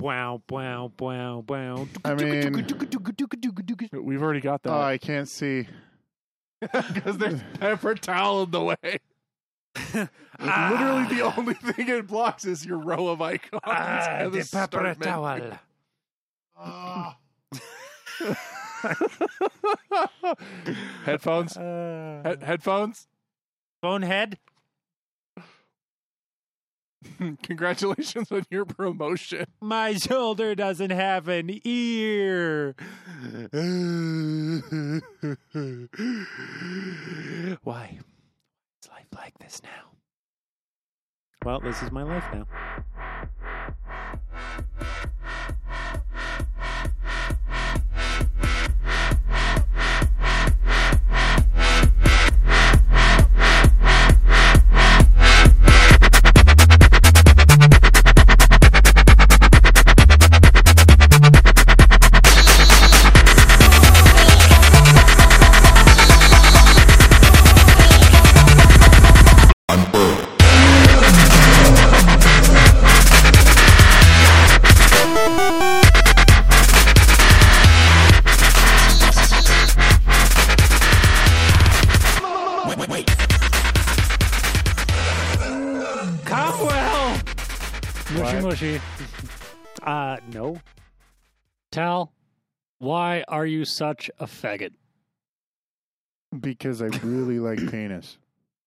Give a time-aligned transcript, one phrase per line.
[0.00, 1.88] Wow, wow, wow, wow.
[2.04, 2.66] I mean,
[3.92, 4.70] We've already got that.
[4.72, 5.66] oh, I can't see.
[6.94, 8.76] Because there's a paper towel in the way.
[10.38, 13.60] Literally, the only thing it blocks is your row of icons.
[13.64, 15.58] Ah, the the paper towel.
[16.56, 17.14] Oh.
[21.04, 21.56] headphones.
[21.56, 23.08] Uh, He- headphones.
[23.80, 24.38] phone head.
[27.42, 29.46] Congratulations on your promotion.
[29.60, 32.74] My shoulder doesn't have an ear.
[37.62, 37.98] Why?
[38.82, 39.90] Is life like this now?
[41.44, 42.46] Well, this is my life now.
[88.52, 88.78] Mushy
[89.82, 90.60] Uh, no.
[91.70, 92.12] Tal,
[92.80, 94.72] why are you such a faggot?
[96.38, 98.18] because I really like penis.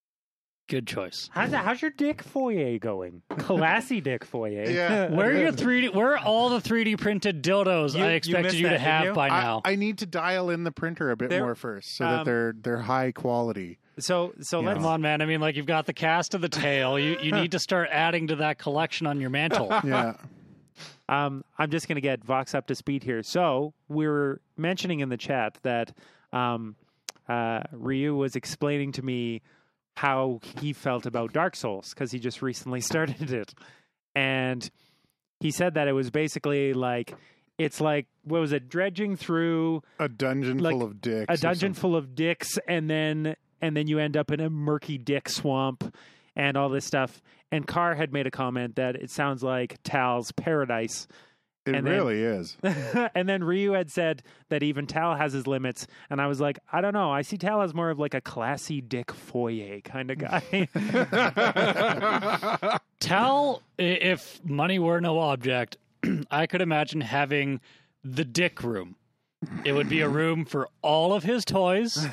[0.69, 1.29] Good choice.
[1.31, 3.21] How's, that, how's your dick foyer going?
[3.29, 4.63] Classy dick foyer.
[4.67, 5.07] Yeah.
[5.11, 5.93] Where are your 3D?
[5.93, 8.77] Where are all the 3D printed dildos You- I you expected missed you, that, to
[8.79, 9.13] didn't have you?
[9.13, 9.61] by I, now?
[9.65, 12.25] I need to dial in the printer a bit There- more first, so um, that
[12.25, 13.77] they're they're high quality.
[13.99, 14.67] So, so Yeah.
[14.67, 15.21] let's Come on, man.
[15.21, 16.99] I mean, like you've got the cast of the tale.
[16.99, 19.67] You you need to start adding to that collection on your mantle.
[19.85, 20.13] Yeah,
[21.07, 23.23] Um, I'm just going to get Vox up to speed here.
[23.23, 25.93] So we were mentioning in the chat that
[26.33, 26.75] um,
[27.29, 29.41] uh, Ryu was explaining to me
[29.95, 33.53] how he felt about Dark Souls because he just recently started it,
[34.13, 34.69] and
[35.39, 37.15] he said that it was basically like
[37.57, 41.25] it's like what was it dredging through a dungeon Like, full of dicks.
[41.29, 43.35] a dungeon full of dicks and then
[43.65, 45.95] and then you end up in a murky dick swamp
[46.35, 47.21] and all this stuff.
[47.51, 51.07] And Carr had made a comment that it sounds like Tal's paradise.
[51.65, 52.57] It and then- really is.
[52.63, 55.87] and then Ryu had said that even Tal has his limits.
[56.09, 57.11] And I was like I don't know.
[57.11, 60.69] I see Tal as more of like a classy dick foyer kind of guy.
[62.99, 65.77] Tal, if money were no object,
[66.31, 67.61] I could imagine having
[68.03, 68.95] the dick room.
[69.63, 72.07] It would be a room for all of his toys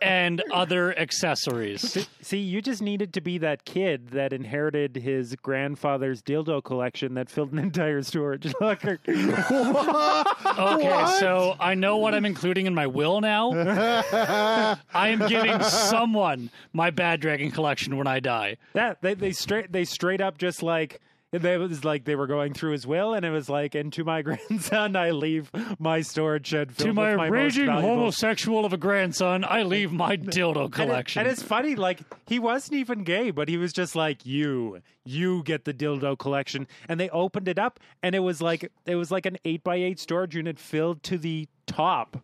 [0.00, 2.06] and other accessories.
[2.20, 7.28] see you just needed to be that kid that inherited his grandfather's dildo collection that
[7.30, 13.20] filled an entire storage locker Okay, so I know what I'm including in my will
[13.20, 13.52] now.
[13.52, 18.56] I am giving someone my Bad Dragon collection when I die.
[18.72, 21.00] That they they straight they straight up just like
[21.32, 24.04] they was like they were going through his will, and it was like, and to
[24.04, 28.76] my grandson, I leave my storage shed filled To my, my raging homosexual of a
[28.76, 31.20] grandson, I leave my dildo And, it- collection.
[31.20, 35.42] and it's funny, like he wasn't even gay, but he was just like, "You, you
[35.42, 39.10] get the dildo collection." And they opened it up, and it was like it was
[39.10, 42.16] like an eight by eight storage unit filled to the top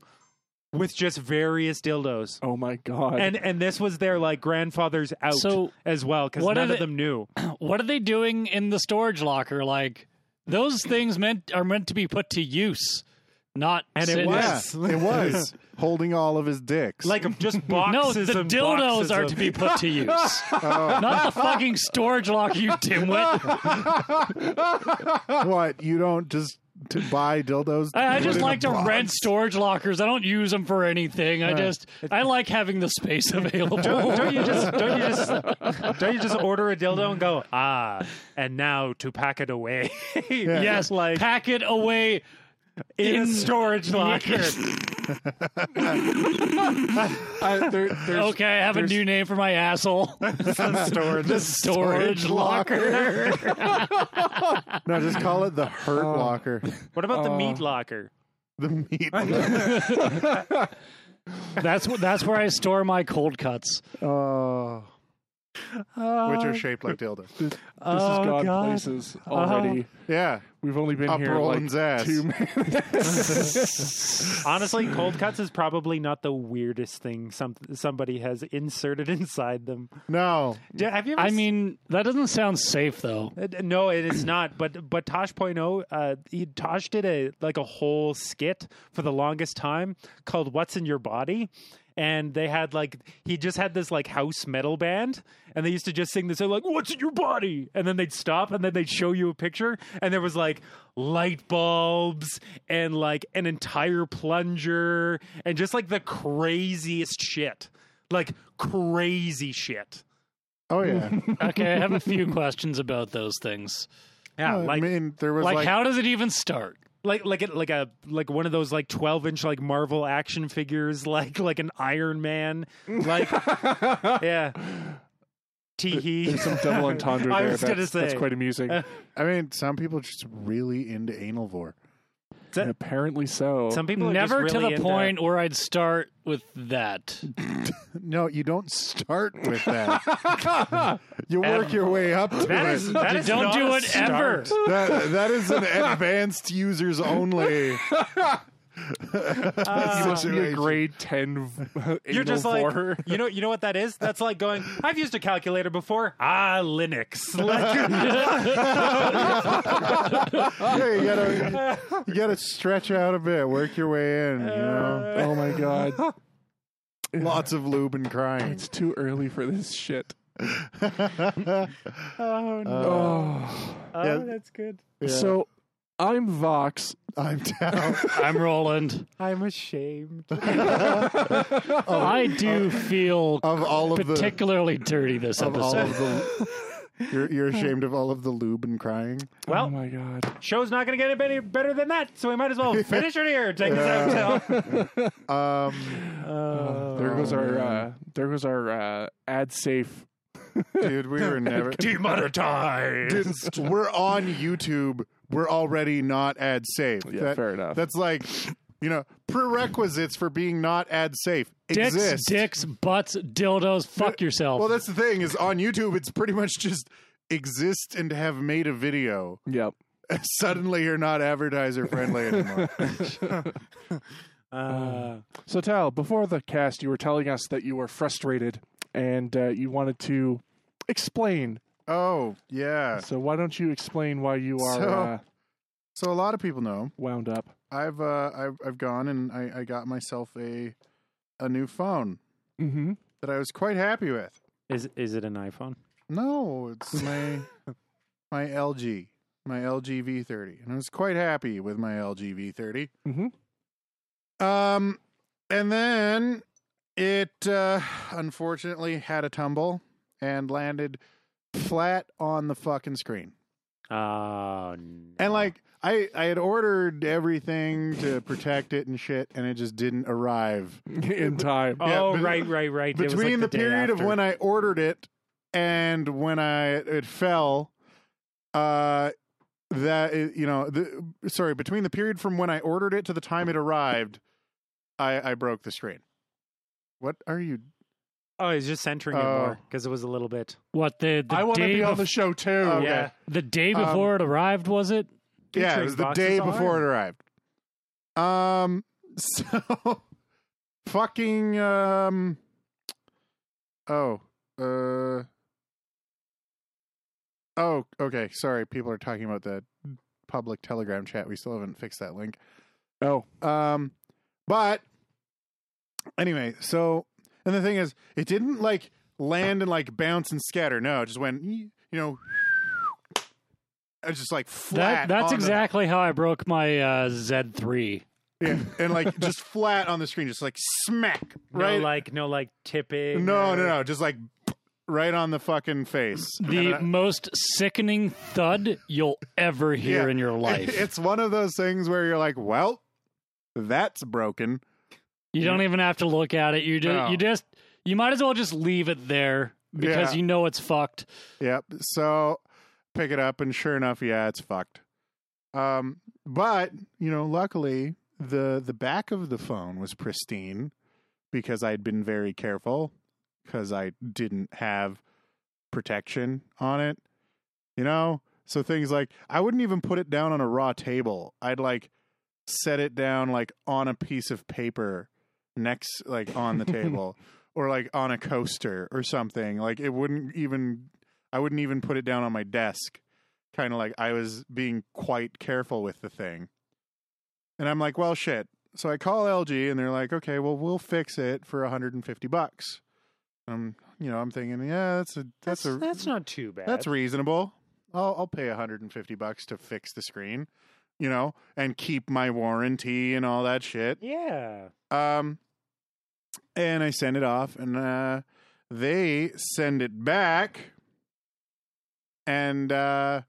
[0.72, 2.38] with just various dildos.
[2.42, 3.20] Oh my god!
[3.20, 6.72] And and this was their like grandfather's out So, as well because what none are
[6.74, 7.26] of they- them knew.
[7.58, 9.64] what are they doing in the storage locker?
[9.64, 10.06] Like
[10.46, 13.04] those things meant are meant to be put to use,
[13.54, 14.74] not And it sit- was.
[14.74, 17.04] Yeah, it was holding all of his dicks.
[17.06, 17.92] Like just boxes.
[17.92, 21.24] No, boxes the and dildos boxes are of- to be put to use, Oh, not
[21.34, 22.58] the fucking storage locker.
[22.58, 23.38] You dimwit!
[25.46, 25.82] what?
[25.82, 26.58] You don't just
[26.92, 27.90] to buy dildos?
[27.94, 28.88] I, I just like to box?
[28.88, 30.00] rent storage lockers.
[30.00, 31.42] I don't use them for anything.
[31.42, 33.76] I just I like having the space available.
[33.78, 35.28] don't, don't you just don't you just
[35.98, 38.02] don't you just order a dildo and go ah
[38.36, 39.90] and now to pack it away
[40.30, 42.22] Yes, like pack it away
[42.98, 44.38] in, a storage locker
[45.76, 50.06] I, there, Okay, I have a new name for my asshole.
[50.86, 53.32] storage the storage locker.
[54.86, 56.12] No, just call it the hurt oh.
[56.12, 56.62] locker.
[56.94, 57.36] what about the Oh.
[57.36, 58.10] meat locker
[58.58, 59.10] The meat.
[61.54, 63.80] That's wh- that's where I store my cold cuts.
[64.02, 64.82] oh,
[65.74, 67.28] which are shaped like dildos.
[67.38, 68.66] This, this Oh, has gone God.
[68.68, 69.86] places already.
[70.08, 72.04] Yeah, We've only been up here like Roland's ass.
[72.04, 74.42] two minutes.
[74.46, 79.88] Honestly, cold cuts is probably not the weirdest thing some somebody has inserted inside them.
[80.08, 83.32] No, Yeah, Have you ever I s- mean, that doesn't sound safe though.
[83.40, 84.56] Uh, No, it is not.
[84.58, 89.56] But but Tosh.0, uh, he, Tosh did a like a whole skit for the longest
[89.56, 91.50] time called "What's in Your Body,"
[91.96, 95.22] and they had like he just had this like house metal band,
[95.54, 98.12] and they used to just sing this like "What's in your body," and then they'd
[98.12, 100.60] stop, and then they'd show you a picture, and there was like
[100.96, 107.68] light bulbs and like an entire plunger and just like the craziest shit,
[108.10, 110.02] like crazy shit.
[110.70, 111.10] oh yeah.
[111.42, 113.88] Okay, I have a few questions about those things.
[114.38, 116.78] Yeah, I like mean, there was Like, like, how does it even start?
[117.04, 120.48] Like like it, like a like one of those like 12 inch like marvel action
[120.48, 123.28] figures like like an iron man like
[124.22, 124.52] yeah
[125.78, 127.50] tee hee There's some double entendre I there.
[127.52, 128.18] was that's, gonna that's say.
[128.18, 128.70] quite amusing.
[128.70, 128.82] Uh,
[129.16, 131.74] I mean, some people are just really into anal vore.
[132.56, 133.70] And apparently so.
[133.70, 137.22] some people are Never just to really the into- point where I'd start with that.
[138.04, 140.98] No, you don't start with that.
[141.28, 142.72] you work your way up to that it.
[142.72, 144.44] is that is Don't not do a it ever.
[144.46, 144.68] start.
[144.68, 147.76] that, that is an advanced users only.
[148.76, 151.50] you uh, must be a grade 10
[152.06, 152.96] You're uh, just anal like vore.
[153.06, 156.14] you know you know what that is that's like going I've used a calculator before
[156.18, 157.74] ah Linux like
[160.32, 164.40] yeah, you gotta you gotta stretch out a bit, work your way in.
[164.40, 166.14] You know, uh, Oh my god.
[167.14, 168.52] lots of lube and crying.
[168.52, 170.14] It's too early for this shit.
[170.40, 170.48] oh
[172.18, 173.76] no Oh.
[173.94, 174.16] oh, yeah.
[174.18, 175.46] that's good So
[175.98, 176.96] I'm Vox.
[177.16, 177.96] I'm down.
[178.16, 179.06] I'm Roland.
[179.20, 185.90] I'm ashamed I do feel Of all of the particularly dirty this of all episode.
[185.90, 186.48] of the,
[187.12, 189.20] you're you're ashamed of all of the lube and crying.
[189.46, 190.24] well oh my god.
[190.40, 193.14] show's not going to get any better than that, so we might as well finish
[193.16, 193.52] it here.
[193.52, 194.46] Take us out.
[194.46, 195.34] Till.
[195.34, 195.74] Um,
[196.98, 200.06] There goes Oh, our uh, there goes our uh, ad safe.
[200.80, 201.70] dude, we were never.
[201.72, 203.58] Demonetized.
[203.58, 205.04] We're on YouTube.
[205.32, 207.02] We're already not ad safe.
[207.10, 207.74] Yeah, That- fair enough.
[207.76, 208.22] That's like,
[208.80, 212.28] you know, prerequisites for being not ad safe Dicks, exist.
[212.28, 213.86] dicks, butts, dildos.
[213.86, 214.60] Fuck yourself.
[214.60, 216.88] Well, that's the thing is on YouTube, it's pretty much just
[217.30, 219.40] exist and have made a video.
[219.46, 219.74] Yep.
[220.40, 222.68] Suddenly, you're not advertiser friendly anymore.
[224.52, 228.60] Uh, So Tal, before the cast, you were telling us that you were frustrated
[228.92, 230.40] and uh, you wanted to
[230.88, 231.58] explain.
[231.92, 233.00] Oh yeah.
[233.00, 235.18] So why don't you explain why you are So- uh,
[235.94, 237.46] So a lot of people know wound up?
[237.70, 240.74] I've uh, I've I've gone and I, I got myself a
[241.40, 242.18] a new phone
[242.60, 242.92] Mm-hmm.
[243.20, 244.40] that I was quite happy with.
[244.68, 245.74] is is it an iPhone?
[246.08, 247.38] No, it's my
[248.30, 249.08] my LG,
[249.46, 252.88] my LG V30, and I was quite happy with my LG V30.
[253.08, 253.26] Mm-hmm.
[254.46, 254.98] Um,
[255.50, 256.42] and then
[256.96, 257.80] it uh,
[258.10, 259.80] unfortunately had a tumble
[260.20, 260.98] and landed
[261.54, 263.32] flat on the fucking screen.
[263.90, 265.14] Oh, no.
[265.18, 269.76] And like I I had ordered everything to protect it and shit, and it just
[269.76, 270.80] didn't arrive.
[270.86, 271.76] In time.
[271.80, 272.96] oh, but- right, right, right.
[272.96, 275.08] Between like, the, day period of when I ordered it
[275.52, 277.72] and when I it fell,
[278.54, 279.10] uh,
[279.70, 283.12] that it- you know, the sorry, between the period from when I ordered it to
[283.12, 284.20] the time it arrived,
[284.98, 285.98] I I broke the screen.
[287.00, 287.58] What are you?
[288.42, 289.38] Oh, he's just centering it Oh.
[289.38, 290.56] more because it was a little bit.
[290.72, 292.50] what the, the I want to day be on bef- the show too.
[292.50, 292.84] Okay.
[292.84, 294.66] Yeah, the day Um, before it arrived?
[294.68, 295.06] Was it?
[295.54, 297.22] yeah, it was the day before it arrived.
[298.16, 298.84] Um,
[299.16, 300.02] so
[300.86, 302.36] fucking um.
[303.88, 304.20] Oh,
[304.58, 305.24] uh.
[307.56, 308.28] Oh, okay.
[308.32, 309.62] Sorry, people are talking about the
[310.28, 311.28] public Telegram chat.
[311.28, 312.38] We still haven't fixed that link.
[313.02, 313.90] Oh, Um,
[314.46, 314.80] but
[316.16, 317.04] anyway, so
[317.46, 320.80] and the thing is, it didn't like land and like bounce and scatter.
[320.80, 322.18] No, it just went, you know,
[324.04, 325.08] it's just like flat.
[325.08, 328.02] That, that's on the- exactly how I broke my uh, Z3.
[328.40, 331.78] yeah, and like just flat on the screen, just like smack right.
[331.78, 333.24] No, like no, like tipping.
[333.24, 334.16] no, or- no, no, just like
[334.88, 336.26] right on the fucking face.
[336.40, 340.10] The I- most sickening thud you'll ever hear Yeah.
[340.10, 340.76] in your life.
[340.76, 342.82] It's one of those things where you're like, well,
[343.54, 344.60] that's broken.
[345.32, 346.64] You don't even have to look at it.
[346.64, 347.08] You just, No.
[347.08, 347.44] you just,
[347.84, 350.16] you might as well just leave it there because Yeah.
[350.18, 351.06] you know it's fucked.
[351.40, 351.64] Yep.
[351.80, 352.40] So
[352.94, 354.80] pick it up, and sure enough, yeah, it's fucked.
[355.54, 360.70] Um, but you know, luckily the the back of the phone was pristine
[361.30, 362.92] because I'd been very careful
[363.44, 365.02] because I didn't have
[365.70, 366.98] protection on it.
[367.76, 368.20] You know?
[368.44, 371.34] So things like I wouldn't even put it down on a raw table.
[371.40, 371.90] I'd like
[372.46, 375.08] set it down like on a piece of paper
[375.56, 377.16] next like on the table
[377.54, 379.58] or like on a coaster or something.
[379.58, 380.90] Like it wouldn't even
[381.32, 383.00] I wouldn't even put it down on my desk.
[383.54, 386.48] Kind of like I was being quite careful with the thing.
[387.58, 388.48] And I'm like, well, shit.
[388.74, 392.80] So I call LG and they're like, okay, well, we'll fix it for 150 bucks.
[393.46, 396.66] Um, you know, I'm thinking, yeah, that's a that's, That's a that's not too bad.
[396.66, 397.52] that's reasonable.
[397.92, 400.46] I'll I'll pay 150 bucks to fix the screen,
[401.02, 403.98] you know, and keep my warranty and all that shit.
[404.00, 404.68] yeah.
[404.90, 405.38] Um,
[406.54, 408.20] and I send it off, and uh,
[408.70, 410.58] they send it back,
[412.26, 413.22] and uh,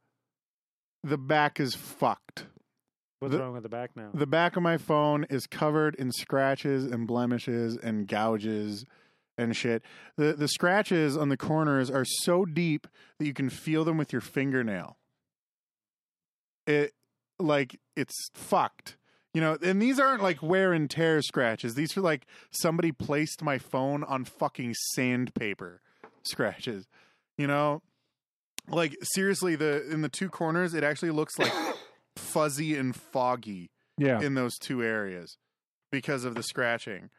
[1.04, 2.46] the back is fucked.
[3.20, 4.10] What's The- wrong with the back now?
[4.14, 8.86] The back of my phone is covered in scratches and blemishes and gouges
[9.38, 9.82] and shit.
[10.18, 12.88] The the scratches on the corners are so deep
[13.18, 14.98] that you can feel them with your fingernail.
[16.68, 16.94] It
[17.40, 18.98] like it's fucked.
[19.34, 21.74] You know, and these aren't like wear and tear scratches.
[21.74, 25.82] These are like somebody placed my phone on fucking sandpaper
[26.24, 26.86] scratches.
[27.38, 27.82] You know?
[28.70, 31.52] Like seriously, the in the two corners it actually looks like
[32.16, 34.22] fuzzy and foggy Yeah.
[34.22, 35.38] in those two areas
[35.92, 37.10] because of the scratching.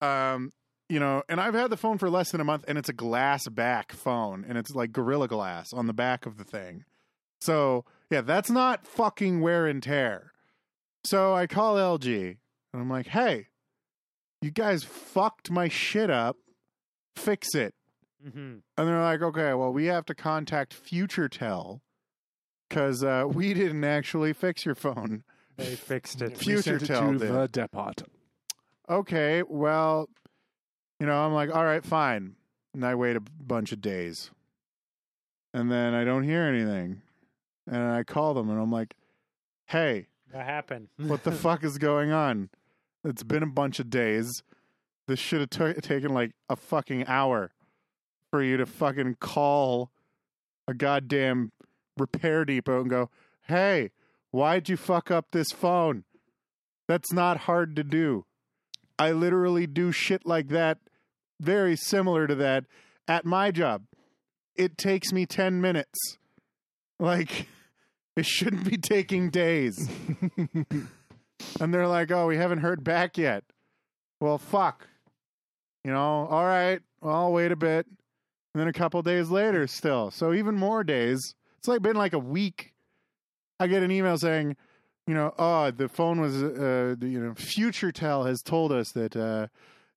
[0.00, 0.52] Um,
[0.88, 2.92] you know, and I've had the phone for less than a month and it's a
[2.92, 6.84] glass back phone and it's like gorilla glass on the back of the thing.
[7.44, 10.32] So, yeah, that's not fucking wear and tear.
[11.04, 12.36] So I call LG
[12.72, 13.48] and I'm like, "Hey,
[14.40, 16.36] you guys fucked my shit up.
[17.16, 17.74] Fix it."
[18.22, 21.80] hmm And they're like, "Okay, well, we have to contact FutureTel
[22.70, 25.24] cuz uh, we didn't actually fix your phone."
[25.56, 26.38] They fixed it.
[26.46, 27.32] We sent it FutureTel to did.
[27.32, 27.92] the depot.
[28.88, 30.08] okay, well,
[31.00, 32.36] you know, I'm like, all right, fine.
[32.74, 34.30] And I wait a bunch of days.
[35.52, 37.02] And then I don't hear anything.
[37.66, 38.94] And I call them and I'm like,
[39.66, 40.88] hey, What happened?
[40.96, 42.50] what the fuck is going on?
[43.04, 44.42] It's been a bunch of days.
[45.08, 47.50] This should have ta taken like a fucking hour
[48.30, 49.90] for you to fucking call
[50.68, 51.52] a goddamn
[51.98, 53.10] repair depot and go,
[53.48, 53.90] hey,
[54.30, 56.04] why'd you fuck up this phone?
[56.88, 58.24] That's not hard to do.
[58.98, 60.78] I literally do shit like that,
[61.40, 62.64] very similar to that,
[63.08, 63.82] at my job.
[64.54, 66.18] It takes me 10 minutes.
[67.02, 67.48] Like,
[68.16, 69.90] it shouldn't be taking days.
[71.60, 73.42] and they're like, oh, we haven't heard back yet.
[74.20, 74.86] Well, fuck.
[75.84, 77.86] You know, all right, well, I'll wait a bit.
[78.54, 80.12] And then a couple days later, still.
[80.12, 81.34] So even more days.
[81.58, 82.72] It's like been like a week.
[83.58, 84.56] I get an email saying,
[85.06, 89.48] you know, oh, the phone was, uh, you know, FutureTel has told us that uh,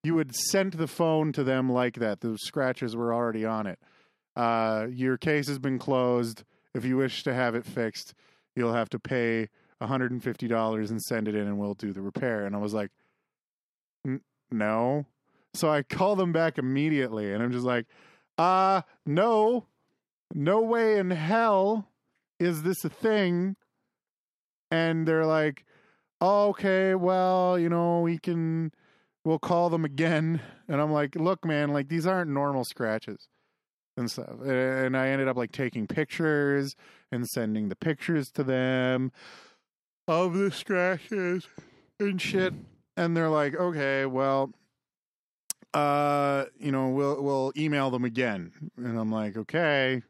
[0.04, 2.22] you had sent the phone to them like that.
[2.22, 3.80] The scratches were already on it.
[4.36, 6.44] Uh, your case has been closed.
[6.76, 8.14] If you wish to have it fixed,
[8.54, 9.48] you'll have to pay
[9.82, 12.46] $150 and send it in, and we'll do the repair.
[12.46, 12.92] And I was like,
[14.06, 15.06] "N- no.
[15.54, 17.86] So I call them back immediately, and I'm just like,
[18.38, 19.68] uh, no,
[20.34, 21.88] no way in hell
[22.40, 23.56] is this a thing.
[24.70, 25.64] And they're like,
[26.20, 28.74] oh, okay, well, you know, we can,
[29.24, 30.42] we'll call them again.
[30.68, 33.30] And I'm like, look, man, like these aren't normal scratches
[33.98, 34.42] and stuff.
[34.44, 36.76] And I ended up like taking pictures
[37.12, 39.12] and sending the pictures to them
[40.08, 41.48] of the scratches
[42.00, 42.54] and shit.
[42.98, 44.52] And they're like, okay, well,
[45.74, 48.52] uh, you know, we'll we'll email them again.
[48.78, 50.02] And I'm like, okay,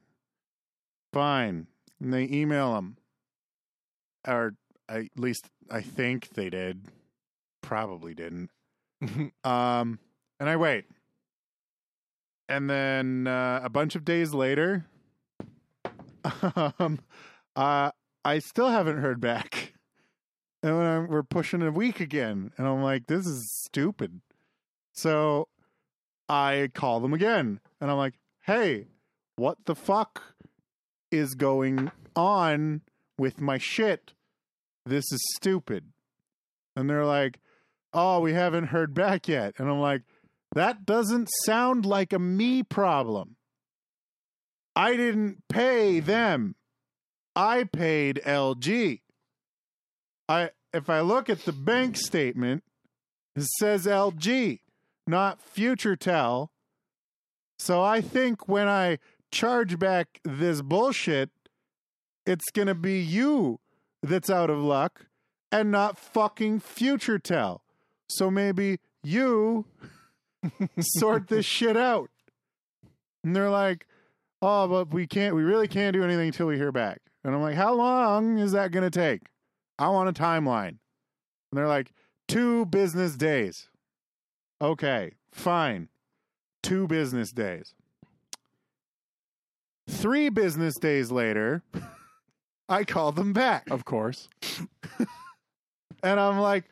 [1.12, 1.68] fine.
[2.00, 2.98] And they email them,
[4.28, 4.54] or
[4.88, 6.86] at least I think they did.
[7.62, 8.50] Probably didn't.
[9.44, 10.00] Um,
[10.40, 10.86] and I wait.
[12.48, 14.86] And then uh, a bunch of days later,
[16.56, 17.00] um,
[17.56, 17.92] uh,
[18.24, 19.74] I still haven't heard back.
[20.62, 24.22] And I'm, we're pushing a week again, and I'm like, this is stupid.
[24.94, 25.48] So
[26.28, 28.88] I call them again, and I'm like, hey,
[29.36, 30.36] what the fuck
[31.12, 32.82] is going on
[33.18, 34.14] with my shit?
[34.86, 35.92] This is stupid.
[36.76, 37.40] And they're like,
[37.94, 39.56] oh, we haven't heard back yet.
[39.58, 40.02] And I'm like,
[40.56, 43.36] that doesn't sound like a me problem.
[44.76, 46.56] I didn't pay them.
[47.36, 49.02] I paid LG.
[50.28, 52.64] I if I look at the bank statement,
[53.36, 54.60] it says LG,
[55.06, 56.50] not FutureTel.
[57.60, 59.00] So I think when I
[59.32, 61.30] charge back this bullshit,
[62.26, 63.60] it's going to be you
[64.02, 65.08] that's out of luck
[65.52, 67.60] and not fucking FutureTel.
[68.10, 69.66] So maybe you
[70.80, 72.10] sort this shit out.
[73.24, 73.88] And they're like,
[74.42, 77.00] oh, but we can't, we really can't do anything until we hear back.
[77.24, 79.24] And I'm like, how long is that going to take?
[79.80, 80.68] I want a timeline.
[80.70, 80.80] And
[81.54, 81.92] they're like,
[82.28, 83.70] two business days.
[84.62, 85.90] Okay, fine.
[86.62, 87.74] Two business days.
[89.88, 91.64] Three business days later,
[92.70, 93.70] I call them back.
[93.70, 94.30] Of course.
[96.06, 96.66] And I'm like,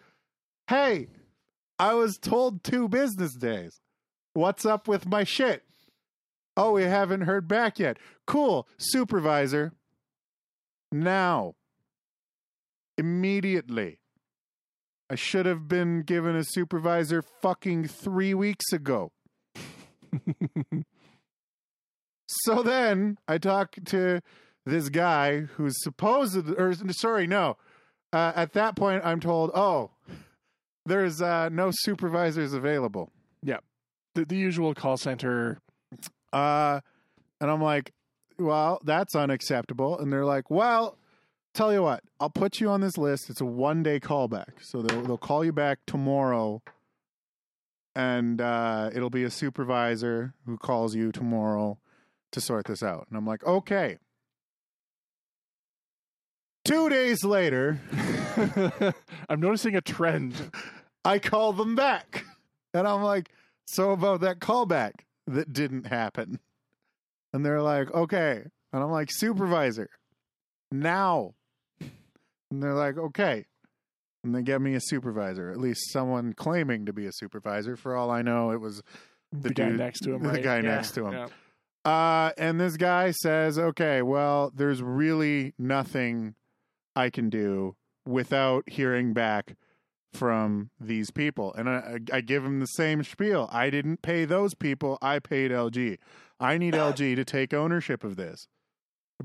[0.70, 1.08] hey,
[1.80, 3.82] I was told two business days.
[4.34, 5.64] What's up with my shit?
[6.56, 7.98] Oh, we haven't heard back yet.
[8.26, 8.68] Cool.
[8.78, 9.74] Supervisor.
[10.92, 11.56] Now.
[12.98, 14.00] Immediately.
[15.10, 19.12] I should have been given a supervisor fucking three weeks ago.
[22.28, 24.22] so then I talk to
[24.66, 27.58] this guy who's supposed, or sorry, no.
[28.12, 29.92] Uh, at that point, I'm told, oh,
[30.86, 33.12] there's uh, no supervisors available.
[34.16, 35.60] The, the usual call center.
[36.32, 36.82] Uh,
[37.42, 37.92] and I'm like,
[38.40, 39.98] well, that's unacceptable.
[40.00, 40.98] And they're like, well,
[41.54, 43.30] tell you what, I'll put you on this list.
[43.30, 44.62] It's a one day callback.
[44.62, 46.62] So they'll, they'll call you back tomorrow.
[47.96, 51.78] And uh, it'll be a supervisor who calls you tomorrow
[52.32, 53.06] to sort this out.
[53.10, 53.98] And I'm like, okay.
[56.66, 57.80] Two days later,
[59.30, 60.52] I'm noticing a trend.
[61.06, 62.26] I call them back.
[62.74, 63.30] And I'm like,
[63.66, 64.92] so about that callback
[65.28, 66.40] that didn't happen.
[67.34, 68.44] And they're like, okay.
[68.72, 69.90] And I'm like, supervisor,
[70.72, 71.34] now.
[71.80, 73.46] And they're like, okay.
[74.24, 77.76] And they get me a supervisor, at least someone claiming to be a supervisor.
[77.76, 78.82] For all I know, it was
[79.32, 80.44] The, The guy dude- next to him, the right?
[80.44, 81.14] guy Yeah, next to him.
[81.14, 81.28] yeah.
[81.86, 86.34] Uh, and this guy says, okay, well, there's really nothing
[86.96, 89.56] I can do without hearing back
[90.14, 91.54] from these people.
[91.54, 93.50] And I, I give him the same spiel.
[93.52, 94.98] I didn't pay those people.
[95.02, 95.98] I paid LG.
[96.40, 98.48] I need LG to take ownership of this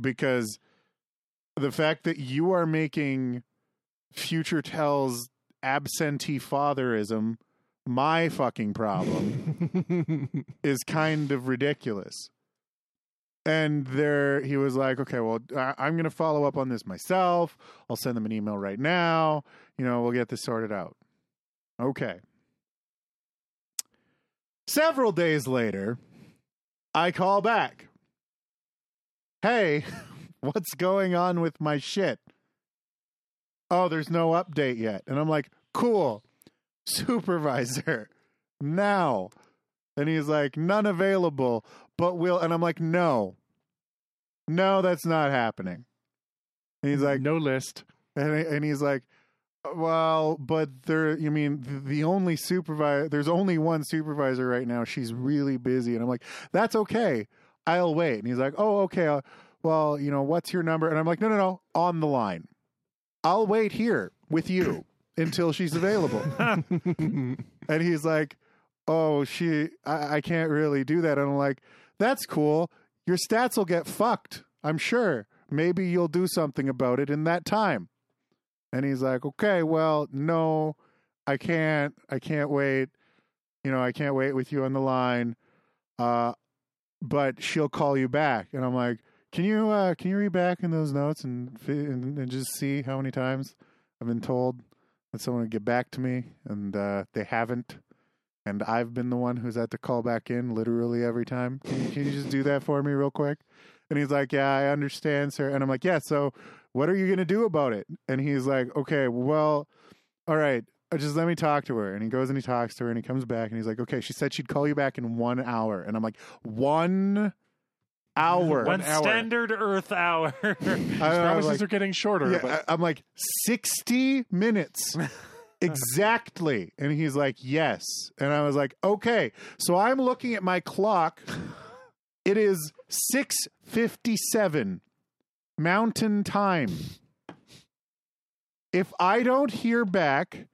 [0.00, 0.58] because
[1.56, 3.42] the fact that you are making
[4.14, 5.28] FutureTel's
[5.62, 7.38] absentee fatherism
[7.88, 12.28] my fucking problem is kind of ridiculous.
[13.48, 16.84] And there, he was like, okay, well, I- I'm going to follow up on this
[16.84, 17.56] myself.
[17.88, 19.42] I'll send them an email right now.
[19.78, 20.96] You know, we'll get this sorted out.
[21.80, 22.20] Okay.
[24.66, 25.96] Several days later,
[26.94, 27.88] I call back.
[29.40, 29.86] Hey,
[30.42, 32.18] what's going on with my shit?
[33.70, 35.04] Oh, there's no update yet.
[35.06, 36.22] And I'm like, cool,
[36.84, 38.10] supervisor,
[38.60, 39.30] now.
[39.96, 41.64] And he's like, none available,
[41.96, 42.38] but we'll.
[42.38, 43.36] And I'm like, no,
[44.48, 45.84] no, that's not happening.
[46.82, 47.84] And he's like, no list.
[48.16, 49.02] and, and he's like,
[49.74, 54.84] well, but there, you mean the only supervisor, there's only one supervisor right now.
[54.84, 55.94] She's really busy.
[55.94, 57.26] And I'm like, that's okay.
[57.66, 58.18] I'll wait.
[58.20, 59.06] And he's like, oh, okay.
[59.06, 59.20] Uh,
[59.62, 60.88] well, you know, what's your number?
[60.88, 62.46] And I'm like, no, no, no, on the line.
[63.24, 64.84] I'll wait here with you
[65.16, 66.22] until she's available.
[66.38, 67.36] and
[67.68, 68.36] he's like,
[68.86, 71.60] "Oh, she, I, I can't really do that." And I'm like,
[71.98, 72.70] "That's cool.
[73.08, 74.44] Your stats will get fucked.
[74.62, 75.26] I'm sure.
[75.50, 77.88] Maybe you'll do something about it in that time."
[78.70, 80.76] And he's like, "Okay, well, no,
[81.26, 81.94] I can't.
[82.10, 82.90] I can't wait.
[83.64, 85.36] You know, I can't wait with you on the line.
[85.98, 86.34] Uh,
[87.00, 88.98] but she'll call you back." And I'm like,
[89.32, 92.82] "Can you, uh, can you read back in those notes and and, and just see
[92.82, 93.54] how many times
[94.02, 94.60] I've been told
[95.12, 97.78] that someone would get back to me and uh, they haven't?"
[98.48, 101.60] And I've been the one who's had to call back in literally every time.
[101.64, 103.38] Can you, can you just do that for me real quick?
[103.90, 105.50] And he's like, Yeah, I understand, sir.
[105.50, 106.32] And I'm like, Yeah, so
[106.72, 107.86] what are you going to do about it?
[108.08, 109.68] And he's like, Okay, well,
[110.26, 111.94] all right, uh, just let me talk to her.
[111.94, 113.80] And he goes and he talks to her and he comes back and he's like,
[113.80, 115.82] Okay, she said she'd call you back in one hour.
[115.82, 117.32] And I'm like, One
[118.16, 118.64] hour.
[118.66, 119.02] One hour.
[119.02, 120.34] standard Earth hour.
[120.42, 122.30] I- I Promises like, are getting shorter.
[122.32, 123.02] yeah, but I'm like,
[123.46, 124.96] 60 minutes.
[125.60, 125.72] Uh-huh.
[125.72, 126.72] exactly.
[126.78, 127.84] And he's like, yes.
[128.18, 129.32] And I was like, okay.
[129.58, 131.20] So I'm looking at my clock.
[132.24, 134.80] It is 657
[135.56, 136.70] mountain time.
[138.72, 140.46] If I don't hear back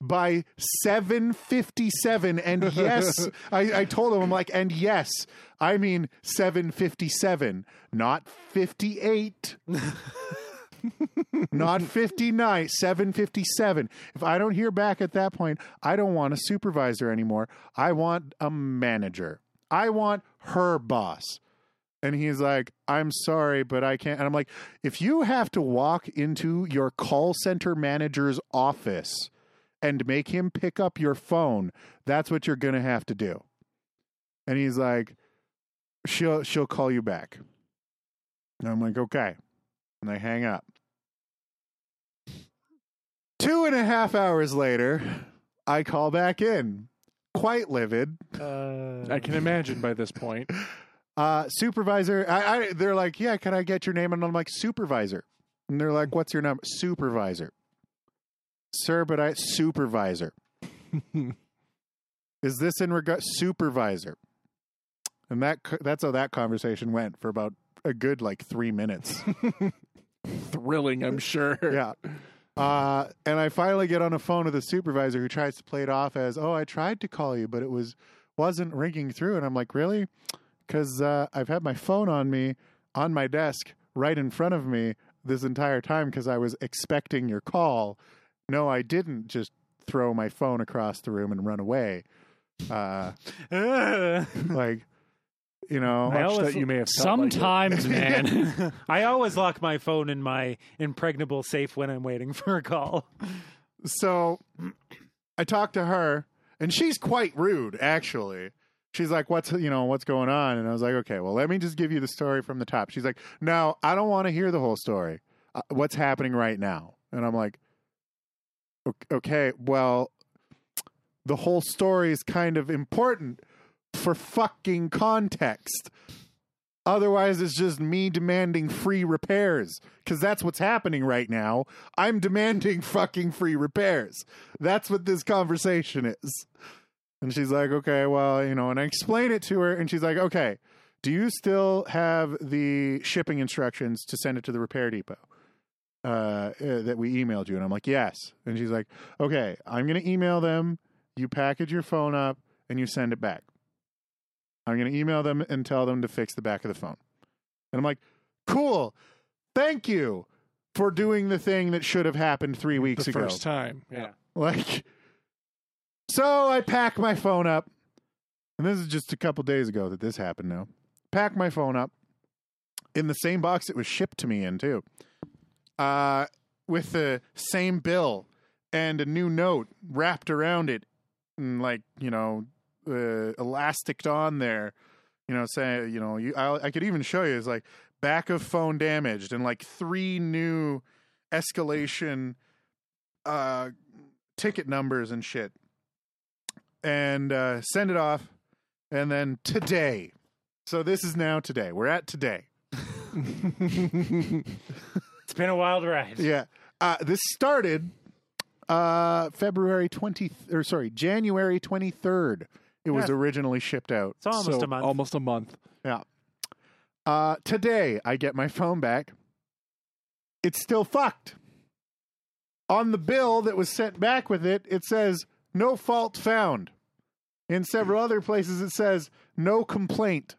[0.00, 0.44] by
[0.82, 5.10] 757 and yes I, I told him i'm like and yes
[5.60, 9.56] i mean 757 not 58
[11.52, 16.38] not 59 757 if i don't hear back at that point i don't want a
[16.38, 19.40] supervisor anymore i want a manager
[19.70, 21.22] i want her boss
[22.02, 24.48] and he's like i'm sorry but i can't and i'm like
[24.82, 29.30] if you have to walk into your call center manager's office
[29.80, 31.70] and make him pick up your phone
[32.06, 33.42] that's what you're going to have to do
[34.46, 35.14] and he's like
[36.06, 37.38] she'll she'll call you back.
[38.60, 39.36] And I'm like, okay.
[40.00, 40.64] And I hang up.
[43.42, 45.02] Two and a half hours later,
[45.66, 46.88] I call back in,
[47.34, 48.16] quite livid.
[48.40, 50.48] Uh, I can imagine by this point.
[51.16, 54.12] Uh, supervisor, I, I, they're like, yeah, can I get your name?
[54.12, 55.24] And I'm like, supervisor.
[55.68, 56.62] And they're like, what's your number?
[56.64, 57.52] Supervisor.
[58.74, 60.32] Sir, but I, supervisor.
[62.44, 64.18] Is this in regard, supervisor?
[65.28, 69.20] And that that's how that conversation went for about a good like three minutes.
[70.50, 71.58] Thrilling, I'm sure.
[71.62, 71.94] yeah.
[72.56, 75.82] Uh, and I finally get on the phone with the supervisor who tries to play
[75.82, 77.96] it off as, "Oh, I tried to call you, but it was
[78.36, 80.06] wasn't ringing through." And I'm like, "Really?"
[80.66, 82.56] Because uh, I've had my phone on me
[82.94, 87.28] on my desk right in front of me this entire time because I was expecting
[87.28, 87.98] your call.
[88.48, 89.52] No, I didn't just
[89.86, 92.04] throw my phone across the room and run away.
[92.70, 93.12] Uh,
[94.50, 94.84] like,
[95.72, 97.32] you know, I Much always- that you may have felt like it.
[97.32, 98.72] Sometimes, man.
[98.88, 103.06] I always lock my phone in my impregnable safe when I'm waiting for a call.
[103.84, 104.38] so
[105.38, 106.26] I talked to her,
[106.60, 108.50] and she's quite rude, actually.
[108.94, 111.48] She's like, "What's you know what's going on?" And I was like, "Okay, well, let
[111.48, 114.26] me just give you the story from the top." She's like, "No, I don't want
[114.26, 115.20] to hear the whole story.
[115.54, 117.58] Uh, what's happening right now?" And I'm like,
[118.86, 120.10] "Ok- "Okay, well,
[121.24, 123.40] the whole story is kind of important
[123.94, 125.90] for fucking context."
[126.84, 131.64] Otherwise, it's just me demanding free repairs because that's what's happening right now.
[131.96, 134.24] I'm demanding fucking free repairs.
[134.58, 136.46] That's what this conversation is.
[137.20, 140.02] And she's like, okay, well, you know, and I explain it to her, and she's
[140.02, 140.58] like, okay,
[141.02, 145.18] do you still have the shipping instructions to send it to the repair depot
[146.04, 147.54] uh, uh, that we emailed you?
[147.54, 148.16] And I'm like, yes.
[148.44, 148.88] And she's like,
[149.20, 150.80] okay, I'm going to email them.
[151.16, 153.42] You package your phone up and you send it back.
[154.66, 156.96] I'm going to email them and tell them to fix the back of the phone.
[157.72, 157.98] And I'm like,
[158.46, 158.94] cool.
[159.54, 160.26] Thank you
[160.74, 163.20] for doing the thing that should have happened three weeks the ago.
[163.20, 163.82] first time.
[163.90, 164.10] Yeah.
[164.34, 164.84] Like,
[166.10, 167.70] so I pack my phone up,
[168.58, 170.68] and this is just a couple days ago that this happened now.
[171.10, 171.90] Pack my phone up
[172.94, 174.82] in the same box it was shipped to me in, too,
[175.78, 176.26] uh,
[176.66, 178.26] with the same bill
[178.72, 180.86] and a new note wrapped around it,
[181.36, 182.46] and like, you know,
[182.88, 184.72] uh, elasticed on there,
[185.28, 187.64] you know, saying, you know, you, I, I could even show you, is like
[188.00, 190.82] back of phone damaged, and like three new
[191.32, 192.34] escalation
[193.24, 193.70] uh
[194.36, 195.52] ticket numbers and shit.
[196.82, 198.28] And uh send it off.
[198.90, 200.12] And then today.
[200.66, 201.72] So this is now today.
[201.72, 202.46] We're at today.
[205.24, 206.18] It's been a wild ride.
[206.18, 206.44] yeah.
[206.80, 207.90] Uh this started
[208.68, 212.46] uh february 20 or sorry january 23rd
[212.84, 213.14] it was Yeah.
[213.14, 214.16] originally shipped out.
[214.18, 214.84] It's almost So, a month.
[214.84, 215.56] Almost a month.
[215.84, 216.02] yeah.
[217.06, 219.12] Uh today i get my phone back.
[220.42, 221.34] It's still fucked.
[222.68, 226.70] On the bill that was sent back with it it says no fault found.
[227.48, 230.36] In several other places it says no complaint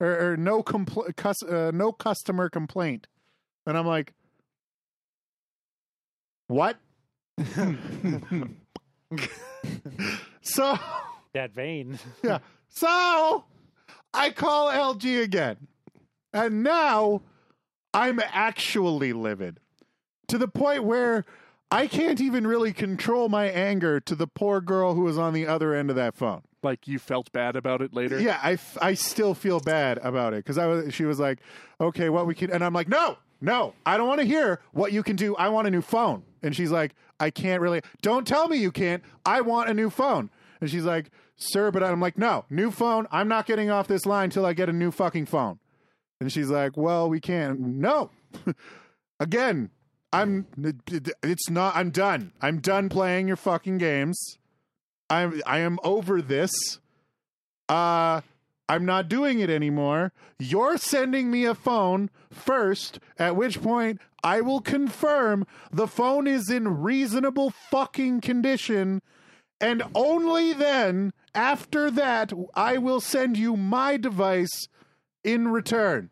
[0.00, 3.06] or, or no compl- cus- uh, no customer complaint.
[3.66, 4.12] And i'm like
[6.48, 6.76] what?
[10.44, 10.76] So
[11.34, 11.98] that vein.
[12.22, 12.38] yeah.
[12.68, 13.44] So
[14.14, 15.68] I call LG again.
[16.32, 17.22] And now
[17.92, 19.60] I'm actually livid
[20.28, 21.24] to the point where
[21.70, 25.46] I can't even really control my anger to the poor girl who was on the
[25.46, 26.42] other end of that phone.
[26.62, 28.20] Like you felt bad about it later.
[28.20, 31.40] Yeah, I, f- I still feel bad about it because I was she was like,
[31.80, 34.92] okay, what we can, and I'm like, no, no, I don't want to hear what
[34.92, 35.34] you can do.
[35.36, 37.80] I want a new phone, and she's like, I can't really.
[38.00, 39.02] Don't tell me you can't.
[39.26, 40.30] I want a new phone,
[40.62, 43.06] and she's like, sir, but I'm like, no, new phone.
[43.10, 45.58] I'm not getting off this line till I get a new fucking phone,
[46.20, 47.60] and she's like, well, we can't.
[47.60, 48.10] No,
[49.20, 49.68] again,
[50.10, 50.46] I'm.
[51.22, 51.76] It's not.
[51.76, 52.32] I'm done.
[52.40, 54.38] I'm done playing your fucking games.
[55.10, 55.42] I'm.
[55.44, 56.50] I am over this
[57.68, 58.20] uh
[58.68, 60.12] I'm not doing it anymore.
[60.38, 66.48] You're sending me a phone first, at which point I will confirm the phone is
[66.48, 69.02] in reasonable fucking condition.
[69.62, 74.66] And only then, after that, I will send you my device
[75.22, 76.10] in return.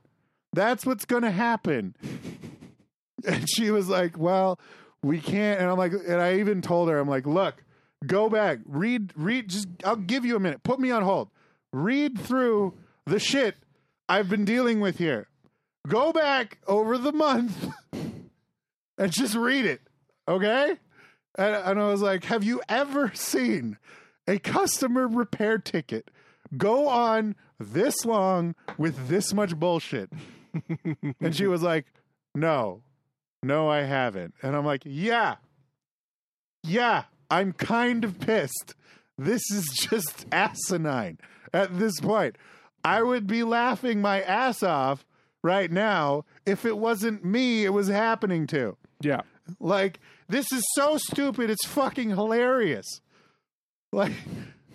[0.53, 1.95] That's what's going to happen.
[3.27, 4.59] And she was like, Well,
[5.03, 5.61] we can't.
[5.61, 7.63] And I'm like, and I even told her, I'm like, Look,
[8.07, 10.63] go back, read, read, just, I'll give you a minute.
[10.63, 11.29] Put me on hold.
[11.71, 12.73] Read through
[13.05, 13.57] the shit
[14.09, 15.29] I've been dealing with here.
[15.87, 17.69] Go back over the month
[18.97, 19.83] and just read it.
[20.27, 20.79] Okay?
[21.37, 23.79] And, and I was like, Have you ever seen
[24.27, 26.11] a customer repair ticket
[26.57, 30.11] go on this long with this much bullshit?
[31.21, 31.87] and she was like,
[32.35, 32.83] no,
[33.43, 34.35] no, I haven't.
[34.43, 35.37] And I'm like, yeah,
[36.63, 38.75] yeah, I'm kind of pissed.
[39.19, 41.19] This is just asinine
[41.53, 42.37] at this point.
[42.85, 45.05] I would be laughing my ass off
[45.43, 48.77] right now if it wasn't me it was happening to.
[49.01, 49.23] Yeah.
[49.59, 53.01] Like, this is so stupid, it's fucking hilarious.
[53.93, 54.13] Like,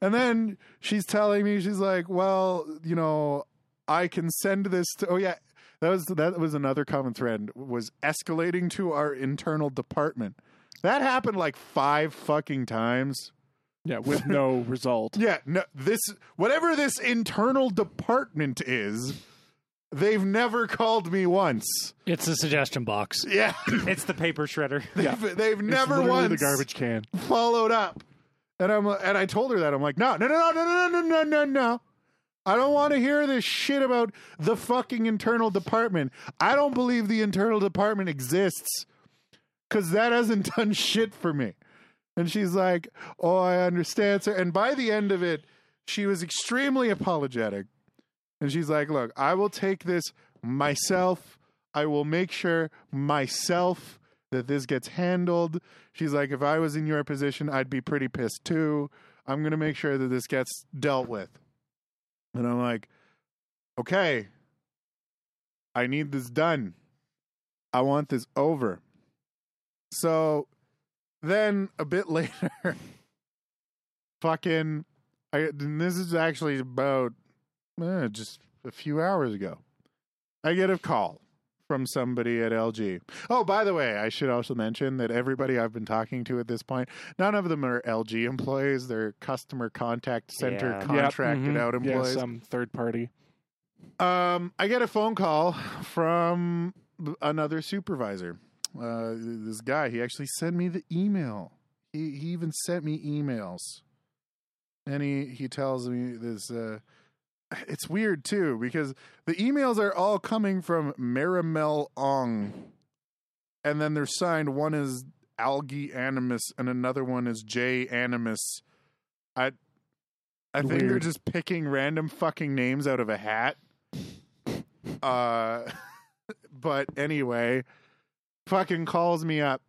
[0.00, 3.44] and then she's telling me, she's like, well, you know,
[3.86, 5.34] I can send this to, oh, yeah.
[5.80, 10.36] That was that was another common thread was escalating to our internal department.
[10.82, 13.32] That happened like five fucking times.
[13.86, 15.16] Yeah, with no result.
[15.16, 16.00] Yeah, no, this
[16.36, 19.14] whatever this internal department is,
[19.92, 21.66] they've never called me once.
[22.06, 23.24] It's a suggestion box.
[23.28, 24.82] Yeah, It's the paper shredder.
[24.94, 27.04] they've, they've never literally once the garbage can.
[27.28, 28.02] followed up.
[28.58, 31.00] And I'm and I told her that I'm like, no, no, no, no, no, no,
[31.00, 31.80] no, no, no, no.
[32.46, 36.12] I don't want to hear this shit about the fucking internal department.
[36.40, 38.86] I don't believe the internal department exists
[39.68, 41.54] because that hasn't done shit for me.
[42.16, 44.34] And she's like, oh, I understand, sir.
[44.34, 45.44] And by the end of it,
[45.86, 47.66] she was extremely apologetic.
[48.40, 50.04] And she's like, look, I will take this
[50.42, 51.38] myself.
[51.74, 53.98] I will make sure myself
[54.30, 55.60] that this gets handled.
[55.92, 58.90] She's like, if I was in your position, I'd be pretty pissed too.
[59.26, 61.30] I'm going to make sure that this gets dealt with.
[62.34, 62.88] And I'm like,
[63.78, 64.28] okay,
[65.74, 66.74] I need this done.
[67.72, 68.80] I want this over.
[69.92, 70.48] So
[71.22, 72.76] then a bit later,
[74.20, 74.84] fucking,
[75.32, 77.12] I, this is actually about
[77.82, 79.58] eh, just a few hours ago.
[80.42, 81.20] I get a call
[81.70, 83.00] from somebody at LG.
[83.28, 86.48] Oh, by the way, I should also mention that everybody I've been talking to at
[86.48, 88.88] this point, none of them are LG employees.
[88.88, 90.78] They're customer contact center Yeah.
[90.78, 91.56] Yep, contracted mhm.
[91.56, 92.14] out employees.
[92.14, 93.10] Yeah, some third party.
[94.00, 96.74] Um, I get a phone call from
[97.22, 98.40] another supervisor.
[98.76, 101.52] Uh, this guy, he actually sent me the email.
[101.92, 103.82] He he even sent me emails,
[104.86, 106.50] and he he tells me this.
[106.50, 106.78] Uh,
[107.68, 108.94] it's weird too because
[109.26, 112.70] the emails are all coming from Marimel Ong,
[113.64, 114.54] and then they're signed.
[114.54, 115.04] One is
[115.38, 118.62] Algae Animus, and another one is J Animus.
[119.36, 119.52] I
[120.52, 123.56] I think they're just picking random fucking names out of a hat.
[125.02, 125.70] Uh,
[126.52, 127.62] but anyway,
[128.46, 129.62] fucking calls me up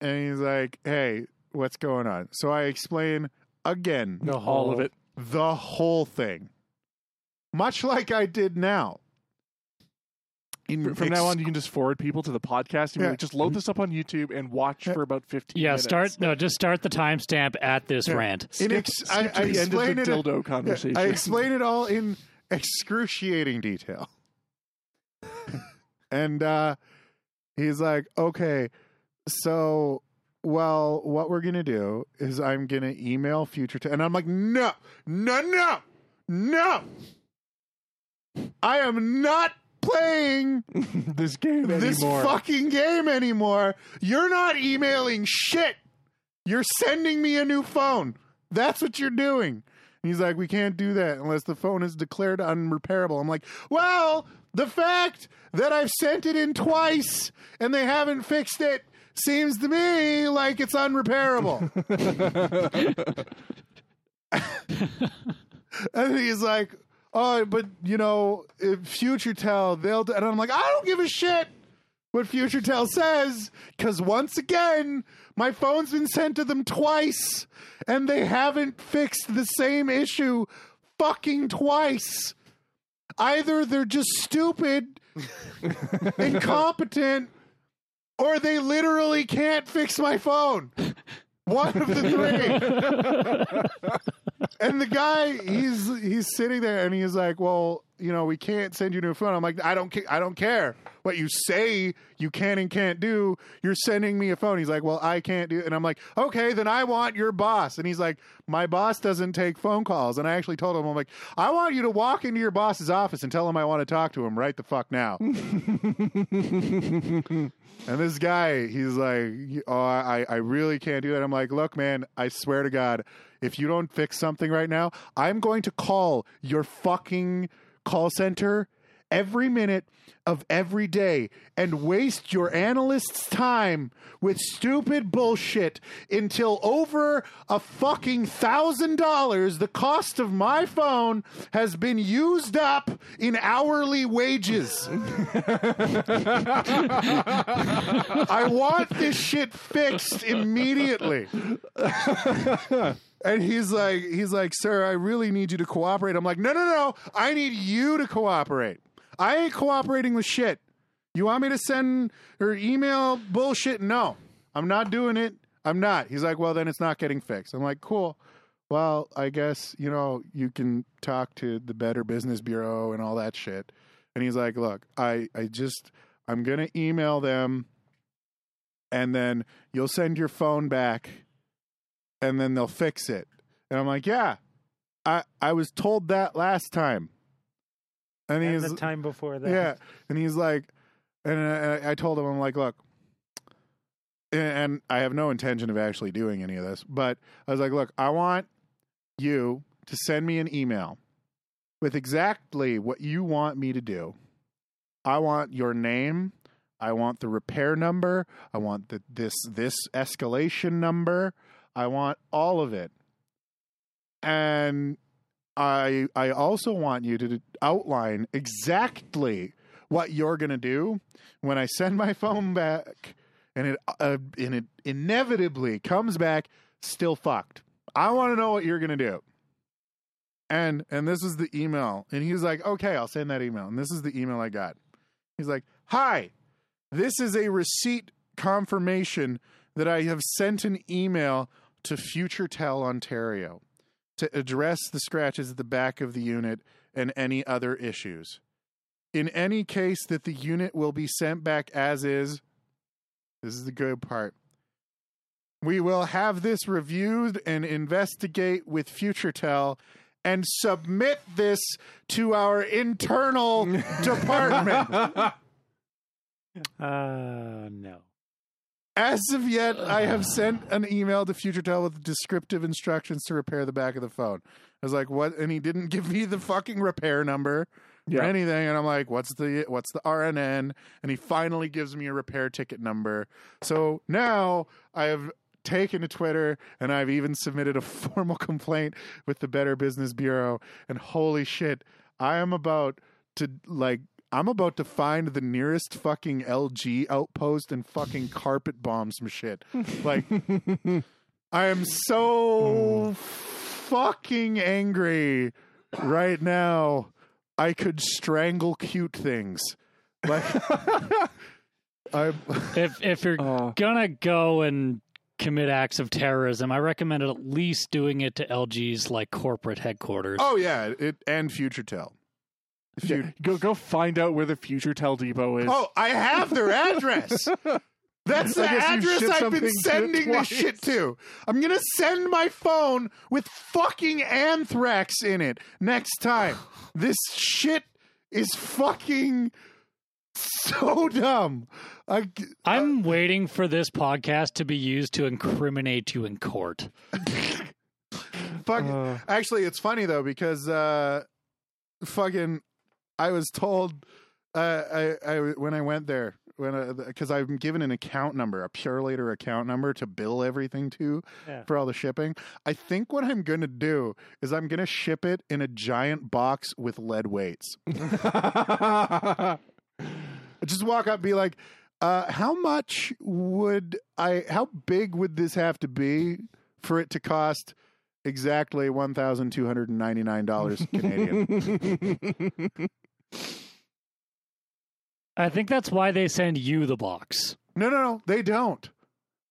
[0.00, 3.28] and he's like, "Hey, what's going on?" So I explain
[3.64, 4.92] again The All of it.
[5.16, 6.48] the whole thing,
[7.52, 9.00] much like I did now.
[10.68, 12.92] In From now on, you can just forward people to the podcast.
[12.92, 13.10] And be Yeah.
[13.10, 14.92] like, just load this up on YouTube and watch Yeah.
[14.92, 15.84] for about 15 Yeah, minutes.
[15.84, 18.14] start no, just start the timestamp at this Yeah.
[18.14, 18.42] rant.
[18.44, 20.24] in Skip, ex- skip I, to I the end explain of the it.
[20.26, 20.96] dildo conversation.
[20.98, 22.18] I explain it all in
[22.50, 24.10] excruciating detail.
[26.10, 26.76] and uh,
[27.56, 28.68] he's like, okay,
[29.26, 30.02] so,
[30.42, 33.78] well, what we're going to do is I'm going to email Future.
[33.78, 34.72] Te- and I'm like, no,
[35.06, 35.78] no, no,
[36.28, 36.82] no.
[38.62, 40.64] I am not playing
[41.16, 42.22] this game anymore this anymore.
[42.22, 43.74] fucking game anymore.
[44.00, 45.76] You're not emailing shit.
[46.44, 48.16] You're sending me a new phone.
[48.50, 49.62] That's what you're doing.
[50.02, 53.20] And he's like, we can't do that unless the phone is declared unrepairable.
[53.20, 58.60] I'm like, well, the fact that I've sent it in twice and they haven't fixed
[58.60, 61.70] it seems to me like it's unrepairable.
[65.94, 66.74] and he's like,
[67.18, 70.04] oh, but you know, if FutureTel, they'll.
[70.04, 71.48] Do, and I'm like, I don't give a shit
[72.10, 75.04] what FutureTel says, because once again,
[75.36, 77.46] my phone's been sent to them twice,
[77.86, 80.46] and they haven't fixed the same issue
[80.98, 82.34] fucking twice.
[83.18, 85.00] Either they're just stupid,
[86.18, 87.28] incompetent,
[88.18, 90.72] or they literally can't fix my phone.
[91.48, 92.10] One of the three.
[94.60, 98.74] and the guy, he's he's sitting there and he's like, "Well, you know, we can't
[98.74, 101.28] send you to a phone." I'm like, "I don't, ca- I don't care what you
[101.28, 103.36] say you can and can't do.
[103.62, 106.52] You're sending me a phone." He's like, "Well, I can't do," and I'm like, "Okay,
[106.52, 110.28] then I want your boss." And he's like, "My boss doesn't take phone calls." And
[110.28, 113.22] I actually told him, "I'm like, I want you to walk into your boss's office
[113.22, 115.18] and tell him I want to talk to him right the fuck now."
[117.86, 121.76] And this guy, he's like, "Oh, I, I really can't do that." I'm like, "Look,
[121.76, 123.04] man, I swear to God,
[123.40, 127.48] if you don't fix something right now, I'm going to call your fucking
[127.84, 128.68] call center
[129.10, 129.84] every minute
[130.26, 133.90] of every day and waste your analyst's time
[134.20, 141.76] with stupid bullshit until over a fucking thousand dollars the cost of my phone has
[141.76, 144.86] been used up in hourly wages.
[148.30, 151.26] I want this shit fixed immediately.
[153.24, 156.14] And he's like, he's like, sir, I really need you to cooperate.
[156.14, 158.78] I'm like, no, no, no, I need you to cooperate.
[159.18, 160.60] I ain't cooperating with shit.
[161.14, 163.80] You want me to send or email bullshit?
[163.80, 164.16] No,
[164.54, 165.34] I'm not doing it.
[165.64, 166.08] I'm not.
[166.08, 167.54] He's like, well, then it's not getting fixed.
[167.54, 168.16] I'm like, cool.
[168.70, 173.16] Well, I guess, you know, you can talk to the Better Business Bureau and all
[173.16, 173.72] that shit.
[174.14, 175.90] And he's like, look, I, I just,
[176.26, 177.66] I'm going to email them
[178.92, 181.10] and then you'll send your phone back
[182.20, 183.26] and then they'll fix it.
[183.70, 184.36] And I'm like, yeah,
[185.04, 187.10] I, I was told that last time.
[188.28, 189.50] And And he's, the time before that.
[189.50, 189.74] yeah.
[190.08, 190.64] And he's like,
[191.24, 192.76] and I, I told him, I'm like, look,
[194.32, 197.60] and- and I have no intention of actually doing any of this, but I was
[197.60, 198.46] like, look, I want
[199.18, 200.98] you to send me an email
[201.80, 204.14] with exactly what you want me to do.
[205.04, 206.32] I want your name.
[206.80, 208.26] I want the repair number.
[208.52, 211.32] I want the, this this escalation number.
[211.74, 212.92] I want all of it.
[214.22, 214.98] And
[215.58, 219.54] I I also want you to outline exactly
[219.88, 221.00] what you're going to do
[221.40, 223.16] when I send my phone back
[223.56, 226.48] and it uh, and it inevitably comes back
[226.80, 227.62] still fucked.
[227.94, 229.22] I want to know what you're going to do.
[230.48, 232.06] And and this is the email.
[232.12, 234.76] And he's like, "Okay, I'll send that email." And this is the email I got.
[235.36, 236.30] He's like, "Hi.
[236.90, 239.40] This is a receipt confirmation
[239.74, 241.50] that I have sent an email
[241.82, 243.60] to FutureTel Ontario
[244.18, 246.60] to address the scratches at the back of the unit
[246.94, 248.40] and any other issues.
[249.14, 252.40] In any case that the unit will be sent back as is,
[253.42, 254.34] this is the good part.
[255.62, 259.78] We will have this reviewed and investigate with FutureTel
[260.24, 261.60] and submit this
[262.08, 263.64] to our internal
[264.02, 265.34] department.
[266.80, 267.98] Uh, no.
[268.98, 273.64] As of yet, I have sent an email to FutureTel with descriptive instructions to repair
[273.64, 274.42] the back of the phone.
[274.44, 277.68] I was like, "What?" And he didn't give me the fucking repair number
[278.12, 278.68] or anything.
[278.68, 282.50] And I'm like, "What's the what's the RNN?" And he finally gives me a repair
[282.50, 283.28] ticket number.
[283.62, 285.30] So now I have
[285.62, 288.94] taken to Twitter and I've even submitted a formal complaint
[289.26, 290.60] with the Better Business Bureau.
[290.88, 291.84] And holy shit,
[292.18, 293.00] I am about
[293.36, 299.10] to like I'm about to find the nearest fucking LG outpost and fucking carpet bomb
[299.12, 299.64] some shit.
[300.04, 300.24] Like
[301.50, 305.52] I am so fucking angry
[306.02, 307.08] right now.
[307.56, 309.60] I could strangle cute things.
[310.26, 310.44] Like
[312.12, 312.32] I
[312.76, 315.00] If if you're Uh, gonna go and
[315.38, 320.38] commit acts of terrorism, I recommend at least doing it to LG's like corporate headquarters.
[320.40, 322.12] Oh yeah, it and FutureTel.
[322.98, 325.66] If you yeah, go go find out where the FutureTel Depot is.
[325.68, 327.48] Oh, I have their address.
[328.26, 331.16] That's the I address I've been something to it sending this shit to.
[331.46, 336.56] I'm gonna send my phone with fucking anthrax in it next time.
[336.94, 337.84] This shit
[338.32, 339.52] is fucking
[340.34, 341.68] so dumb.
[342.08, 342.28] I,
[342.64, 346.88] I'm waiting for this podcast to be used to incriminate you in court.
[348.68, 348.84] fuck.
[348.84, 351.24] Uh, Actually, it's funny though because uh,
[352.04, 352.62] fucking,
[353.18, 353.94] I was told
[354.54, 358.68] uh, I, I when I went there when because I'm given an account number, a
[358.70, 361.62] Purolator account number to bill everything to Yeah.
[361.64, 362.34] for all the shipping.
[362.66, 366.70] I think what I'm gonna do is I'm gonna ship it in a giant box
[366.76, 367.76] with lead weights.
[370.66, 371.56] Just walk up, and be like,
[372.00, 374.44] uh, "How much would I?
[374.48, 376.38] How big would this have to be
[376.82, 377.74] for it to cost?"
[378.24, 381.48] Exactly one thousand two hundred and ninety nine dollars Canadian.
[385.38, 387.56] I think that's why they send you the box.
[387.76, 388.90] No, no, no, they don't.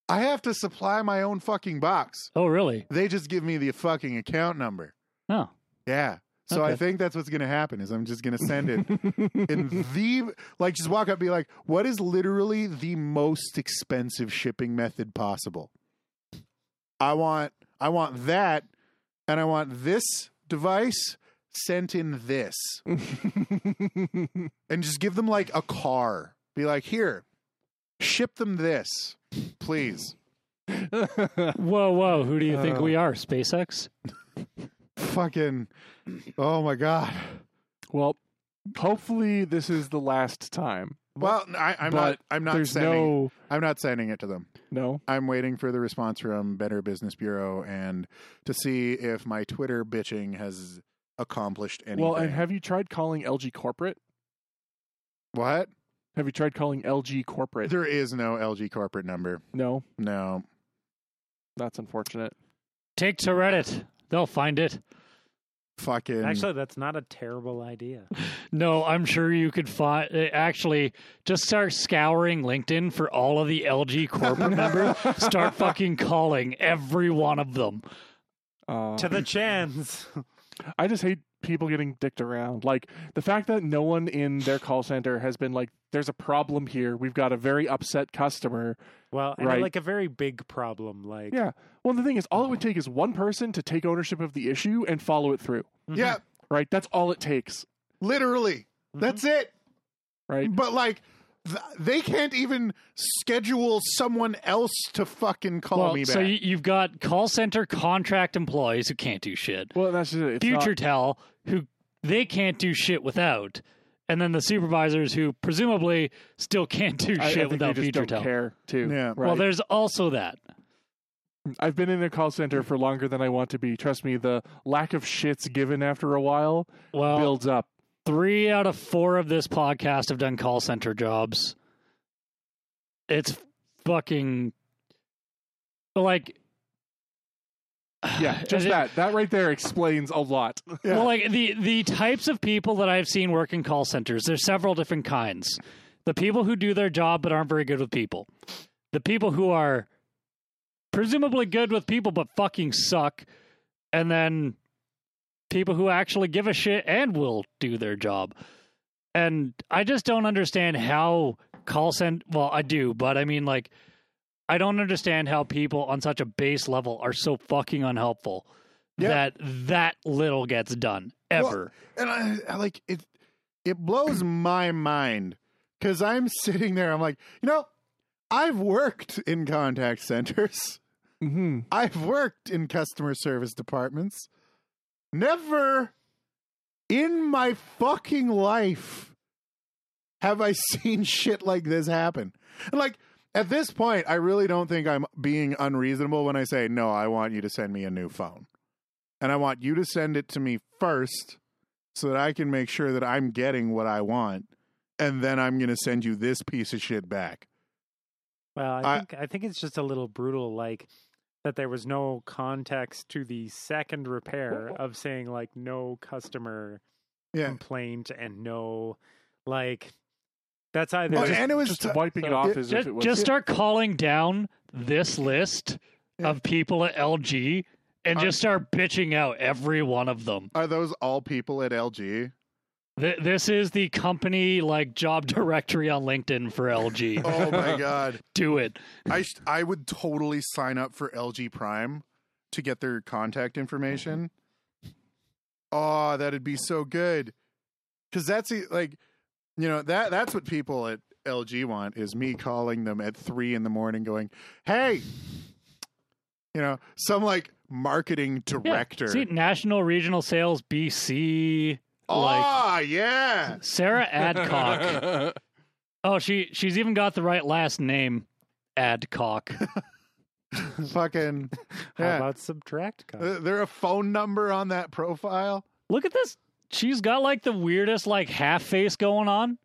[0.10, 2.30] I have to supply my own fucking box.
[2.36, 2.86] Oh, really?
[2.89, 4.93] They just give me the fucking account number.
[5.30, 5.50] Oh,
[5.86, 6.17] Yeah.
[6.50, 8.88] So I think that's what's going to happen is I'm just going to send it
[9.50, 14.32] in the like just walk up and be like, "What is literally the most expensive
[14.32, 15.71] shipping method possible?"
[17.02, 18.63] I want I want that
[19.28, 21.17] and I want this device
[21.65, 22.56] sent in this.
[22.86, 26.36] and just give them like a car.
[26.55, 27.24] Be like, "Here.
[27.99, 29.16] Ship them this,
[29.60, 30.16] please."
[30.68, 32.24] whoa, whoa!
[32.24, 32.82] Who do you think Uh.
[32.82, 33.14] we are?
[33.14, 33.89] SpaceX?
[34.97, 35.68] Fucking
[36.38, 37.14] Oh my god.
[37.91, 38.16] well,
[38.78, 40.97] Hopefully, this is the last time.
[41.18, 42.20] Well, I, I'm But not.
[42.30, 42.91] I'm not sending.
[42.91, 44.47] no I'm not sending it to them.
[44.72, 44.99] no.
[45.08, 48.08] I'm waiting for the response from Better Business Bureau and
[48.45, 50.82] to see if my Twitter bitching has
[51.18, 52.03] accomplished anything.
[52.03, 53.97] Well, and have you tried calling LG corporate?
[55.34, 55.70] what?
[56.15, 57.70] Have you tried calling LG corporate?
[57.70, 59.39] There is no LG corporate number.
[59.53, 60.43] No, No.
[61.57, 62.34] that's unfortunate.
[62.95, 63.86] Take to Reddit.
[64.09, 64.80] They'll find it.
[65.78, 66.24] Fucking.
[66.24, 68.07] Actually, that's not a terrible idea.
[68.49, 70.09] No, I'm sure you could find.
[70.32, 70.93] Actually,
[71.26, 74.95] just start scouring LinkedIn for all of the LG corporate members.
[75.18, 77.84] Start fucking calling every one of them.
[78.70, 80.07] Uh, to the chans.
[80.78, 82.64] I just hate people getting dicked around.
[82.66, 86.14] Like the fact that no one in their call center has been like, "There's a
[86.14, 86.95] problem here.
[86.97, 88.76] We've got a very upset customer."
[89.12, 89.62] Well, and Right.
[89.62, 91.03] like a very big problem.
[91.05, 91.51] Like, Yeah.
[91.84, 94.34] Well, the thing is, all it would take is one person to take ownership of
[94.34, 95.64] the issue and follow it through.
[95.89, 95.97] Mhm.
[95.97, 96.18] yeah,
[96.51, 96.68] Right.
[96.70, 97.66] That's all it takes.
[98.01, 98.66] literally.
[98.95, 98.99] Mhm.
[98.99, 99.53] That's it.
[100.30, 100.53] Right.
[100.53, 101.01] But like,
[101.48, 106.14] th- they can't even schedule someone else to fucking call well, me back.
[106.14, 109.72] so you, you've got call center contract employees who can't do shit.
[109.76, 110.43] Well, that's just it.
[110.43, 111.16] It's not- FutureTel
[111.48, 111.68] who
[112.04, 113.62] they can't do shit without,
[114.10, 117.82] and then the supervisors who presumably still can't do I, I shit think without they
[117.82, 118.24] just Future don't Tel.
[118.24, 118.89] care too.
[118.91, 119.08] Yeah.
[119.08, 119.18] Right.
[119.18, 120.38] Well, there's also that.
[121.60, 123.78] I've been in a call center for longer than I want to be.
[123.78, 127.68] Trust me, the lack of shits given after a while Well, builds up.
[128.08, 131.55] Three out of four of this podcast have done call center jobs.
[133.10, 133.38] It's
[133.86, 134.53] fucking
[135.95, 136.38] like
[138.20, 138.95] Yeah, just it- that.
[138.95, 140.62] That right there explains a lot.
[140.68, 140.78] Yeah.
[140.95, 144.45] Well, like the the types of people that I've seen work in call centers, there's
[144.45, 145.60] several different kinds.
[146.05, 148.28] The people who do their job but aren't very good with people.
[148.93, 149.88] The people who are
[150.93, 153.26] presumably good with people but fucking suck.
[153.91, 154.55] And then
[155.50, 158.34] people who actually give a shit and will do their job.
[159.16, 163.70] And I just don't understand how call center well, I do, but I mean like
[164.50, 168.45] I don't understand how people on such a base level are so fucking unhelpful
[168.98, 169.10] Yeah.
[169.10, 169.34] that
[169.68, 171.72] that little gets done ever.
[171.98, 173.02] and I, I like it.
[173.66, 175.36] It blows my mind
[175.80, 176.93] because I'm sitting there.
[176.93, 177.66] I'm like, you know,
[178.32, 180.80] I've worked in contact centers.
[181.22, 184.30] hmm I've worked in customer service departments.
[185.14, 185.91] Never
[186.89, 189.14] in my fucking life
[190.22, 192.34] have I seen shit like this happen.
[192.72, 192.97] And like
[193.36, 197.08] at this point, I really don't think I'm being unreasonable when I say, no, I
[197.08, 198.47] want you to send me a new phone.
[199.22, 201.38] And I want you to send it to me first
[201.95, 204.45] so that I can make sure that I'm getting what I want.
[204.99, 207.47] And then I'm going to send you this piece of shit back.
[208.55, 210.88] Well, I, I- think I think it's just a little brutal, like
[211.43, 216.81] that there was no context to the second repair of saying like no customer
[217.33, 217.47] Yeah.
[217.47, 218.97] complaint and no
[219.45, 219.93] like
[220.73, 222.81] that's either Oh, just, and it was Just t- wiping it off it- as just,
[222.81, 223.03] if it was.
[223.03, 225.77] just start calling down this list
[226.19, 226.29] Yeah.
[226.29, 227.63] of people at LG
[228.03, 230.51] and Uh, just start bitching out every one of them.
[230.55, 232.31] are those all people at LG?
[233.00, 237.22] Th- this is the company like job directory on LinkedIn for LG.
[237.26, 238.20] Oh my god.
[238.34, 238.78] Do it.
[239.10, 242.04] I sh- I would totally sign up for LG Prime
[242.54, 244.32] to get their contact information.
[245.72, 247.34] Oh, that'd be so good.
[248.12, 248.98] Cuz that's like
[249.58, 253.54] you know, that that's what people at LG want is me calling them at 3
[253.54, 254.30] in the morning going,
[254.66, 255.02] "Hey,
[256.54, 258.60] you know, some like marketing Yeah.
[258.62, 259.08] director.
[259.08, 261.80] See, National Regional Sales BC.
[262.10, 263.58] Oh, yeah.
[263.62, 265.34] Sarah Adcock.
[266.03, 268.26] oh, she she's even got the right last name.
[268.76, 269.51] Adcock.
[270.91, 271.49] Fucking
[271.95, 272.16] how yeah.
[272.18, 273.24] about subtract cost?
[273.24, 275.66] Uh, there a phone number on that profile?
[275.89, 276.38] Look at this.
[276.70, 279.58] She's got like the weirdest like half face going on.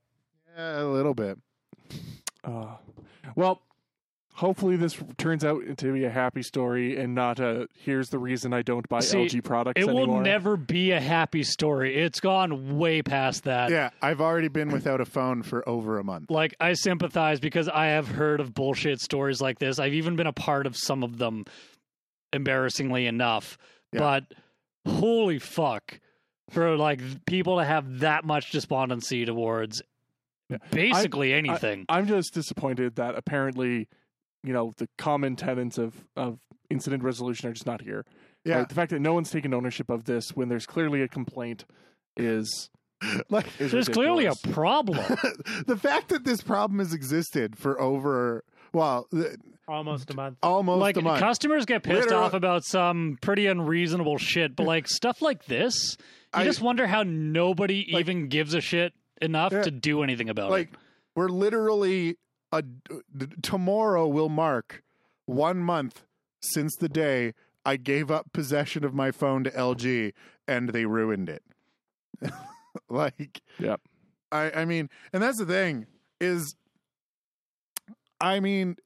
[0.57, 1.38] Yeah, a little bit.
[2.43, 2.76] Uh,
[3.36, 3.62] well,
[4.35, 8.53] hopefully this turns out to be a happy story and not a here's the reason
[8.53, 10.07] I don't buy See, LG products It anymore.
[10.16, 11.97] will never be a happy story.
[11.97, 13.70] It's gone way past that.
[13.70, 16.30] Yeah, I've already been without a phone for over a month.
[16.30, 19.78] Like I sympathize because I have heard of bullshit stories like this.
[19.78, 21.45] I've even been a part of some of them
[22.33, 23.59] embarrassingly enough.
[23.93, 24.01] Yeah.
[24.01, 24.24] But
[24.87, 26.01] holy fuck
[26.51, 29.83] for like people to have that much despondency towards
[30.49, 30.57] Yeah.
[30.70, 31.85] basically anything.
[31.89, 33.89] I'm just disappointed that apparently,
[34.45, 36.38] you know, the common tenets of, of
[36.70, 38.05] incident resolution are just not here.
[38.45, 38.68] Yeah, Right?
[38.68, 41.64] The fact that no one's taken ownership of this when there's clearly a complaint
[42.16, 42.70] is
[43.30, 44.99] like is There's clearly a problem.
[45.66, 49.36] the fact that this problem has existed for over well, th-
[49.68, 50.38] Almost a month.
[50.43, 51.20] almost like a month.
[51.20, 55.97] customers get pissed Literal- off about some pretty unreasonable shit, but like stuff like this,
[56.34, 59.62] you I- just wonder how nobody Like- even gives a shit enough Yeah.
[59.62, 60.78] to do anything about like it.
[61.14, 62.16] we're literally
[62.53, 62.62] a
[63.42, 64.82] tomorrow will mark
[65.26, 66.05] one month
[66.40, 67.34] since the day
[67.64, 70.12] I gave up possession of my phone to LG
[70.46, 71.42] and they ruined it.
[72.88, 73.80] like, Yep.
[74.30, 75.86] I I mean, and that's the thing
[76.20, 76.55] is,
[78.20, 78.76] I mean,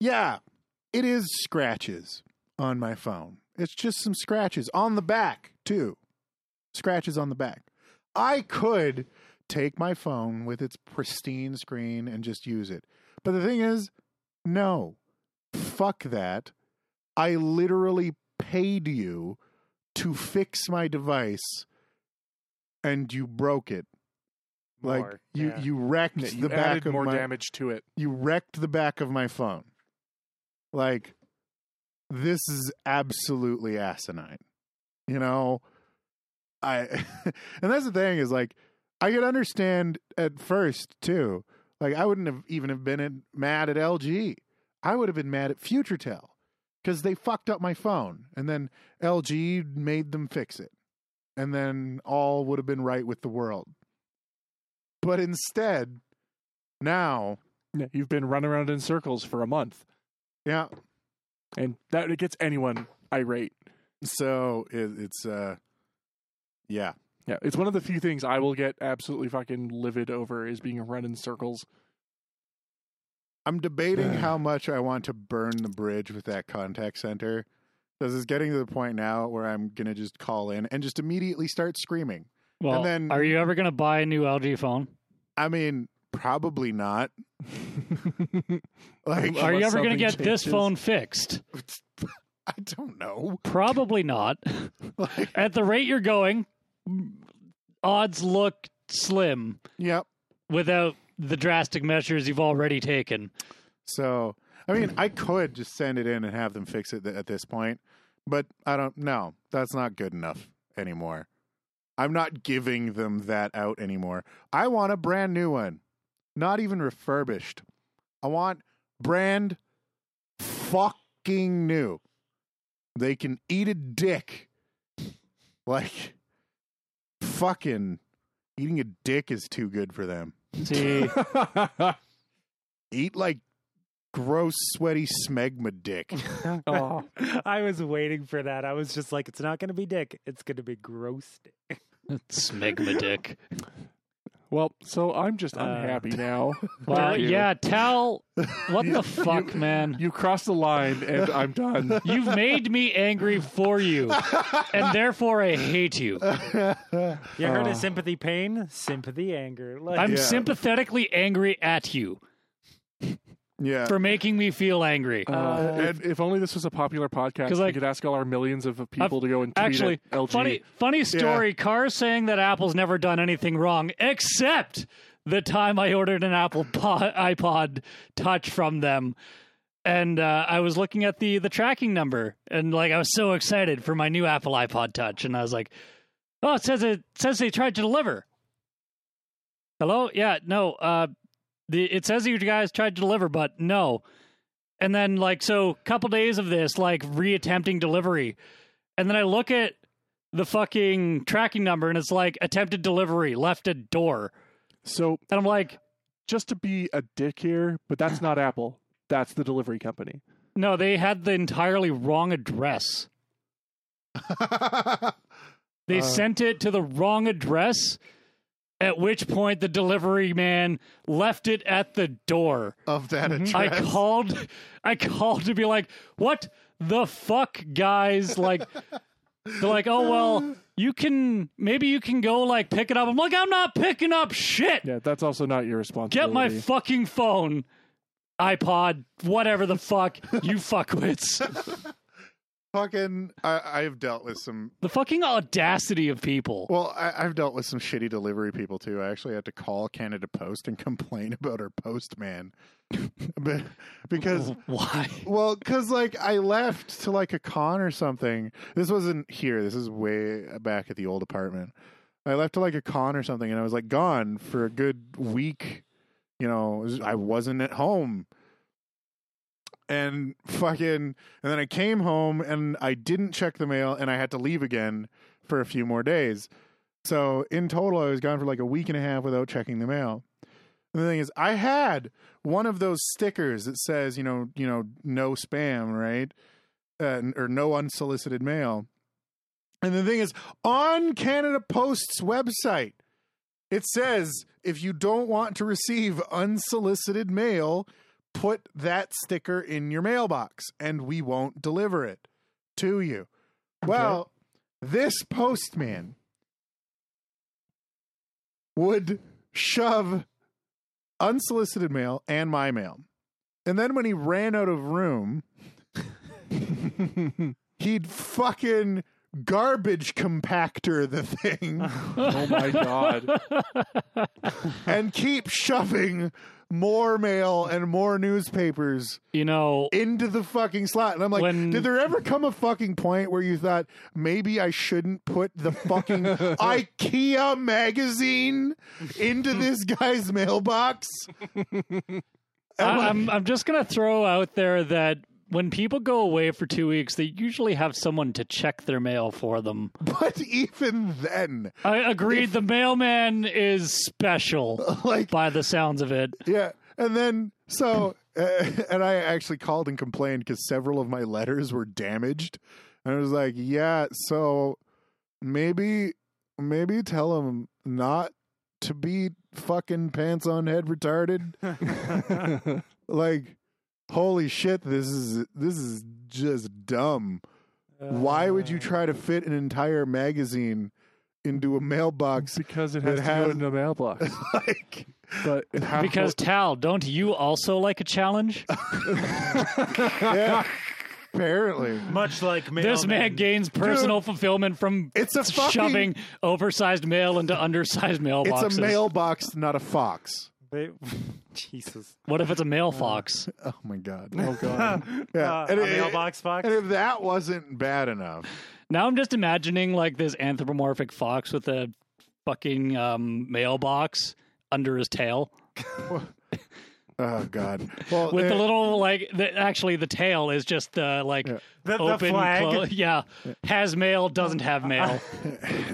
[0.00, 0.38] yeah,
[0.92, 2.22] it is scratches
[2.58, 3.38] on my phone.
[3.58, 5.96] It's just some scratches on the back too,
[6.74, 7.62] scratches on the back.
[8.14, 9.06] I could
[9.48, 12.84] take my phone with its pristine screen and just use it.
[13.26, 13.90] But the thing is,
[14.44, 14.94] no.
[15.52, 16.52] Fuck that.
[17.16, 19.36] I literally paid you
[19.96, 21.64] to fix my device
[22.84, 23.86] and you broke it.
[24.80, 25.60] Like you yeah.
[25.60, 27.82] you wrecked Yeah, you the back added of more my damage to it.
[27.96, 29.64] you wrecked the back of my phone.
[30.72, 31.14] Like
[32.08, 34.38] this is absolutely asinine.
[35.08, 35.62] You know,
[36.62, 36.78] I
[37.24, 38.54] and that's the thing is like
[39.00, 41.44] I could understand at first too.
[41.80, 44.36] Like I wouldn't have even have been mad at LG.
[44.82, 46.26] I would have been mad at FutureTel
[46.82, 48.70] because they fucked up my phone, and then
[49.02, 50.72] LG made them fix it,
[51.36, 53.68] and then all would have been right with the world.
[55.02, 56.00] But instead,
[56.80, 57.38] now,
[57.92, 59.84] You've been running around in circles for a month,
[60.44, 60.66] yeah.
[61.56, 63.52] and that it gets anyone irate.
[64.02, 65.56] So it, it's uh,
[66.68, 66.92] yeah.
[67.26, 70.60] Yeah, it's one of the few things I will get absolutely fucking livid over is
[70.60, 71.66] being run in circles.
[73.44, 77.46] I'm debating how much I want to burn the bridge with that contact center.
[77.98, 80.98] Because it's getting to the point now where I'm gonna just call in and just
[80.98, 82.26] immediately start screaming.
[82.60, 84.88] Well, then- are you ever going to buy a new LG phone?
[85.36, 87.10] I mean, probably not.
[89.04, 91.42] Like, Are you ever going to something get this phone fixed?
[92.46, 93.38] I don't know.
[93.42, 94.38] Probably not.
[94.98, 96.46] Like, At the rate you're going,
[97.82, 100.06] odds look slim yep.
[100.50, 103.30] without the drastic measures you've already taken.
[103.86, 104.34] So,
[104.68, 107.44] I mean, I could just send it in and have them fix it at this
[107.44, 107.80] point,
[108.26, 109.34] but I don't know.
[109.50, 111.28] That's not good enough anymore.
[111.98, 114.24] I'm not giving them that out anymore.
[114.52, 115.80] I want a brand new one,
[116.34, 117.62] not even refurbished.
[118.22, 118.60] I want
[119.00, 119.56] brand
[120.40, 122.00] fucking new.
[122.98, 124.48] They can eat a dick.
[125.66, 126.15] Like,
[127.36, 127.98] fucking
[128.58, 130.32] eating a dick is too good for them.
[130.64, 131.08] See,
[132.92, 133.38] Eat like
[134.14, 136.14] gross, sweaty smegma dick.
[136.66, 137.04] oh,
[137.44, 138.64] I was waiting for that.
[138.64, 140.20] I was just like, it's not going to be dick.
[140.26, 141.80] It's going to be gross dick.
[142.30, 143.38] smegma dick.
[144.50, 146.52] Well, so I'm just Uh, unhappy now.
[146.86, 147.28] Well, you.
[147.28, 148.22] yeah, tell
[148.70, 149.96] what the fuck, you- man.
[149.98, 152.00] You crossed the line, and I'm done.
[152.04, 154.10] You've made me angry for you,
[154.72, 156.18] and therefore I hate you.
[156.22, 157.70] You heard Uh.
[157.70, 159.78] of sympathy, pain, sympathy, anger.
[159.80, 160.16] Like, I'm Yeah.
[160.22, 162.20] sympathetically angry at you
[163.60, 163.86] yeah.
[163.86, 165.26] for making me feel angry.
[165.26, 168.24] Uh, if, if only this was a popular podcast, 'Cause, we could ask all our
[168.24, 170.30] millions of people to go and tweet Actually, at LG.
[170.30, 171.54] funny, funny story.
[171.54, 174.86] Carr's saying that Apple's never done anything wrong, except
[175.24, 177.82] the time I ordered an Apple po- iPod
[178.14, 179.14] Touch from them,
[179.84, 183.32] and uh, I was looking at the the tracking number, and like I was so
[183.32, 185.70] excited for my new Apple iPod Touch, and I was like,
[186.42, 188.24] "Oh, it says it says they tried to deliver."
[189.78, 191.06] Hello, yeah, no, uh,
[191.68, 194.02] the it says you guys tried to deliver, but no.
[194.80, 198.36] And then like so, couple days of this like reattempting delivery,
[198.98, 199.74] and then I look at
[200.32, 204.32] the fucking tracking number and it's like attempted delivery left a door.
[204.84, 205.78] So, And I'm like,
[206.26, 208.78] just to be a dick here, but that's not Apple.
[209.08, 210.20] That's the delivery company.
[210.54, 213.08] no, they had the entirely wrong address.
[215.88, 216.02] They Uh.
[216.02, 217.96] sent it to the wrong address,
[218.80, 222.74] at which point the delivery man left it at the door.
[222.86, 223.44] of that mm-hmm.
[223.44, 223.54] address.
[223.54, 224.48] I called
[224.84, 226.48] I called to be like, "What
[226.78, 228.62] the fuck, guys?" Like
[229.44, 233.16] they're like, "Oh well, you can maybe you can go like pick it up." I'm
[233.16, 234.84] like, "I'm not picking up shit.
[234.84, 236.28] Yeah, that's also not your responsibility.
[236.28, 237.64] Get my fucking phone,
[238.40, 241.94] iPod, whatever the fuck, you fuckwits."
[242.72, 243.32] fucking.
[243.42, 244.72] I, I've dealt with some.
[244.80, 246.66] The fucking audacity of people.
[246.70, 249.00] Well, I, I've dealt with some shitty delivery people too.
[249.00, 252.52] I actually had to call Canada Post and complain about our postman,
[253.40, 253.62] but
[254.08, 255.08] because Why?
[255.24, 258.52] Well, because like I left to like a con or something.
[258.74, 259.62] This wasn't here.
[259.62, 261.72] This is way back at the old apartment.
[262.24, 264.70] I left to like a con or something, and I was like gone for a
[264.70, 265.84] good week.
[266.38, 268.26] You know, I wasn't at home,
[269.88, 274.16] and fucking and then I came home and I didn't check the mail and I
[274.16, 275.08] had to leave again
[275.44, 276.48] for a few more days.
[277.04, 279.78] So in total I was gone for like a week and a half without checking
[279.78, 280.22] the mail.
[280.92, 282.10] And the thing is I had
[282.42, 286.32] one of those stickers that says, you know, you know, no spam, right?
[286.98, 288.86] Uh, or no unsolicited mail.
[289.82, 290.32] And the thing is
[290.64, 292.94] on Canada Post's website
[293.70, 297.86] it says if you don't want to receive unsolicited mail,
[298.40, 302.28] put that sticker in your mailbox and we won't deliver it
[302.76, 303.26] to you.
[303.84, 304.30] Well,
[304.80, 306.16] this postman
[308.76, 309.20] would
[309.52, 310.26] shove
[311.18, 313.00] unsolicited mail and my mail.
[313.64, 315.42] And then when he ran out of room,
[317.78, 319.02] he'd fucking
[319.44, 321.80] garbage compactor the thing
[322.16, 323.28] oh my god.
[324.86, 326.32] and keep shoving
[326.68, 331.14] more mail and more newspapers You know, into the fucking slot.
[331.14, 334.60] And I'm like, When- did there ever come a fucking point where you thought maybe
[334.60, 338.74] I shouldn't put the fucking IKEA magazine
[339.16, 341.08] into this guy's mailbox?
[342.78, 345.18] I, I'm I'm just gonna throw out there that
[345.48, 349.30] when people go away for two weeks, they usually have someone to check their mail
[349.30, 349.90] for them.
[350.00, 352.52] But even then, I agreed.
[352.52, 356.34] the mailman is special, like, by the sounds of it.
[356.46, 356.72] yeah.
[356.98, 361.72] And then, so, uh, and I actually called and complained because several of my letters
[361.72, 362.58] were damaged.
[363.04, 364.78] And I was like, yeah, so
[365.42, 366.12] maybe,
[366.58, 368.32] maybe tell him not
[368.80, 371.52] to be fucking pants on head retarded.
[373.08, 373.56] like,
[374.10, 377.40] holy shit, this is, this is just dumb.
[377.98, 380.90] Why would you uh, try to fit an entire magazine
[381.44, 382.56] into a mailbox?
[382.58, 384.30] because it That has to has- go in the mailbox.
[384.54, 385.06] like,
[385.44, 388.66] But it has Because Tal, don't you also like a challenge?
[389.08, 390.64] yeah,
[391.32, 391.98] apparently.
[392.10, 397.60] Much like this man gains personal fulfillment from It's a fucking- shoving oversized mail into
[397.60, 398.66] undersized mailboxes.
[398.66, 400.50] It's a mailbox, not a fox.
[400.70, 400.90] They,
[401.54, 402.16] Jesus.
[402.26, 403.48] What if it's a mail fox?
[403.64, 404.32] Oh my god.
[404.38, 405.02] oh god.
[405.34, 405.52] Yeah.
[405.62, 406.66] Uh, and, a it- mailbox box.
[406.66, 408.44] and if that wasn't bad enough,
[408.90, 411.88] Now I'm just imagining like this anthropomorphic fox with a
[412.44, 414.34] fucking um, mailbox
[414.72, 415.50] under his tail.
[417.18, 417.88] oh god.
[418.10, 421.58] Well, with uh, the little like the, actually the tail is just the like Yeah.
[421.84, 422.62] The- the open flag.
[422.62, 423.22] clo- yeah
[423.64, 425.20] has mail doesn't have mail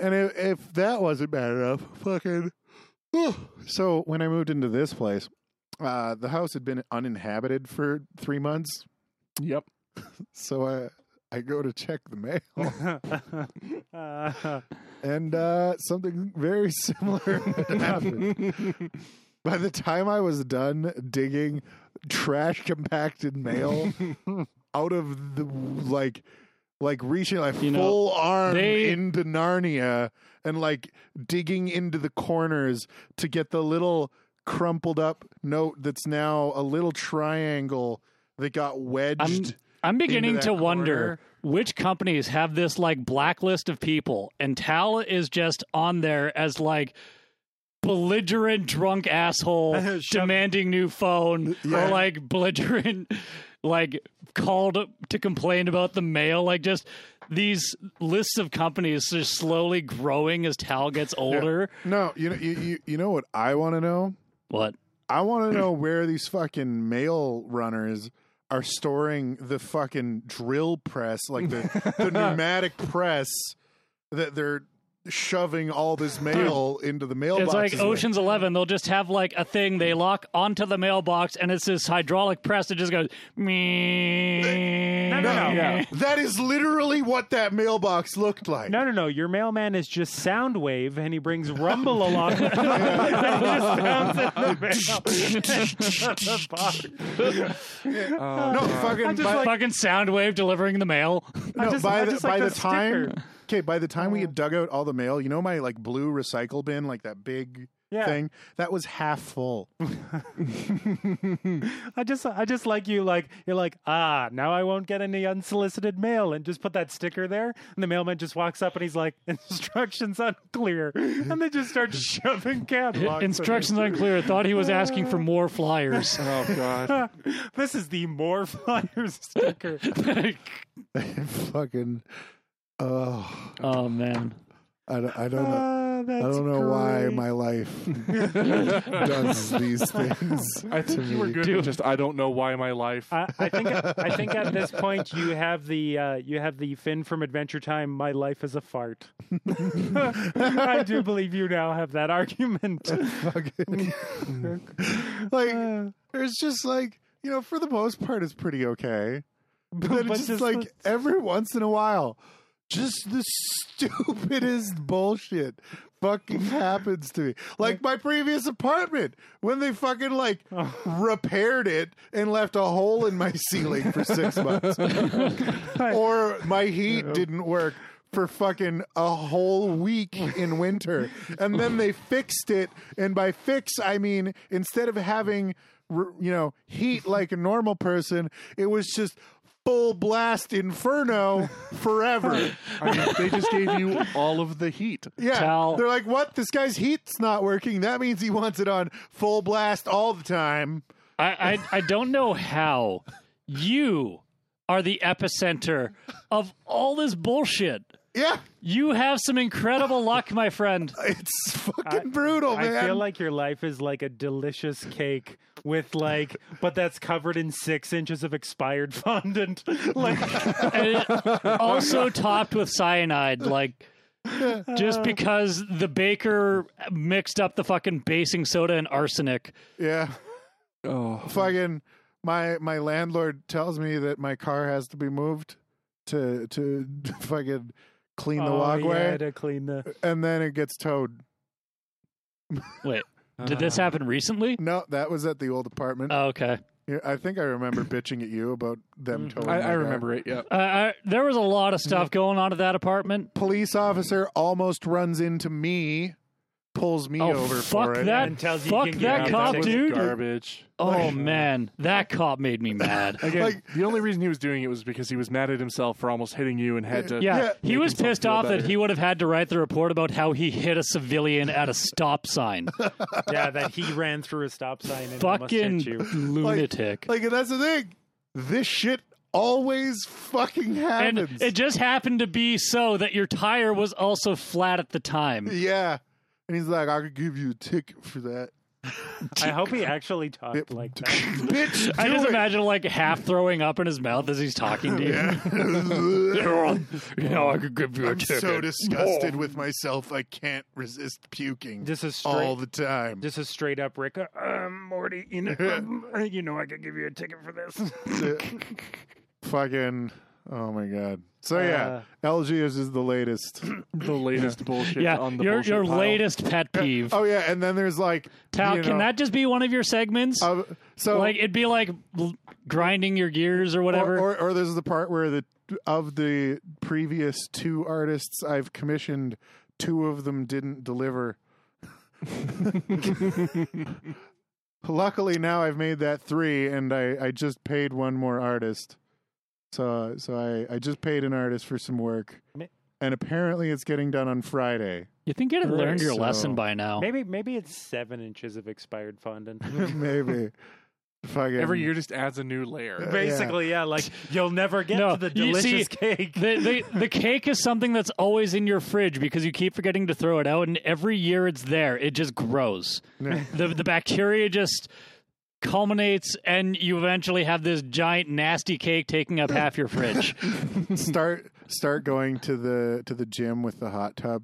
[0.00, 2.50] and if, if that wasn't bad enough, fucking.
[3.66, 5.28] So when I moved into this place,
[5.80, 8.70] uh, the house had been uninhabited for three months.
[9.40, 9.64] Yep.
[10.32, 10.88] So I
[11.30, 12.40] I go to check the mail,
[13.92, 14.60] Uh,
[15.02, 17.38] and uh, something very similar
[17.78, 18.90] happened.
[19.44, 21.62] By the time I was done digging
[22.08, 23.92] trash compacted mail
[24.74, 26.22] out of the like
[26.80, 30.10] like reaching like You know, full arm they- into Narnia
[30.44, 30.92] and like
[31.26, 32.86] digging into the corners
[33.16, 34.12] to get the little
[34.44, 38.02] crumpled up note that's now a little triangle
[38.38, 39.54] that got wedged.
[39.84, 44.98] i'm beginning that to wonder which companies have this like blacklist of people and tal
[44.98, 46.94] is just on there as like
[47.82, 51.86] belligerent drunk asshole demanding new phone Yeah.
[51.86, 53.12] or like belligerent
[53.62, 54.00] like
[54.34, 54.78] called
[55.10, 56.86] to complain about the mail like just
[57.28, 62.50] these lists of companies just slowly growing as tal gets older no, you know you,
[62.52, 64.14] you, you know what I want to know?
[64.48, 64.74] what
[65.08, 68.10] I want to know where these fucking mail runners
[68.50, 73.28] are storing the fucking drill press, like the, the pneumatic press
[74.10, 74.62] that they're
[75.08, 76.26] shoving all this hmm.
[76.26, 77.72] mail into the mailbox.
[77.72, 78.52] It's like Ocean's Eleven.
[78.52, 82.42] They'll just have like a thing they lock onto the mailbox, and it's this hydraulic
[82.42, 83.08] press that just goes.
[83.36, 85.10] Me.
[85.10, 85.50] No, no, no.
[85.50, 85.84] Yeah.
[85.92, 88.70] That is literally what that mailbox looked like.
[88.70, 89.06] no, no, no.
[89.08, 92.32] Your mailman is just Soundwave, and he brings Rumble along.
[92.34, 95.02] and he just pounds it in the mail.
[98.18, 98.82] Oh, No, God.
[98.82, 101.24] fucking I just by, like- Fucking Soundwave delivering the mail.
[101.54, 103.22] no, just- by I the just by like the the time sticker.
[103.52, 105.76] Okay, by the time we had dug out all the mail, you know my like
[105.78, 108.06] blue recycle bin, like that big Yeah.
[108.06, 109.68] thing, that was half full.
[111.94, 113.04] I just, I just like you.
[113.04, 116.90] Like you're like, ah, now I won't get any unsolicited mail, and just put that
[116.90, 117.52] sticker there.
[117.76, 121.92] And the mailman just walks up and he's like, instructions unclear, and they just start
[121.94, 123.22] shoving catalogs.
[123.24, 124.16] Instructions unclear.
[124.18, 126.16] I thought he was asking for more flyers.
[126.18, 127.10] Oh god.
[127.54, 129.78] this is the more flyers sticker.
[131.26, 132.02] fucking
[132.80, 134.34] oh oh man.
[134.88, 135.56] I, don't- I don't know.
[135.56, 137.70] Ah, Oh, that's I don't know why my life
[138.46, 140.64] does these things.
[140.72, 141.46] I think you were good.
[141.48, 143.12] with Just I don't know why my life.
[143.12, 146.74] I, I think I think at this point you have the uh, you have the
[146.74, 147.88] Finn from Adventure Time.
[147.90, 149.06] My life is a fart.
[149.48, 152.88] I do believe you now have that argument.
[152.88, 153.92] Fucking-
[155.30, 159.22] like, there's just like, you know, for the most part, it's pretty okay.
[159.72, 162.18] But But it's just just like the- every once in a while,
[162.72, 165.60] just the stupidest bullshit
[166.00, 167.34] fucking happens to me.
[167.58, 170.40] Like my previous apartment when they fucking like
[170.86, 174.78] repaired it and left a hole in my ceiling for six months.
[175.80, 177.74] or my heat didn't work
[178.12, 181.10] for fucking a whole week in winter.
[181.38, 182.70] And then they fixed it.
[182.98, 185.54] And by fix, I mean, instead of having,
[185.88, 189.18] r- you know, heat like a normal person, it was just
[189.64, 192.50] full blast inferno forever.
[192.80, 195.06] I mean, they just gave you all of the heat.
[195.18, 195.38] Yeah.
[195.38, 196.34] Tal- They're like, what?
[196.34, 197.82] This guy's heat's not working.
[197.82, 200.82] That means he wants it on full blast all the time.
[201.18, 203.04] I, I I don't know how
[203.46, 204.20] you
[204.68, 205.90] are the epicenter
[206.30, 207.82] of all this bullshit.
[208.14, 208.36] Yeah.
[208.60, 210.92] You have some incredible luck, my friend.
[211.04, 212.76] It's fucking brutal, man.
[212.76, 217.36] I feel like your life is like a delicious cake with like, but that's covered
[217.36, 219.64] in six inches of expired fondant.
[219.96, 220.18] Like,
[220.74, 223.86] And it- also topped with cyanide, like
[224.76, 229.52] just because the baker mixed up the fucking basing soda and arsenic.
[229.78, 230.08] yeah.
[230.84, 231.80] Oh, fucking
[232.24, 235.56] my my landlord tells me that my car has to be moved
[236.06, 236.86] to to
[237.20, 237.70] fucking
[238.22, 239.94] clean the oh, walkway yeah, to clean the.
[240.02, 241.20] and then it gets towed.
[242.84, 243.02] Wait,
[243.46, 244.56] did this happen recently?
[244.58, 246.12] No, that was at the old apartment.
[246.12, 246.58] Oh, okay.
[246.86, 249.34] Yeah, I think I remember bitching at you about them Mhm.
[249.34, 249.48] towing.
[249.48, 250.24] I, I remember it.
[250.26, 250.42] Yeah.
[250.50, 253.34] Uh, I, there was a lot of stuff going on at that apartment.
[253.34, 256.14] Police officer almost runs into me,
[256.74, 258.04] pulls me Oh, over fuck for it.
[258.06, 258.28] that!
[258.28, 259.94] And tells you fuck you can that get out cop, that dude!
[259.94, 260.64] Garbage.
[260.78, 263.16] Oh man, that cop made me mad.
[263.22, 265.60] Again, Like- the only reason he was doing it was because he was mad at
[265.60, 267.20] himself for almost hitting you and had to.
[267.22, 267.52] Yeah, Yeah.
[267.62, 270.10] he was pissed feel off that he would have had to write the report about
[270.10, 272.68] how he hit a civilian at a stop sign.
[273.30, 275.98] Yeah, that he ran through a stop sign and almost Fucking hit you.
[275.98, 277.06] lunatic.
[277.08, 277.94] Like that's the thing.
[278.34, 279.00] This shit
[279.32, 281.08] always fucking happens.
[281.08, 281.42] and happens.
[281.42, 285.48] it just happened to be so that your tire was also flat at the time.
[285.52, 285.98] yeah.
[286.48, 288.50] And he's like, I could give you a ticket for that.
[289.40, 291.06] I hope he actually talked like that.
[291.06, 292.30] Bitch, I just it.
[292.30, 295.12] imagine like half throwing up in his mouth as he's talking to you.
[295.12, 296.78] Yeah.
[297.16, 298.40] you know, I could give you a I'm ticket.
[298.40, 303.20] so disgusted with myself, I can't resist puking This is straight, all the time.
[303.20, 304.18] This is straight up Rick.
[304.18, 307.52] uh, Um, Morty, you know, um, you know, I could give you a ticket for
[307.52, 307.78] this.
[309.42, 310.10] Fucking,
[310.50, 311.22] oh my god.
[311.44, 313.62] So yeah, LG is, is the latest.
[313.94, 315.98] The latest bullshit Yeah, on the your bullshit your pile.
[315.98, 317.12] latest pet peeve.
[317.12, 319.82] oh yeah, and then there's like, Tal, you can that just be one of your
[319.82, 320.40] segments?
[320.42, 320.62] uh,
[320.96, 322.34] so like it'd be like l-
[322.68, 324.18] grinding your gears or or, whatever.
[324.18, 325.44] or or there's the part where the
[325.86, 329.36] of the previous two artists I've commissioned,
[329.78, 331.38] two of them didn't deliver.
[334.88, 338.96] Luckily now I've made that three, and I, I just paid one more artist.
[339.72, 340.34] So so
[340.70, 342.40] I, I just paid an artist for some work,
[343.00, 345.06] and apparently it's getting done on Friday.
[345.24, 347.00] you think you'd have learned your So- lesson by now?
[347.00, 349.62] maybe, maybe it's seven inches of expired fondant.
[349.94, 350.50] Maybe.
[351.24, 353.00] Fucking Every year just adds a new layer.
[353.00, 353.84] Uh, Basically, yeah.
[353.84, 356.34] Like you'll never get No, to the you delicious see, cake.
[356.34, 360.08] the, the the cake is something that's always in your fridge because you keep forgetting
[360.08, 361.96] to throw it out, and every year it's there.
[361.96, 363.02] It just grows.
[363.20, 364.88] the The bacteria just
[365.62, 370.36] culminates, and you eventually have this giant nasty cake taking up half your fridge.
[370.94, 374.42] start start going to the to the gym with the hot tub.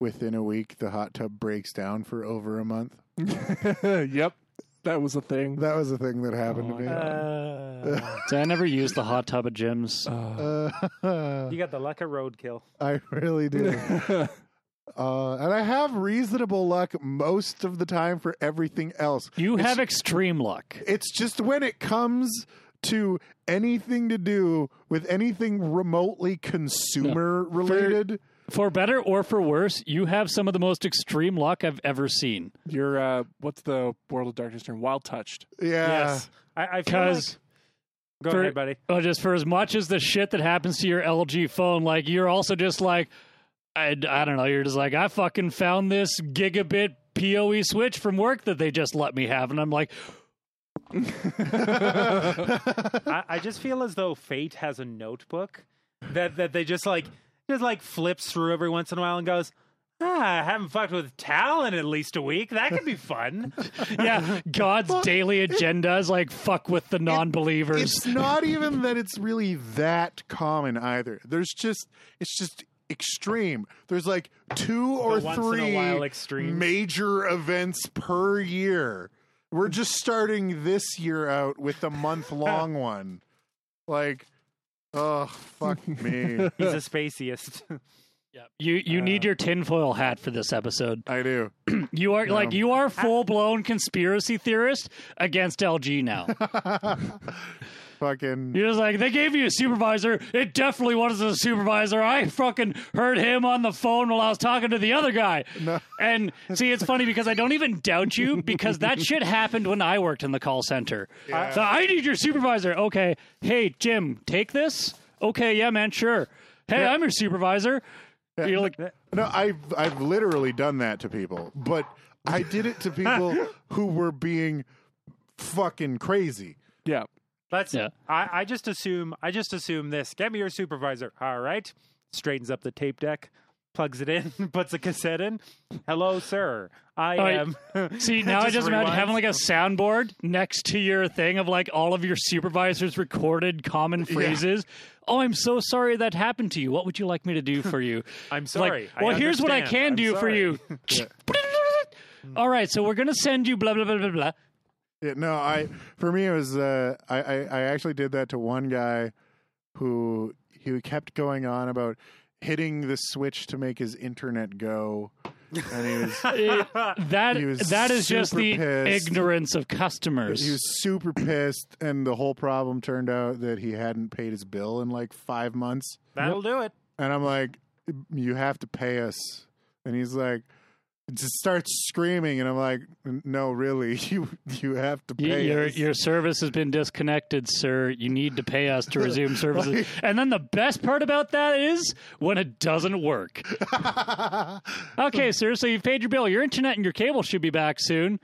[0.00, 2.96] Within a week, the hot tub breaks down for over a month.
[3.16, 4.34] yep,
[4.82, 5.56] that was a thing.
[5.56, 6.88] That was a thing that happened Oh to me.
[6.88, 10.08] Uh, so I never used the hot tub at gyms.
[10.08, 12.62] Uh, you got the luck of roadkill.
[12.80, 13.78] I really do.
[14.96, 19.30] Uh, and I have reasonable luck most of the time for everything else.
[19.36, 20.76] You It's- have extreme luck.
[20.86, 22.46] It's just when it comes
[22.84, 28.18] to anything to do with anything remotely consumer related.
[28.50, 32.08] For better or for worse, you have some of the most extreme luck I've ever
[32.08, 32.50] seen.
[32.68, 34.80] You're uh, what's the World of Darkness term?
[34.80, 35.46] Wild touched.
[35.60, 35.68] Yeah.
[35.70, 36.84] yes, I, I feel like.
[36.84, 37.38] Because
[38.22, 38.76] Go for- ahead, buddy.
[38.88, 42.08] oh, just for as much as the shit that happens to your LG phone, like
[42.08, 43.08] you're also just like,
[43.74, 48.16] I, I don't know, you're just like, I fucking found this gigabit PoE switch from
[48.16, 49.50] work that they just let me have.
[49.50, 49.90] And I'm like,
[50.94, 55.64] I, I just feel as though fate has a notebook
[56.12, 57.06] that that they just like
[57.48, 59.52] just like flips through every once in a while and goes,
[60.00, 62.50] Ah, I haven't fucked with Tal in at least a week.
[62.50, 63.52] That could be fun.
[63.98, 67.82] Yeah, God's daily agenda is like fuck with the non-believers.
[67.82, 71.20] It's not even that it's really that common either.
[71.24, 71.88] There's just
[72.20, 73.66] it's just extreme.
[73.88, 79.10] There's like two or once in a three major events per year.
[79.50, 83.22] We're just starting this year out with the month long one.
[83.88, 84.26] Like,
[84.94, 86.48] oh fuck me.
[86.58, 87.62] He's a spaceist.
[88.34, 88.44] Yeah.
[88.58, 91.02] You you Uh, need your tinfoil hat for this episode.
[91.06, 91.50] I do.
[91.92, 94.88] You are like you are full blown conspiracy theorist
[95.18, 96.28] against LG now.
[98.02, 100.20] Fucking You're just like they gave you a supervisor.
[100.34, 102.02] It definitely wasn't a supervisor.
[102.02, 105.44] I fucking heard him on the phone while I was talking to the other guy.
[105.60, 105.78] No.
[106.00, 109.80] And see, it's funny because I don't even doubt you because that shit happened when
[109.80, 111.08] I worked in the call center.
[111.28, 111.52] Yeah.
[111.52, 112.72] So I need your supervisor.
[112.74, 114.94] Okay, hey Jim, take this.
[115.22, 116.26] Okay, yeah, man, sure.
[116.66, 117.82] Hey, I'm your supervisor.
[118.36, 118.80] You're like,
[119.12, 121.86] No, I've I've literally done that to people, but
[122.26, 124.64] I did it to people who were being
[125.38, 126.56] fucking crazy.
[126.84, 127.04] Yeah.
[127.52, 127.74] Let's.
[127.74, 127.88] Yeah.
[128.08, 129.14] I, I just assume.
[129.22, 130.14] I just assume this.
[130.14, 131.12] Get me your supervisor.
[131.20, 131.72] All right.
[132.14, 133.30] Straightens up the tape deck,
[133.74, 135.38] plugs it in, puts a cassette in.
[135.86, 136.70] Hello, sir.
[136.96, 137.26] I Oh,
[137.74, 137.98] am.
[138.00, 141.70] See, now I just imagine having like a soundboard next to your thing of like
[141.72, 144.64] all of your supervisors recorded common phrases.
[145.08, 146.70] Oh, I'm so sorry that happened to you.
[146.70, 148.02] What would you like me to do for you?
[148.30, 148.90] I'm sorry.
[148.94, 150.58] Like, well, here's what I can I'm do for you.
[152.36, 154.32] all right, so we're gonna send you blah blah blah blah blah.
[155.02, 158.38] Yeah, no, I for me it was uh, I, I I actually did that to
[158.38, 159.12] one guy
[159.76, 161.96] who he kept going on about
[162.40, 165.10] hitting the switch to make his internet go,
[165.52, 169.08] and he was It- that He was that is just the pissed.
[169.08, 170.44] ignorance of customers.
[170.44, 174.44] he was super pissed, and the whole problem turned out that he hadn't paid his
[174.44, 176.72] bill in like five months, That'll do it.
[176.98, 177.58] and I'm like,
[178.14, 179.46] you have to pay us,
[179.84, 180.42] and he's like.
[181.12, 182.80] Just starts screaming, and I'm like,
[183.24, 187.90] "No, really, you you have to pay your us." your service has been disconnected, sir.
[187.90, 189.74] You need to pay us to resume services.
[189.74, 193.42] Like- and then the best part about that is when it doesn't work.
[194.98, 195.54] Okay, sir.
[195.54, 196.28] So you've paid your bill.
[196.28, 198.20] Your internet and your cable should be back soon.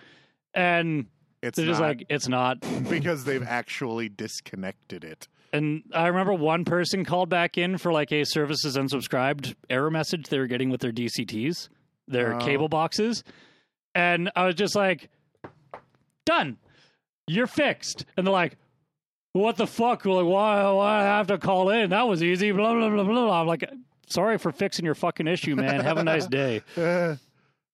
[0.55, 1.07] And
[1.43, 2.61] it's they're just like, it's not.
[2.89, 5.29] because they've actually disconnected it.
[5.53, 10.29] And I remember one person called back in for like a services unsubscribed error message
[10.29, 11.68] they were getting with their DCTs,
[12.09, 12.39] their Oh.
[12.39, 13.23] cable boxes.
[13.95, 15.09] And I was just like,
[16.27, 16.57] done.
[17.27, 18.05] You're fixed.
[18.17, 18.57] And they're like,
[19.33, 20.05] what the fuck?
[20.05, 21.91] Like, why, why I have to call in?
[21.91, 22.51] That was easy.
[22.53, 23.41] Blah, blah, blah, blah, blah.
[23.41, 23.69] I'm like,
[24.09, 25.81] sorry for fixing your fucking issue, man.
[25.81, 26.63] Have a nice day.
[26.77, 27.17] Uh,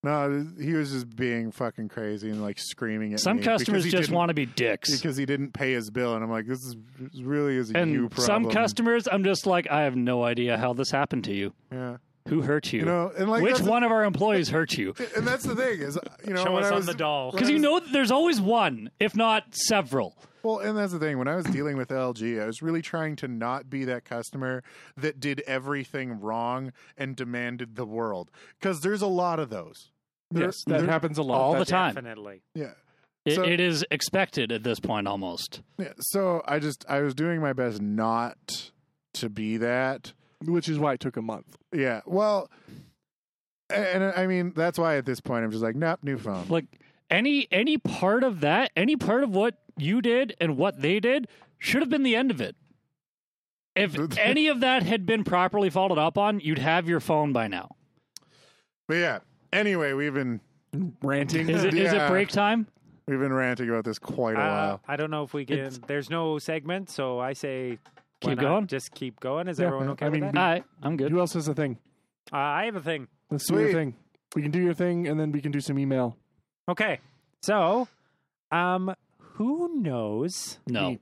[0.03, 4.29] no, he was just being fucking crazy and like screaming at Some customers just want
[4.29, 4.91] to be dicks.
[4.95, 7.73] because he didn't pay his bill, and I'm like, this is this really is a
[7.73, 8.27] you And problem.
[8.27, 11.55] some customers, I'm just like, I have no idea how this happened to you.
[11.73, 11.97] yeah,
[12.29, 12.81] Who hurt you?
[12.81, 14.95] you know, and like Which that's one of our employees hurt you?
[15.17, 17.27] And that's the thing is, you know, Show when us I on was the doll.
[17.27, 20.17] when Because you was- know that there's always one, if not several.
[20.43, 21.19] Well, and that's the thing.
[21.19, 24.63] When I was dealing with LG, I was really trying to not be that customer
[24.97, 28.31] that did everything wrong and demanded the world.
[28.61, 29.91] Because there's a lot of those.
[30.31, 31.39] There- Yes, that there- happens a lot.
[31.41, 31.95] All the That's- time.
[31.95, 32.43] Definitely.
[32.55, 32.73] Yeah.
[33.27, 35.61] It, So- it is expected at this point almost.
[35.79, 35.93] Yeah.
[35.99, 38.71] So I just I was doing my best not
[39.15, 40.13] to be that.
[40.45, 41.57] Which is why it took a month.
[41.73, 42.01] Yeah.
[42.07, 42.51] Well,
[43.71, 46.47] and I mean that's why at this point I'm just like, nope, new phone.
[46.49, 46.67] Like
[47.11, 51.29] any any part of that, any part of what you did and what they did
[51.59, 52.57] should have been the end of it.
[53.75, 57.49] If any of that had been properly followed up on, you'd have your phone by
[57.49, 57.71] now.
[58.87, 59.19] But yeah.
[59.53, 60.41] Anyway, we've been
[61.03, 61.49] Ranting.
[61.49, 62.07] Is it is Yeah.
[62.07, 62.67] it break time?
[63.07, 64.81] we've been ranting about this quite a Uh, while.
[64.89, 65.59] I don't know if we can.
[65.59, 67.79] It's- There's no segment, so I say
[68.25, 68.67] why Keep not going?
[68.67, 69.49] Just keep going.
[69.49, 70.37] Is Yeah, everyone okay I with mean, that?
[70.39, 71.11] All right, I'm good.
[71.11, 71.79] Who else has a thing?
[72.33, 73.09] Uh, I have a thing.
[73.31, 73.73] Let's do your Sweet.
[73.75, 73.95] thing.
[74.35, 76.17] We can do your thing, and then we can do some email.
[76.69, 76.99] Okay,
[77.43, 77.87] so
[78.51, 80.59] um, who knows?
[80.67, 80.99] No.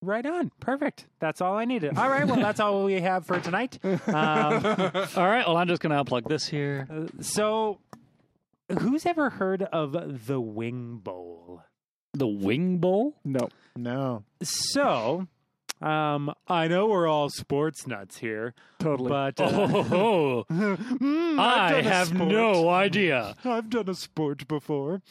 [0.00, 0.52] Right on.
[0.60, 1.06] Perfect.
[1.18, 1.98] That's all I needed.
[1.98, 2.24] All right.
[2.24, 3.78] Well, that's all we have for tonight.
[3.82, 6.86] Um, All right, well I'm just gonna unplug this here.
[6.88, 7.80] uh, so,
[8.78, 11.62] who's ever heard of the Wing Bowl?
[12.14, 13.14] The wing bowl?
[13.24, 13.48] No.
[13.76, 14.22] no.
[14.42, 15.26] So,
[15.80, 19.08] um, I know we're all sports nuts here, Totally.
[19.08, 22.28] but uh, Oh, mm, I've I done a have sport.
[22.28, 23.34] no idea.
[23.44, 25.02] I've done a sport before.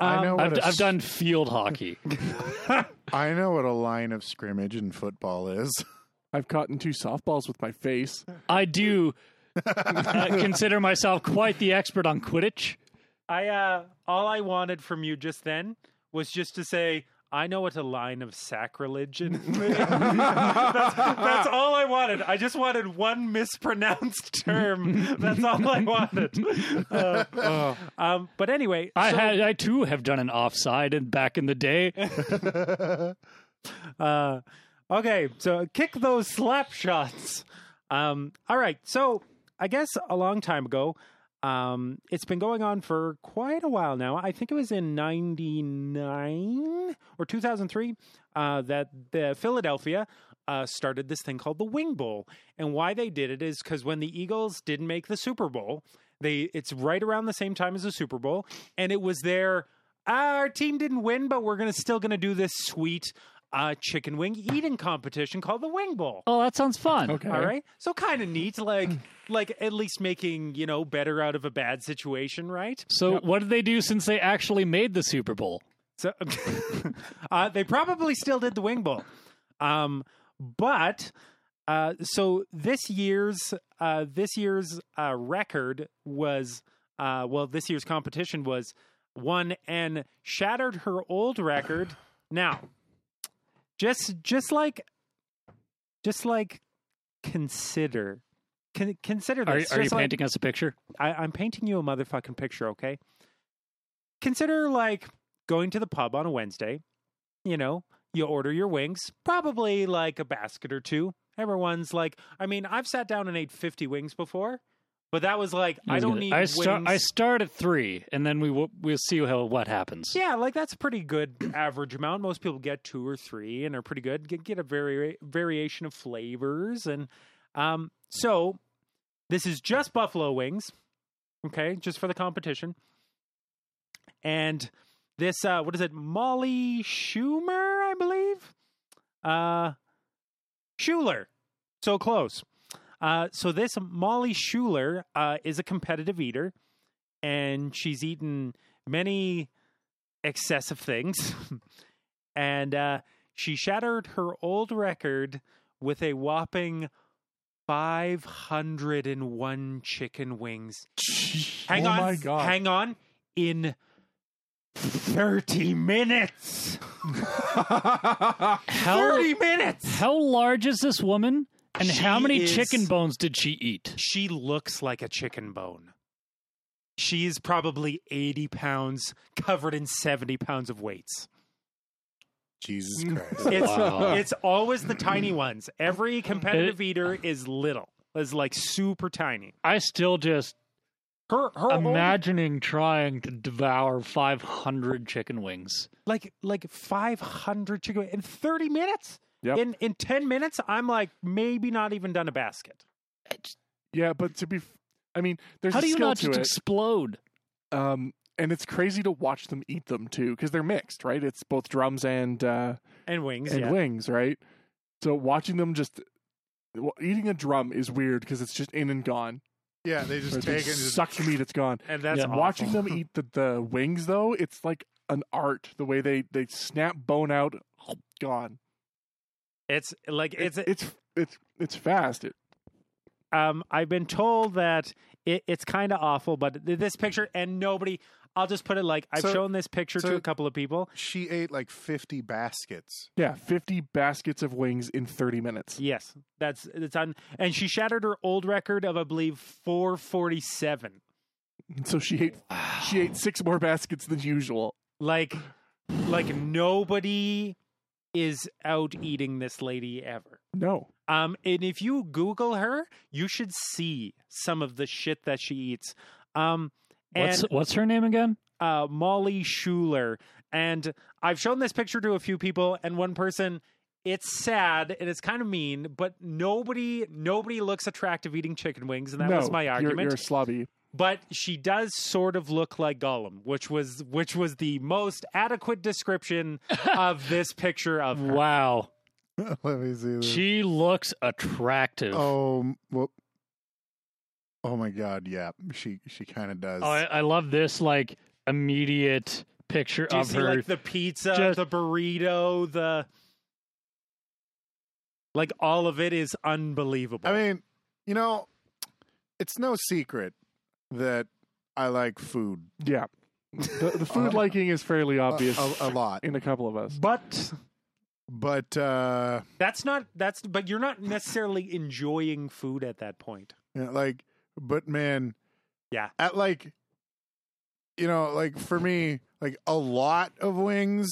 [0.00, 1.98] I know Um, what I've, a I've done field hockey.
[3.12, 5.84] I know what a line of scrimmage in football is.
[6.32, 8.24] I've caught in two softballs with my face.
[8.48, 9.14] I do
[9.66, 12.76] uh, consider myself quite the expert on Quidditch.
[13.28, 15.76] I uh all I wanted from you just then
[16.12, 19.38] was just to say I know what a line of sacrilege is.
[19.46, 22.22] that's, that's all I wanted.
[22.22, 25.16] I just wanted one mispronounced term.
[25.18, 26.86] That's all I wanted.
[26.90, 31.36] Uh, um, but anyway, I so- had I too have done an offside and back
[31.36, 31.92] in the day.
[33.98, 34.40] Uh,
[34.90, 37.44] okay, so kick those slap shots.
[37.90, 39.22] Um, all right, so
[39.58, 40.96] I guess a long time ago,
[41.42, 44.16] um, it's been going on for quite a while now.
[44.16, 47.94] I think it was in '99 or 2003
[48.34, 50.06] uh, that the Philadelphia
[50.48, 52.26] uh, started this thing called the Wing Bowl,
[52.56, 55.84] and why they did it is because when the Eagles didn't make the Super Bowl,
[56.20, 59.66] they it's right around the same time as the Super Bowl, and it was their
[60.06, 63.12] our team didn't win, but we're gonna still gonna do this sweet
[63.52, 66.22] uh, chicken wing eating competition called the Wing Bowl.
[66.26, 67.10] Oh, that sounds fun.
[67.10, 67.28] Okay.
[67.28, 68.90] All right, so kind of neat, like
[69.28, 72.84] like at least making you know better out of a bad situation, right?
[72.88, 75.62] So, what did they do since they actually made the Super Bowl?
[75.98, 76.12] So
[77.30, 79.04] uh, they probably still did the Wing Bowl,
[79.60, 80.04] um,
[80.38, 81.10] but
[81.66, 86.62] uh, so this year's uh, this year's uh, record was
[86.98, 88.72] uh, well, this year's competition was
[89.14, 91.96] one and shattered her old record.
[92.30, 92.60] Now,
[93.78, 94.80] just just like
[96.04, 96.60] just like
[97.22, 98.20] consider.
[98.74, 99.72] Con- consider this.
[99.72, 100.74] are you like- painting us a picture?
[100.98, 102.98] I, I'm painting you a motherfucking picture, okay?
[104.20, 105.08] Consider like
[105.48, 106.80] going to the pub on a Wednesday.
[107.44, 111.12] You know, you order your wings, probably like a basket or two.
[111.38, 114.60] Everyone's like, I mean, I've sat down and ate 50 wings before,
[115.10, 116.82] but that was like, I, was don't gonna- need I start.
[116.86, 120.12] I start at three, and then we w- we'll see how what happens.
[120.14, 122.22] yeah, like that's a pretty good average amount.
[122.22, 124.28] Most people get two or three and are pretty good.
[124.28, 126.86] Get, get a vari- variation of flavors.
[126.86, 127.08] And
[127.54, 128.58] um, so
[129.30, 130.72] this is just buffalo wings,
[131.46, 132.74] okay, just for the competition.
[134.22, 134.68] And
[135.16, 135.92] this, uh, what is it?
[135.92, 138.52] Molly Schumer, I believe?
[139.24, 139.72] Uh,
[140.78, 141.28] Schuler.
[141.82, 142.42] So close.
[143.00, 146.52] Uh, so this Molly Schuler uh, is a competitive eater,
[147.22, 148.54] and she's eaten
[148.88, 149.48] many
[150.24, 151.34] excessive things.
[152.36, 153.00] and uh,
[153.34, 155.40] she shattered her old record
[155.80, 156.88] with a whopping
[157.66, 160.86] 501 chicken wings.
[161.68, 162.00] Hang oh on.
[162.00, 162.48] my god!
[162.48, 162.96] Hang on.
[163.36, 163.74] In
[164.74, 166.78] 30 minutes.
[167.04, 169.98] How 30 minutes.
[169.98, 171.46] how large is this woman,
[171.78, 173.94] and how many is- chicken bones did she eat?
[173.96, 175.92] She looks like a chicken bone.
[176.96, 181.28] She's probably 80 pounds, covered in 70 pounds of weights.
[182.64, 183.16] Jesus mm.
[183.16, 183.46] Christ.
[183.52, 184.14] It's Wow.
[184.14, 185.70] it's always the tiny ones.
[185.78, 189.54] Every competitive eater is little, is like super tiny.
[189.62, 190.56] I still just
[191.30, 195.88] Her her old- imagining trying to devour 500 chicken wings.
[196.04, 199.20] like like 500 chicken in 30 minutes.
[199.42, 199.58] Yep.
[199.58, 202.84] In in 10 minutes, I'm like maybe not even done a basket.
[203.92, 204.72] yeah, but to be, f-
[205.14, 206.40] I mean, there's How a do you skill not just it.
[206.40, 207.18] explode?
[207.72, 211.22] Um, and it's crazy to watch them eat them too, because they're mixed, right?
[211.22, 212.74] It's both drums and uh,
[213.06, 213.70] And wings, and yeah.
[213.70, 214.38] wings, right?
[215.02, 216.00] So watching them just
[216.76, 219.40] well, eating a drum is weird because it's just in and gone.
[219.84, 221.78] Yeah, they just Or they take it and just suck the meat, it's gone.
[221.88, 222.24] And that's Yeah.
[222.24, 222.38] awful.
[222.38, 225.70] Watching them eat the, the wings though, it's like an art.
[225.76, 227.54] The way they they snap bone out,
[228.20, 228.58] gone.
[229.68, 230.84] It's like it's it's
[231.16, 232.24] it's it's fast.
[232.24, 232.34] It,
[233.32, 234.92] um I've been told that
[235.26, 238.00] it, it's kind of awful, but this picture and nobody.
[238.36, 240.88] I'll just put it like I've So- shown this picture to a couple of people.
[240.94, 243.10] she ate like 50 baskets.
[243.16, 245.80] yeah, fifty baskets of wings in thirty minutes.
[245.80, 250.40] Yes, that's it's on, and she shattered her old record of I believe four forty
[250.40, 251.00] seven.
[251.84, 252.34] So she ate
[252.84, 254.74] she ate six more baskets than usual.
[255.00, 255.34] Like,
[256.06, 257.56] like nobody
[258.22, 260.40] is out eating this lady ever.
[260.54, 265.40] No, Um, and if you Google her, you should see some of the shit that
[265.40, 265.94] she eats.
[266.34, 266.70] Um,
[267.14, 268.36] What's and what's her name again?
[268.60, 270.18] uh, Molly Schuler,
[270.52, 270.92] and
[271.22, 273.60] I've shown this picture to a few people, and one person.
[274.04, 279.12] It's sad and it's kind of mean, but nobody nobody looks attractive eating chicken wings,
[279.12, 280.10] and that no, was my you're- argument.
[280.10, 280.66] You're, slobby.
[280.94, 285.82] But she does sort of look like Gollum, which was which was the most adequate
[285.82, 286.60] description
[286.96, 288.32] of this picture of her.
[288.32, 288.88] Wow,
[289.62, 290.26] Let me see this.
[290.26, 292.14] she looks attractive.
[292.14, 293.10] oh, well.
[294.64, 295.52] Oh my god, yeah.
[295.72, 296.82] She she kind of does.
[296.82, 300.54] Oh, I, I love this like immediate picture Do you of see her.
[300.56, 303.06] like the pizza, just- the burrito, the
[305.34, 307.28] like all of it is unbelievable.
[307.28, 307.62] I mean,
[308.06, 308.48] you know,
[309.38, 310.32] it's no secret
[310.90, 311.26] that
[311.76, 312.62] I like food.
[312.84, 313.06] Yeah,
[313.52, 316.24] The, the food liking is fairly obvious a, a lot.
[316.24, 316.94] in a couple of us.
[316.94, 317.52] But
[318.30, 323.54] But uh, that's not that's but you're not necessarily enjoying food at that point.
[323.74, 324.24] you know, like,
[324.60, 325.34] but man,
[325.90, 326.10] Yeah.
[326.18, 326.72] at like,
[327.96, 331.08] you know, like for me, like a lot of wings.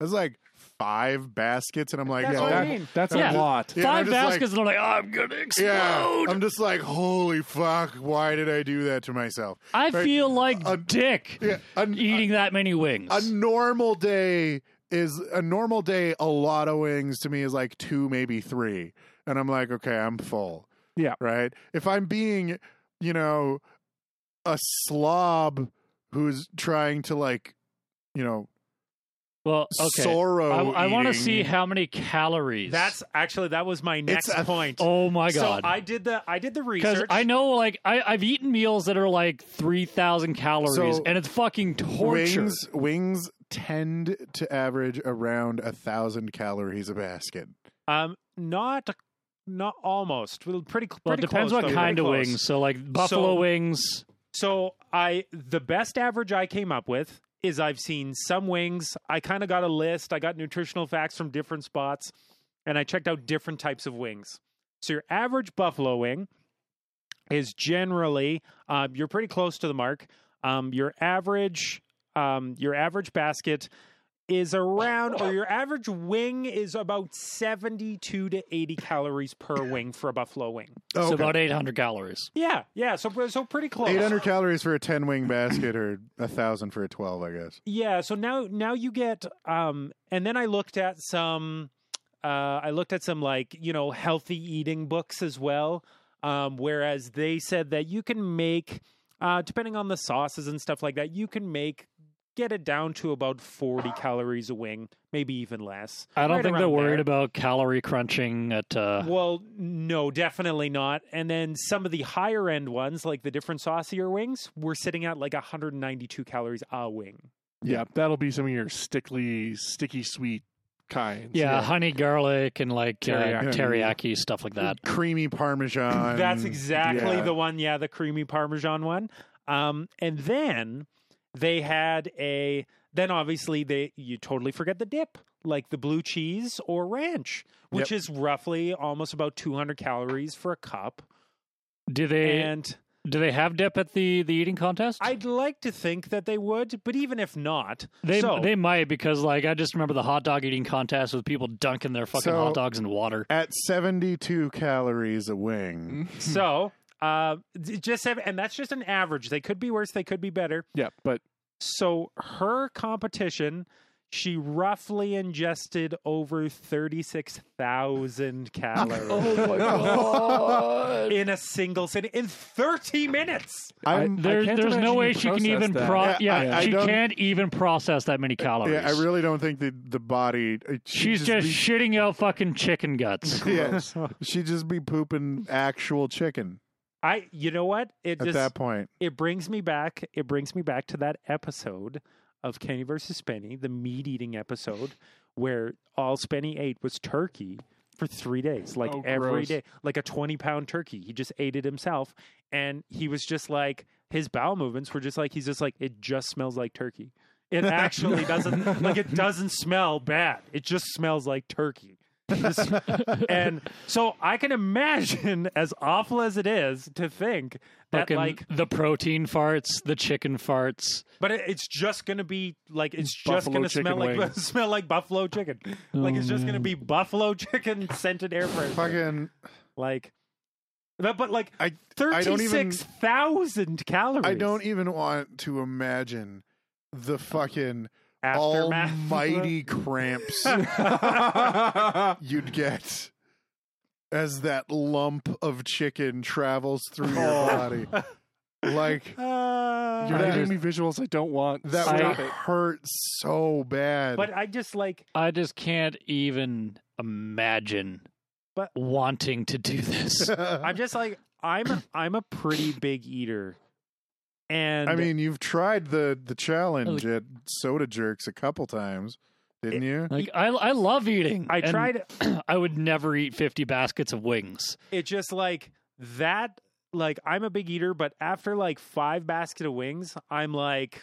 [0.00, 0.38] It's like
[0.78, 2.88] five baskets, and I'm like, That's yeah, what I mean.
[2.94, 3.32] That's Yeah.
[3.32, 3.72] a lot.
[3.76, 5.66] Yeah, Five just like- baskets, and I'm like, I'm gonna explode.
[5.66, 7.94] Yeah, I'm just like, holy fuck!
[7.94, 9.58] Why did I do that to myself?
[9.72, 10.04] I Right.
[10.04, 13.08] feel like A- dick Yeah, a, eating that many wings.
[13.10, 16.14] a normal day is a normal day.
[16.20, 18.92] A lot of wings to me is like two, maybe three,
[19.26, 20.68] and I'm like, okay, I'm full.
[20.96, 21.14] Yeah.
[21.20, 21.52] right.
[21.74, 22.58] If I'm being,
[23.00, 23.58] you know,
[24.46, 24.56] a
[24.86, 25.68] slob
[26.12, 27.54] who's trying to like,
[28.14, 28.48] you know,
[29.46, 30.02] well, okay.
[30.02, 30.50] sorrow.
[30.72, 32.72] I, I want to eating, see how many calories.
[32.72, 34.78] That's actually that was my next a- point.
[34.80, 35.62] oh my god!
[35.62, 35.68] so.
[35.68, 37.06] I did the I did the because research.
[37.10, 41.16] I know, like, I, I've eaten meals that are like three thousand calories, So, and
[41.16, 42.42] it's fucking torture.
[42.42, 42.68] wings.
[42.72, 47.48] Wings tend to average around a thousand calories a basket.
[47.88, 48.90] um not
[49.46, 52.16] not almost well, pretty cl- well, it pretty depends close, what though, kind of pretty
[52.24, 52.26] close.
[52.28, 52.42] wings.
[52.42, 54.04] So, like buffalo So- wings.
[54.34, 58.96] So I the best average I came up with is I've seen some wings.
[59.08, 60.12] I kind of got a list.
[60.12, 62.10] I got nutritional facts from different spots,
[62.64, 64.38] and I checked out different types of wings.
[64.80, 66.28] So your average buffalo wing
[67.30, 70.06] is generally um, you're pretty close to the mark.
[70.44, 71.82] Um, your average
[72.14, 73.68] um, your average basket
[74.28, 80.08] is around, or your average wing is about seventy-two to eighty calories per wing for
[80.08, 80.70] a buffalo wing.
[80.94, 82.30] So about eight hundred calories.
[82.34, 82.96] Yeah, yeah.
[82.96, 83.88] So so pretty close.
[83.88, 87.32] Eight hundred calories for a ten wing basket, or a thousand for a twelve, I
[87.32, 87.60] guess.
[87.64, 91.70] Yeah, so now now you get um and then I looked at some
[92.24, 92.26] uh
[92.62, 95.84] I looked at some like, you know, healthy eating books as well.
[96.22, 98.80] Um whereas they said that you can make
[99.20, 101.86] uh depending on the sauces and stuff like that, you can make
[102.36, 106.06] get it down to about 40 calories a wing, maybe even less.
[106.14, 107.00] I don't Right think they're worried there.
[107.00, 108.76] about calorie crunching at.
[108.76, 111.02] Uh, Well, no, definitely not.
[111.12, 115.04] And then some of the higher end ones, like the different saucier wings, were sitting
[115.04, 117.30] at like 192 calories a wing.
[117.62, 120.42] Yeah, that'll be some of your stickly, sticky sweet
[120.88, 121.30] kinds.
[121.32, 123.52] yeah, honey garlic and like Teriyaki.
[123.52, 124.82] teriyaki, teriyaki stuff like that.
[124.82, 126.16] Creamy Parmesan.
[126.16, 127.22] That's exactly yeah.
[127.22, 127.58] the one.
[127.58, 129.10] Yeah, the creamy Parmesan one.
[129.48, 130.86] Um, and then
[131.38, 132.66] they had a.
[132.94, 137.92] Then obviously they you totally forget the dip, like the blue cheese or ranch, which
[137.92, 141.02] is roughly almost about 200 calories for a cup.
[141.92, 142.76] Do they And
[143.08, 144.98] do they have dip at the the eating contest?
[145.02, 148.88] I'd like to think that they would, but even if not, They so, they might
[148.88, 152.32] because like I just remember the hot dog eating contest with people dunking their fucking
[152.32, 153.26] So- hot dogs in water.
[153.30, 156.08] At seventy-two calories a wing.
[156.18, 156.72] so
[157.02, 157.36] uh,
[157.80, 159.28] just have, and that's just an average.
[159.28, 159.92] They could be worse.
[159.92, 160.64] They could be better.
[160.74, 161.20] Yeah, but
[161.60, 163.66] So her competition,
[164.10, 171.12] she roughly ingested over thirty six thousand calories my god!
[171.12, 173.70] in a single sitting in thirty minutes.
[173.84, 175.86] I'm, There, can't there's no way she can even that.
[175.88, 178.74] pro- Yeah, yeah, I- I she don't- can't even process that many calories.
[178.74, 180.58] yeah, I really don't think the the body.
[180.68, 183.42] it- she'd She's just be- shitting out fucking chicken guts.
[183.46, 183.80] yeah,
[184.22, 186.60] she'd just be pooping actual chicken
[187.06, 187.90] I, you know what?
[188.04, 188.90] It at just that point.
[189.00, 190.04] it brings me back.
[190.14, 192.00] It brings me back to that episode
[192.42, 194.94] of Kenny versus Spenny, the meat eating episode,
[195.34, 197.58] where all Spenny ate was turkey
[197.96, 199.48] for three days, like Oh, every gross.
[199.48, 201.00] day, like a twenty pound turkey.
[201.00, 202.14] He just ate it himself,
[202.52, 206.00] and he was just like his bowel movements were just like he's just like it
[206.00, 207.12] just smells like turkey.
[207.50, 210.40] It actually doesn't like it doesn't smell bad.
[210.52, 211.98] It just smells like turkey.
[212.34, 212.72] Just-
[213.28, 217.58] and so I can imagine, as awful as it is, to think
[217.92, 221.04] that Fucking like the protein farts, the chicken farts.
[221.20, 224.44] but it, it's just gonna be like it's just Buffalo gonna smell chicken like wings.
[224.44, 225.60] smell like buffalo chicken.
[225.92, 226.86] Like it's just gonna be mm.
[226.86, 228.70] buffalo chicken scented air freshener.
[228.70, 229.30] Fucking,
[229.76, 230.12] Like,
[230.98, 234.26] but, but like I I don't even six thousand calories.
[234.26, 236.42] I don't even want to imagine
[236.92, 237.88] the fucking
[238.26, 238.90] aftermath.
[239.12, 240.44] almighty cramps
[242.20, 243.10] you'd get
[244.12, 247.46] as that lump of chicken travels through your Oh.
[247.46, 247.86] body.
[248.62, 251.62] Like Uh, You're giving me visuals I don't want.
[251.70, 254.16] that I- would hurt so bad.
[254.16, 258.00] but I just like I just can't even imagine
[258.54, 260.28] But- wanting to do this.
[260.30, 263.56] I'm just like I'm I'm a pretty big eater,
[264.50, 269.18] and I mean, you've tried the the challenge at Soda Jerks a couple times,
[269.62, 270.06] didn't you?
[270.10, 271.46] Like I, I love eating.
[271.50, 272.02] I and tried
[272.48, 274.76] I would never eat fifty baskets of wings.
[274.90, 276.60] it just like that
[276.92, 281.02] like i'm a big eater but after like five basket of wings i'm like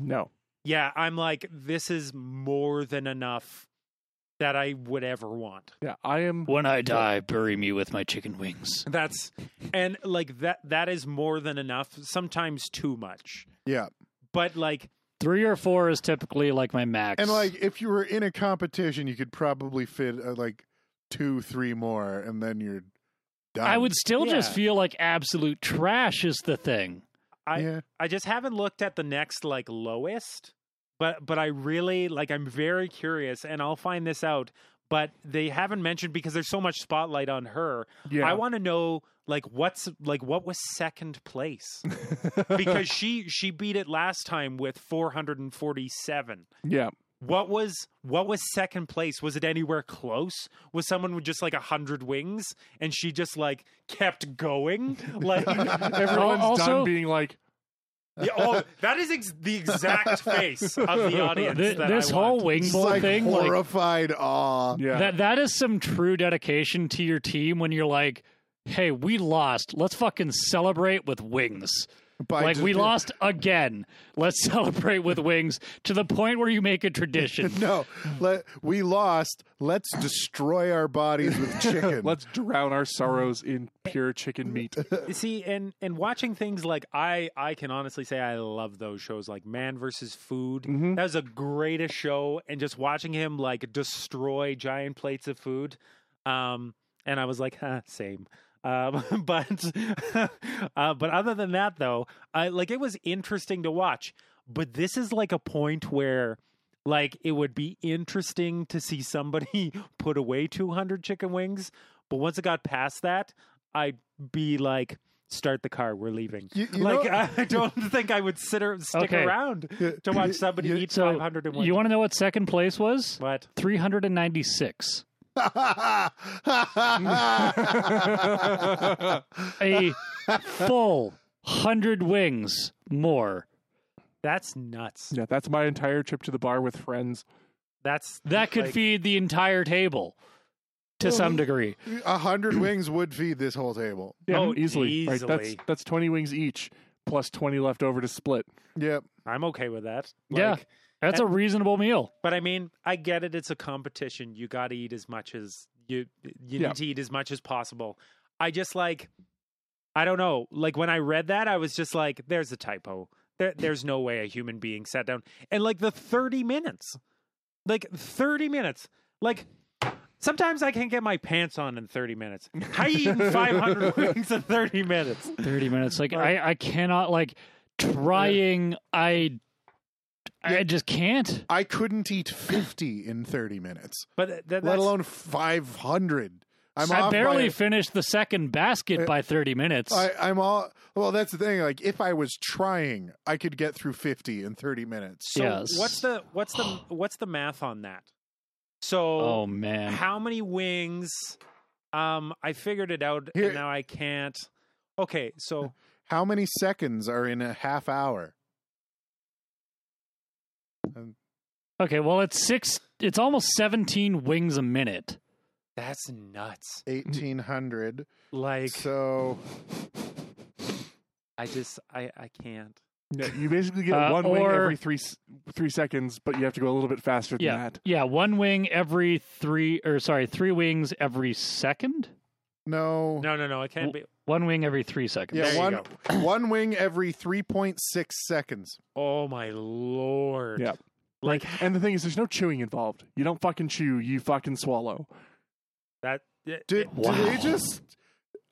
[0.00, 0.30] No.
[0.64, 3.66] yeah, I'm like, this is more than enough
[4.44, 5.72] that I would ever want.
[5.80, 6.44] Yeah, I am.
[6.44, 8.84] When I die, bury me with my chicken wings.
[8.86, 9.32] That's
[9.72, 13.46] and like that that is more than enough, sometimes too much.
[13.64, 13.86] Yeah.
[14.32, 14.90] But like
[15.20, 17.22] Three or four is typically like my max.
[17.22, 20.66] And like, if you were in a competition, you could probably fit uh, like
[21.10, 22.82] two, three more, and then you're
[23.54, 23.66] done.
[23.66, 27.00] I would still just feel like absolute trash is the thing.
[27.46, 27.80] I yeah.
[27.98, 30.52] I just haven't looked at the next like lowest,
[30.98, 34.50] but but I really like I'm very curious and I'll find this out.
[34.90, 37.86] But they haven't mentioned because there's so much spotlight on her.
[38.10, 38.28] Yeah.
[38.28, 41.82] I want to know like what's like what was second place
[42.56, 46.46] because she she beat it last time with 447.
[46.64, 46.90] yeah.
[47.20, 49.22] What was what was second place?
[49.22, 50.34] Was it anywhere close?
[50.74, 52.44] Was someone with just like a hundred wings
[52.80, 54.98] and she just like kept going?
[55.14, 57.38] Like Everyone's also- done being like,
[58.20, 61.58] Yeah, oh, that is ex- the exact face of the audience.
[61.58, 62.44] Th- that this I whole want.
[62.46, 64.76] wing It's bowl like thing, like horrified awe.
[64.78, 64.98] yeah.
[64.98, 68.22] that that is some true dedication to your team when you're like,
[68.66, 69.74] hey, we lost.
[69.76, 71.88] Let's fucking celebrate with wings.
[72.28, 73.86] By like just- we lost again.
[74.16, 77.52] Let's celebrate with wings to the point where you make a tradition.
[77.60, 77.86] No,
[78.20, 79.42] let we lost.
[79.58, 82.02] Let's destroy our bodies with chicken.
[82.04, 84.76] Let's drown our sorrows in pure chicken meat.
[85.12, 89.28] See, and and watching things like I I can honestly say I love those shows
[89.28, 90.64] like Man versus Food.
[90.64, 90.96] Mhm.
[90.96, 95.76] That was a greatest show, and just watching him like destroy giant plates of food.
[96.26, 96.74] Um,
[97.06, 98.26] and I was like, huh, same.
[98.64, 99.62] Um, but
[100.76, 104.14] uh, but other than that, though, I like it was interesting to watch.
[104.48, 106.38] But this is like a point where,
[106.84, 111.70] like, it would be interesting to see somebody put away two hundred chicken wings.
[112.08, 113.32] But once it got past that,
[113.74, 113.96] I'd
[114.32, 118.20] be like, "Start the car, we're leaving." You- you like, know- I don't think I
[118.20, 119.24] would sit or stick Okay.
[119.24, 119.68] around
[120.04, 121.66] to watch somebody You- eat So five hundred and one.
[121.66, 123.16] you want to know what second place was?
[123.18, 123.46] what?
[123.56, 125.04] 396.
[129.60, 133.46] A full 100 wings more.
[134.22, 135.12] That's nuts.
[135.14, 137.24] yeah, that's my entire trip to the bar with friends.
[137.82, 140.16] That's That could like, feed the entire table
[141.00, 141.76] to some degree.
[142.06, 144.16] A hundred wings would feed this whole table.
[144.26, 145.06] Yeah, Oh, easily.
[145.06, 145.60] Right, that's easily.
[145.66, 146.70] that's twenty wings each,
[147.04, 148.46] plus twenty left over to split.
[148.78, 149.04] Yep.
[149.26, 150.10] I'm okay with that.
[150.30, 150.56] Yeah.
[151.10, 152.12] That's a reasonable meal.
[152.22, 153.34] But I mean, I get it.
[153.34, 154.34] It's a competition.
[154.34, 156.06] You got to eat as much as you
[156.46, 156.68] you Yeah.
[156.68, 157.98] need to eat as much as possible.
[158.40, 159.08] I just like,
[159.94, 160.46] I don't know.
[160.50, 163.08] Like when I read that, I was just like, "There's a typo.
[163.38, 166.98] There, there's no way a human being sat down and like the 30 minutes,
[167.66, 168.88] like 30 minutes,
[169.20, 169.46] like."
[170.20, 172.48] Sometimes I can't get my pants on in 30 minutes.
[172.72, 175.28] How you eating 500 wings in 30 minutes?
[175.38, 176.00] 30 minutes.
[176.00, 177.34] Like, I, I cannot, like,
[177.76, 179.38] trying, I.
[180.44, 181.44] I just can't.
[181.48, 186.40] I couldn't eat fifty in thirty minutes, But th- th- let alone five hundred.
[186.76, 189.92] I'm I barely by- finished the second basket Uh, by 30 minutes.
[189.92, 191.12] I, I'm all well.
[191.12, 191.60] That's the thing.
[191.60, 195.26] Like, if I was trying, I could get through fifty in thirty minutes.
[195.32, 195.78] So Yes.
[195.78, 198.02] what's the what's the what's the math on that?
[198.82, 199.92] So oh, man.
[199.92, 201.10] how many wings?
[201.92, 204.36] Um, I figured it out, Here- and now I can't.
[204.98, 205.72] Okay, so
[206.06, 208.34] How many seconds are in a half hour?
[211.80, 215.18] Okay, well, it's six, it's almost 17 wings a minute.
[215.76, 216.82] that's nuts.
[216.86, 218.06] Eighteen hundred.
[218.30, 219.38] Like So
[221.36, 222.78] I just I I can't.
[223.10, 224.98] Yeah, you basically get Uh, one wing or- every three
[225.52, 227.56] three seconds, but you have to go a little bit faster than Yeah.
[227.56, 227.80] that.
[227.84, 232.08] Yeah, one wing every three, or sorry, three wings every second?
[232.66, 233.18] No.
[233.18, 233.62] No, no, no.
[233.62, 234.04] It can't be.
[234.26, 235.38] One wing every three seconds.
[235.38, 235.58] Yeah, There you
[236.08, 238.78] one one wing every three point six seconds.
[238.96, 240.60] Oh my lord.
[240.60, 240.78] Yep.
[241.22, 243.04] Like And the thing is, there's no chewing involved.
[243.16, 243.98] You don't fucking chew.
[243.98, 245.06] You fucking swallow.
[246.02, 246.20] that.
[246.46, 247.82] it- Did, it- do they just?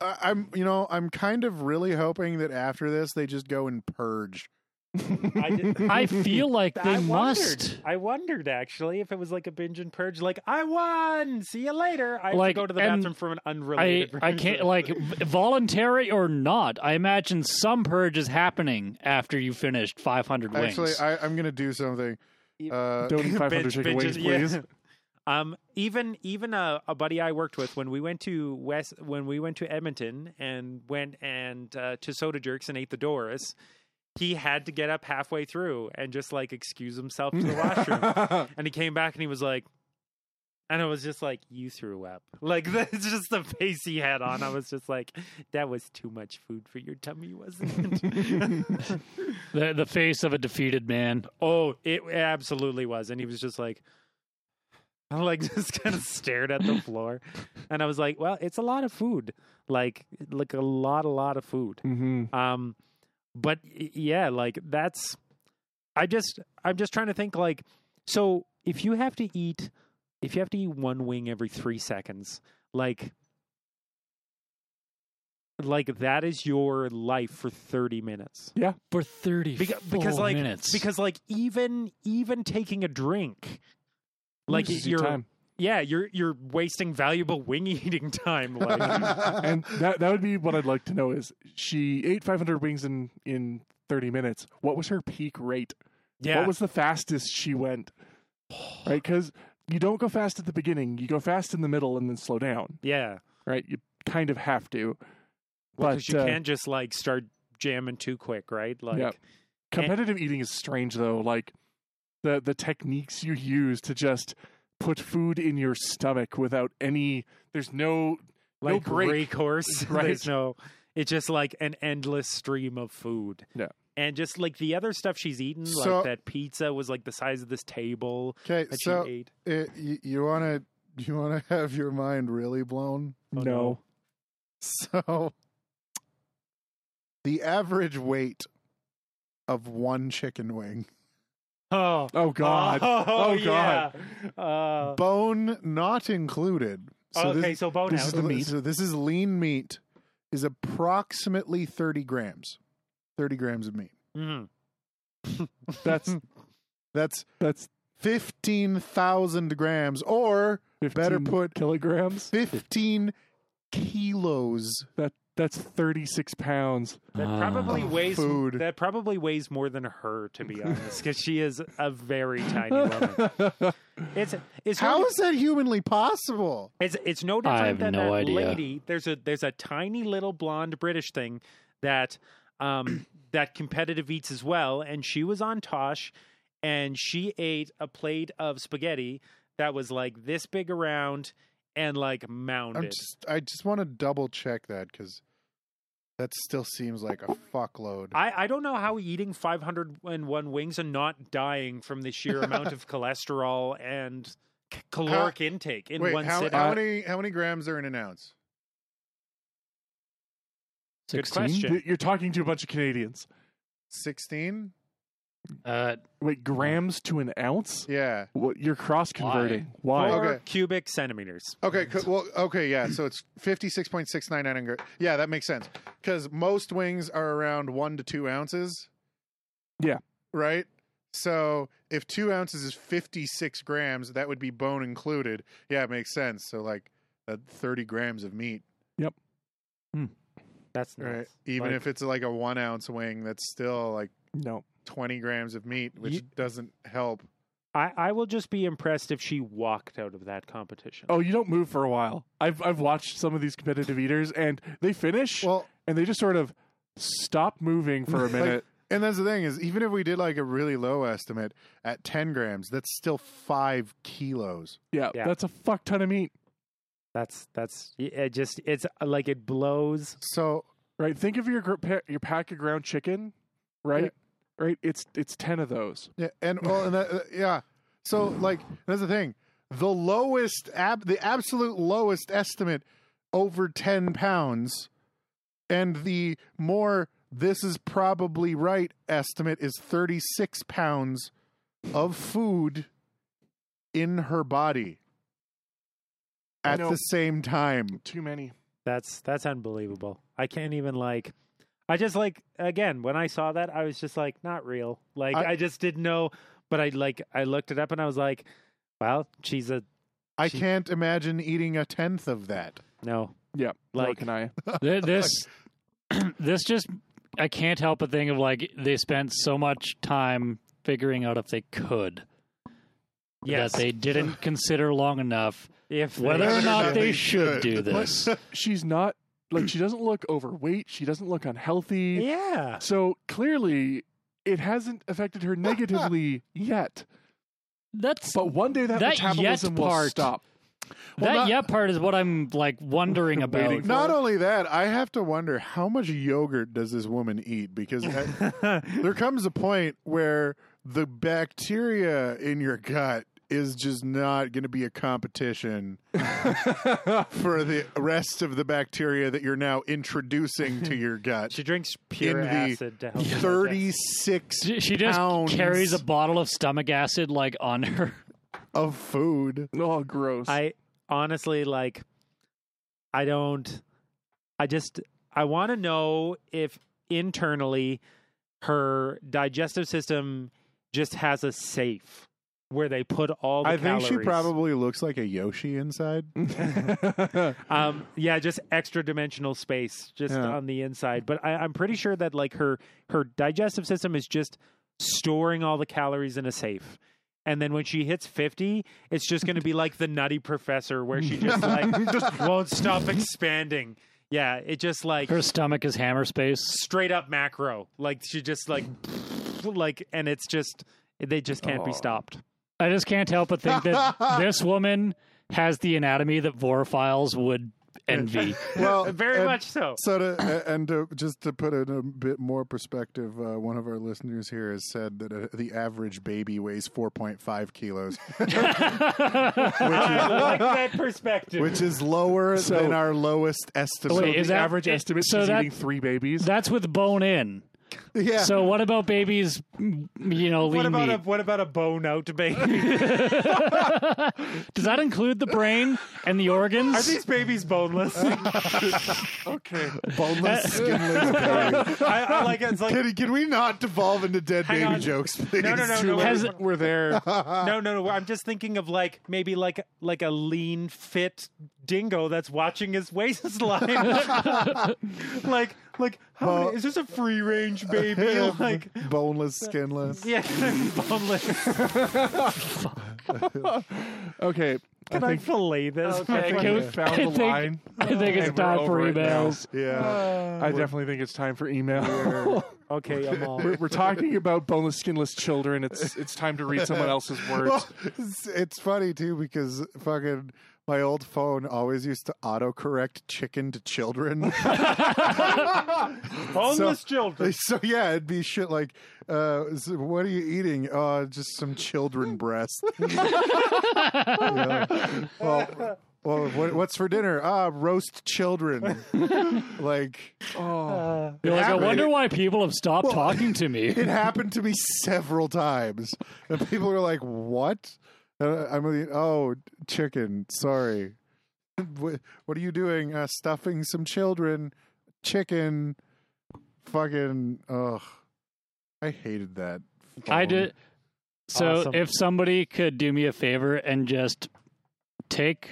[0.01, 3.67] I I'm you know I'm kind of really hoping that after this they just go
[3.69, 4.49] and purge.
[4.95, 7.41] I did- I feel like they I must.
[7.41, 7.83] wondered.
[7.85, 10.21] I wondered actually if it was like a binge and purge.
[10.21, 11.43] Like I won.
[11.43, 12.21] See you later.
[12.23, 14.19] I have Like, to go to the bathroom from an I, unrelated.
[14.21, 16.79] I I can't like voluntary or not.
[16.83, 20.79] I imagine some purge is happening after you finished 500 wings.
[20.79, 22.19] Actually, I, I'm gonna do something.
[22.71, 24.39] Uh, Don't eat 500 Binge- chicken wings, binges, yeah.
[24.39, 24.59] please.
[25.25, 29.25] Um, even even a, a buddy I worked with when we went to West when
[29.25, 33.55] we went to Edmonton and went and uh, to Soda Jerks and ate the Doris,
[34.17, 38.49] he had to get up halfway through and just like excuse himself to the washroom.
[38.57, 39.65] and he came back and he was like,
[40.69, 42.23] And I was just like, you threw up.
[42.45, 44.43] Like that's just the face he had on.
[44.43, 45.17] I was just like,
[45.53, 49.01] that was too much food for your tummy, wasn't it?
[49.53, 51.25] The the face of a defeated man.
[51.41, 53.11] oh, it absolutely was.
[53.11, 53.83] And he was just like,
[55.13, 57.21] I like just kind of stared at the floor.
[57.71, 59.35] And I was like, well, it's a lot of food.
[59.69, 61.81] Like like a lot, a lot of food.
[61.85, 62.35] Mm-hmm.
[62.35, 62.75] Um,
[63.35, 65.17] but yeah, like that's.
[65.95, 67.63] I just I'm just trying to think like
[68.07, 69.71] so if you have to eat
[70.23, 72.41] if you have to eat one wing every three seconds,
[72.73, 73.13] like
[75.63, 78.53] like that is your life for thirty minutes.
[78.55, 78.73] Yeah.
[78.91, 80.73] For 30 Because, because like minutes.
[80.73, 83.61] because like even even taking a drink,
[84.49, 85.27] like your you're time.
[85.63, 88.59] Yeah you're you're wasting valuable wing eating time.
[88.59, 88.81] Like
[89.45, 92.85] and that that would be what I'd like to know is she ate 500 wings
[92.85, 94.47] in in 30 minutes.
[94.61, 95.75] What was her peak rate?
[96.21, 97.93] yeah, What was the fastest she went?
[98.87, 99.33] Right, because
[99.69, 100.99] you don't go fast at the beginning.
[100.99, 102.79] You go fast in the middle and then slow down.
[102.83, 103.19] yeah.
[103.47, 104.97] Right, you kind of have to.
[105.77, 107.25] Well, But 'cause you uh, can't just like start
[107.59, 108.81] jamming too quick, right?
[108.83, 109.11] Like Yeah.
[109.71, 111.19] competitive eating is strange though.
[111.21, 111.53] Like
[112.23, 114.35] the the techniques you use to just
[114.83, 117.25] put food in your stomach without any.
[117.53, 118.17] There's no
[118.61, 119.11] no like break.
[119.11, 119.67] recourse.
[119.89, 120.05] Right.
[120.07, 120.57] There's no.
[120.95, 123.47] It's just like an endless stream of food.
[123.55, 123.69] Yeah.
[123.97, 127.13] And just like the other stuff she's eaten, So- like that pizza was like the
[127.13, 129.31] size of this table Okay, that so she ate.
[129.47, 133.15] Eh, it, you, you want to you want to have your mind really blown?
[133.37, 133.43] Oh, no.
[133.43, 133.79] no.
[134.61, 135.33] So
[137.25, 138.43] the average weight
[139.49, 140.87] of one chicken wing,
[141.73, 142.09] Oh.
[142.15, 142.81] Oh God.
[142.83, 143.91] Oh, Oh, yeah.
[144.37, 146.89] Uh, bone not included.
[147.13, 148.09] So okay, this, so bone this house.
[148.09, 148.47] is the meat.
[148.47, 149.79] So this is lean meat.
[150.31, 152.59] Is approximately thirty grams.
[153.19, 153.91] Thirty grams of meat.
[154.17, 154.49] Mhm.
[155.85, 156.17] That's
[156.95, 157.69] That's that's
[157.99, 162.29] fifteen thousand grams, or 15 Better put- kilograms.
[162.31, 163.13] fifteen
[163.71, 164.87] kilos.
[164.97, 166.99] That that's 36 pounds.
[167.15, 167.39] That Ah.
[167.51, 168.55] probably weighs Food.
[168.59, 172.77] that probably weighs more than her, to be honest, because she is a very tiny
[172.77, 173.73] woman.
[174.17, 174.35] It's
[174.65, 176.73] it's no How di- is that humanly possible?
[176.81, 178.35] It's it's no I different have than no that idea.
[178.35, 178.83] lady.
[178.87, 181.41] There's a there's a tiny little blonde British thing
[181.83, 182.17] that
[182.59, 186.13] um that competitive eats as well, and she was on Tosh,
[186.63, 189.21] and she ate a plate of spaghetti
[189.59, 191.33] that was like this big around
[191.77, 192.93] and like I'm mounded.
[192.93, 195.23] just I just want to double check that because
[196.19, 198.09] that still seems like a fuckload.
[198.15, 202.73] I, I don't know how eating 501 wings and not dying from the sheer amount
[202.73, 204.27] of cholesterol and
[204.73, 206.59] c- caloric intake in Wait, one how, sitting.
[206.59, 208.35] how uh, many how many grams are in an ounce?
[211.11, 211.43] Good 16?
[211.61, 211.83] question.
[211.85, 213.27] You're talking to a bunch of Canadians.
[213.89, 214.73] Sixteen.
[215.65, 217.87] Uh, Wait, grams to an ounce?
[217.89, 218.27] Yeah.
[218.33, 219.67] What you're cross converting?
[219.83, 220.09] Why?
[220.09, 220.43] Four Okay.
[220.45, 221.43] cubic centimeters.
[221.63, 221.87] Okay.
[221.87, 222.25] co- Well.
[222.37, 222.69] Okay.
[222.69, 222.89] Yeah.
[222.89, 224.77] So it's fifty six point six nine nine.
[224.99, 225.69] Yeah, that makes sense
[226.01, 228.89] because most wings are around one to two ounces.
[229.81, 229.99] Yeah.
[230.33, 230.67] Right.
[231.13, 235.43] So if two ounces is fifty six grams, that would be bone included.
[235.69, 236.47] Yeah, it makes sense.
[236.49, 236.91] So like
[237.29, 238.63] uh, thirty grams of meat.
[238.99, 239.15] Yep.
[239.93, 240.05] Hmm.
[240.73, 241.17] That's nuts.
[241.17, 241.29] Right.
[241.47, 244.65] Even Like- if it's like a one ounce wing, that's still like No.
[244.85, 247.23] Twenty grams of meat, which You- doesn't help.
[247.75, 251.07] I, I will just be impressed if she walked out of that competition.
[251.09, 252.27] Oh, you don't move for a while.
[252.41, 256.21] I've I've watched some of these competitive eaters, and they finish, Well, and they just
[256.21, 256.53] sort of
[256.97, 258.65] stop moving for a Like, minute.
[258.91, 262.05] And that's the thing is, even if we did like a really low estimate at
[262.05, 264.79] 10 grams, that's still five kilos.
[264.93, 265.25] yeah, yeah.
[265.27, 266.31] that's a fuck ton of meat,
[267.15, 268.35] That's that's it.
[268.35, 270.19] Just it's like it blows.
[270.21, 270.67] So,
[270.99, 271.19] right?
[271.19, 271.65] Think of your
[272.07, 273.33] your pack of ground chicken,
[273.83, 274.13] right?
[274.59, 274.79] Right.
[274.83, 276.11] It's it's ten of those.
[276.17, 277.61] yeah, and well, and that, uh, yeah.
[278.05, 279.35] So, like, that's the thing.
[279.71, 282.83] The lowest, ab- the absolute lowest estimate
[283.33, 284.89] over 10 pounds,
[285.71, 291.31] and the more this is probably right estimate is 36 pounds
[291.95, 292.87] of food
[293.95, 294.99] in her body
[296.65, 296.91] at know.
[296.91, 298.01] the same time.
[298.05, 298.53] Too many.
[298.85, 300.21] That's that's unbelievable.
[300.37, 301.33] I can't even like.
[301.89, 304.99] I just like again when I saw that I was just like not real.
[305.15, 306.31] Like I, I- just didn't know.
[306.71, 308.45] But I like I looked it up and I was like,
[309.01, 309.83] well, she's a
[310.39, 312.81] I She- can't imagine eating a tenth of that.
[313.03, 313.35] no.
[313.55, 313.73] Yeah.
[313.93, 314.51] Like- Like, can I?
[314.81, 315.29] th- this
[316.41, 316.87] this just
[317.39, 321.49] I can't help but think of like they spent so much time figuring out if
[321.49, 322.23] they could
[323.45, 323.73] Yes.
[323.73, 327.63] that they didn't consider long enough if whether or not or not they they should
[327.63, 327.75] should.
[327.75, 328.29] do this.
[328.53, 329.17] She's not
[329.53, 330.87] like she doesn't look overweight.
[330.89, 332.21] She doesn't look unhealthy.
[332.23, 332.79] yeah.
[332.79, 334.05] So clearly,
[334.45, 337.05] it hasn't affected her negatively yet.
[337.95, 340.43] That's But one day that, That metabolism yet will part- stop.
[341.19, 343.69] that not- yep part is what I'm like wondering about.
[343.69, 347.43] Waiting for- Not only that, I have to wonder how much yogurt does this woman
[347.47, 354.05] eat because I- there comes a point where the bacteria in your gut is just
[354.05, 359.83] not going to be a competition for the rest of the bacteria that you're now
[359.87, 361.53] introducing to your gut.
[361.53, 363.25] She drinks pure In the acid to help.
[363.25, 368.15] 36 She she just pounds carries a bottle of stomach acid like on her.
[368.75, 369.69] of food.
[369.79, 370.49] Oh, gross.
[370.49, 370.73] I
[371.09, 372.03] honestly like.
[373.15, 373.83] I don't.
[374.59, 375.01] I just.
[375.35, 376.79] I want to know if
[377.11, 378.01] internally
[378.63, 380.51] her digestive system
[380.93, 382.29] just has a safe
[382.73, 383.81] where they put all the calories.
[383.81, 384.27] I think she calories.
[384.27, 386.25] probably looks like a Yoshi inside.
[387.71, 390.47] um yeah just extra dimensional space just Yeah.
[390.47, 392.79] on the inside but I, i'm pretty sure that like her
[393.11, 394.59] her digestive system is just
[394.99, 396.99] storing all the calories in a safe
[397.45, 401.05] and then when she hits 50 it's just going to be like the nutty professor
[401.05, 403.97] where she just like just won't stop expanding
[404.31, 406.61] yeah it just like Her stomach is hammer space.
[406.83, 408.85] straight up macro like she just like
[409.65, 410.85] like and it's just
[411.21, 411.95] they just can't be Oh.
[411.95, 412.39] stopped
[412.81, 415.15] I just can't help but think that this woman
[415.51, 417.71] has the anatomy that vorophiles would
[418.09, 418.55] envy.
[418.77, 422.03] Well, very and- much so So to and to, just to put it in a
[422.03, 426.25] bit more perspective, uh, one of our listeners here has said that uh, the average
[426.25, 428.45] baby weighs 4.5 kilos, i
[430.41, 434.17] like that perspective which is lower So- than our lowest estimate.
[434.25, 436.45] Wait, is the that- average it- estimate so she's that- eating three babies?
[436.45, 437.63] That's with bone in.
[438.15, 438.43] Yeah.
[438.45, 439.63] So what about babies?
[439.79, 440.09] You
[440.51, 441.15] know, lean What about meat?
[441.15, 442.55] a what about a bone out baby?
[444.75, 446.95] Does that include the brain and the organs?
[446.97, 448.17] Are these babies boneless?
[449.47, 449.89] okay.
[450.17, 452.05] boneless, uh, skinless baby.
[452.05, 452.73] I, I like it.
[452.73, 455.01] It's like Can, can we not devolve into dead Hang baby on.
[455.01, 455.63] jokes, please?
[455.63, 456.17] no, no, no, Too no.
[456.17, 456.27] late.
[456.27, 457.21] Has- We're there.
[457.27, 458.09] no, no, no.
[458.09, 461.49] I'm just thinking of like maybe like like a lean, fit
[461.87, 463.87] dingo that's watching his waistline.
[465.45, 468.39] like like how Well- is this a free range baby?
[468.59, 470.25] like boneless, skinless.
[470.27, 470.43] yeah,
[471.09, 471.49] boneless.
[474.41, 474.79] Okay.
[475.11, 476.21] Can I I, think, fillet this?
[476.29, 477.81] I think Can we we- found I the think- line.
[477.99, 479.47] I think it's And we're time for over it now.
[479.47, 479.67] emails.
[479.73, 480.61] Yeah.
[480.63, 482.65] I definitely think it's time for email.
[482.91, 483.59] okay, I'm all.
[483.59, 485.85] we're, we're talking about boneless, skinless children.
[485.85, 487.69] It's it's time to read someone else's words.
[487.71, 487.87] Well,
[488.19, 490.53] it's, it's funny too because fucking
[490.87, 494.41] my old phone always used to autocorrect chicken to children.
[496.53, 497.53] Boneless children.
[497.57, 498.93] so yeah, it'd be shit like,
[499.29, 500.91] uh, so what are you eating?
[500.91, 502.85] Uh, just some children breast.
[502.99, 504.87] Yeah.
[505.41, 507.41] Well, well, what, what's for dinner?
[507.43, 508.97] Ah, roast children.
[509.81, 513.87] like, Oh, You're like, I wonder why people have stopped talking to me.
[513.89, 514.73] it happened to me
[515.03, 516.15] several times,
[516.49, 517.97] and people were like, "What?"
[518.43, 519.55] Uh, I'm like, "Oh,
[519.87, 520.47] chicken.
[520.51, 521.13] Sorry.
[521.99, 523.15] what, what are you doing?
[523.15, 524.73] Uh, stuffing some children.
[525.23, 525.97] Chicken.
[526.87, 527.61] Fucking.
[527.69, 528.03] Ugh.
[529.01, 529.81] I hated that.
[530.29, 530.75] I did.
[531.49, 531.95] So Awesome.
[531.95, 534.49] if somebody could do me a favor and just
[535.29, 535.69] take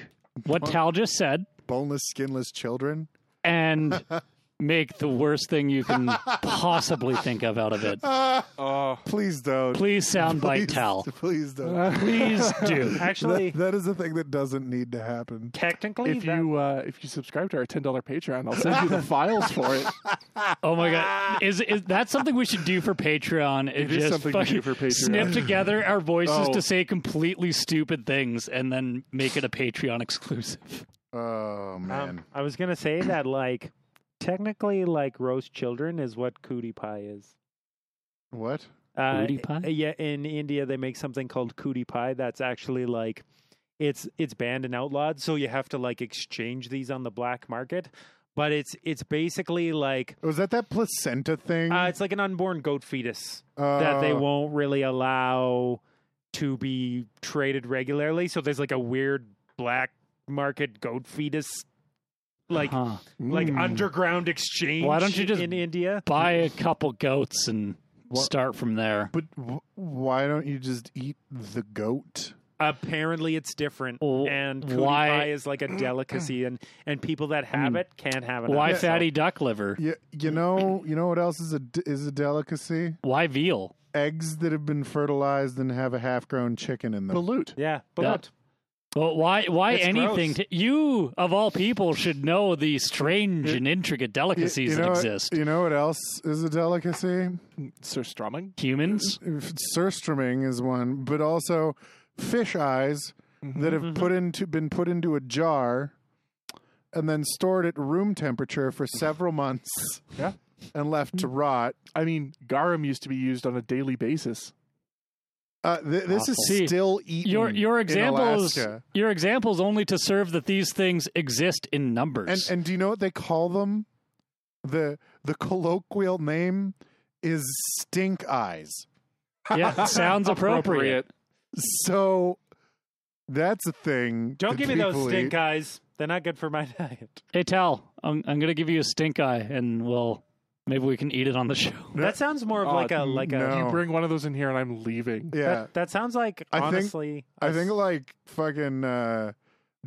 [0.47, 3.09] what Tal just said boneless, skinless children.
[3.45, 4.05] and
[4.61, 6.07] make the worst thing you can
[6.43, 8.01] possibly think of out of it.
[8.03, 8.99] Ah, oh.
[9.05, 9.75] please don't.
[9.75, 11.03] Please soundbite Please- Tal.
[11.05, 11.95] Please don't.
[11.99, 12.97] Please do.
[13.01, 15.51] Actually, That- that is a thing that doesn't need to happen.
[15.53, 18.83] technically, If that- you uh, if you subscribe to our ten dollar Patreon, I'll send
[18.83, 19.87] you the files for it.
[20.63, 23.71] Oh my god, is is that something we should do for Patreon?
[23.71, 24.93] It is just something to do fucking for Patreon.
[24.93, 26.53] Snip together our voices Oh.
[26.53, 30.87] to say completely stupid things and then make it a Patreon exclusive.
[31.13, 32.09] Oh man.
[32.09, 33.73] Um, I was gonna say that like
[34.21, 37.35] technically like roast children is what cootie pie is.
[38.31, 38.65] what?
[38.97, 39.61] Uh, Cootie pie?
[39.67, 42.15] Yeah, in India they make something called cootie pie.
[42.15, 43.23] That's actually like
[43.79, 47.49] it's it's banned and outlawed, so you have to like exchange these on the black
[47.49, 47.89] market.
[48.37, 51.73] But it's it's basically like Was that that placenta thing?
[51.73, 55.81] uh, it's like an unborn goat fetus that they Uh, won't really allow
[56.35, 58.29] to be traded regularly.
[58.29, 59.27] So there's like a weird
[59.57, 59.91] black
[60.29, 61.65] market goat fetus
[62.51, 62.97] like Huh.
[63.19, 63.61] like Mm.
[63.61, 66.03] underground exchange Why don't you just- in India?
[66.07, 67.77] Buy a couple goats and
[68.09, 68.23] What?
[68.25, 69.09] start from there.
[69.13, 72.35] But w- why don't you just eat the goat?
[72.63, 77.29] Apparently, it's different, Well, and cootie why- pie is like a delicacy, and and people
[77.29, 78.51] that have it can't have it.
[78.51, 79.77] Why So- fatty duck liver?
[79.79, 82.97] You, you know you know what else is a is a delicacy?
[83.03, 83.77] Why veal?
[83.95, 87.17] Eggs that have been fertilized and have a half grown chicken in them.
[87.17, 87.55] Balut.
[87.57, 88.11] Yeah, but Yeah.
[88.13, 88.31] what?
[88.97, 89.45] Well, why?
[89.45, 90.35] Why It's anything?
[90.35, 94.89] To, you of all people should know the strange and intricate delicacies you know that
[94.89, 95.33] what- exist.
[95.33, 97.29] You know what else is a delicacy?
[97.83, 98.59] Surströmming.
[98.59, 99.19] Humans.
[99.77, 101.77] Surströmming is one, but also
[102.19, 103.13] fish eyes
[103.43, 103.95] that have Mhm.
[103.95, 105.93] put into been put into a jar
[106.93, 109.71] and then stored at room temperature for several months.
[110.19, 110.33] Yeah.
[110.75, 111.75] And left to rot.
[111.95, 114.53] I mean, garum used to be used on a daily basis.
[115.63, 116.45] Uh, th- this is Awful.
[116.47, 117.31] See, still eaten.
[117.31, 118.83] Your your in examples Alaska.
[118.95, 122.49] your examples only to serve that these things exist in numbers.
[122.49, 123.85] And and do you know what they call them?
[124.65, 126.75] The the colloquial name
[127.23, 127.45] is
[127.81, 128.71] stink eyes.
[129.57, 131.07] yeah, sounds appropriate.
[131.85, 132.39] So
[133.29, 134.35] that's a thing.
[134.39, 135.39] Don't that give me those people stink eat.
[135.39, 135.81] eyes.
[135.99, 137.23] They're not good for my diet.
[137.35, 140.25] Hey Tal, I'm I'm gonna give you a stink eye, and we'll
[140.71, 141.73] maybe we can eat it on the show.
[141.97, 143.39] That sounds more of Oh, like a like a.
[143.39, 143.59] no.
[143.67, 145.33] You bring one of those in here, and I'm leaving.
[145.35, 147.25] Yeah, That, that sounds like I think- honestly.
[147.43, 149.33] I a think like fucking uh,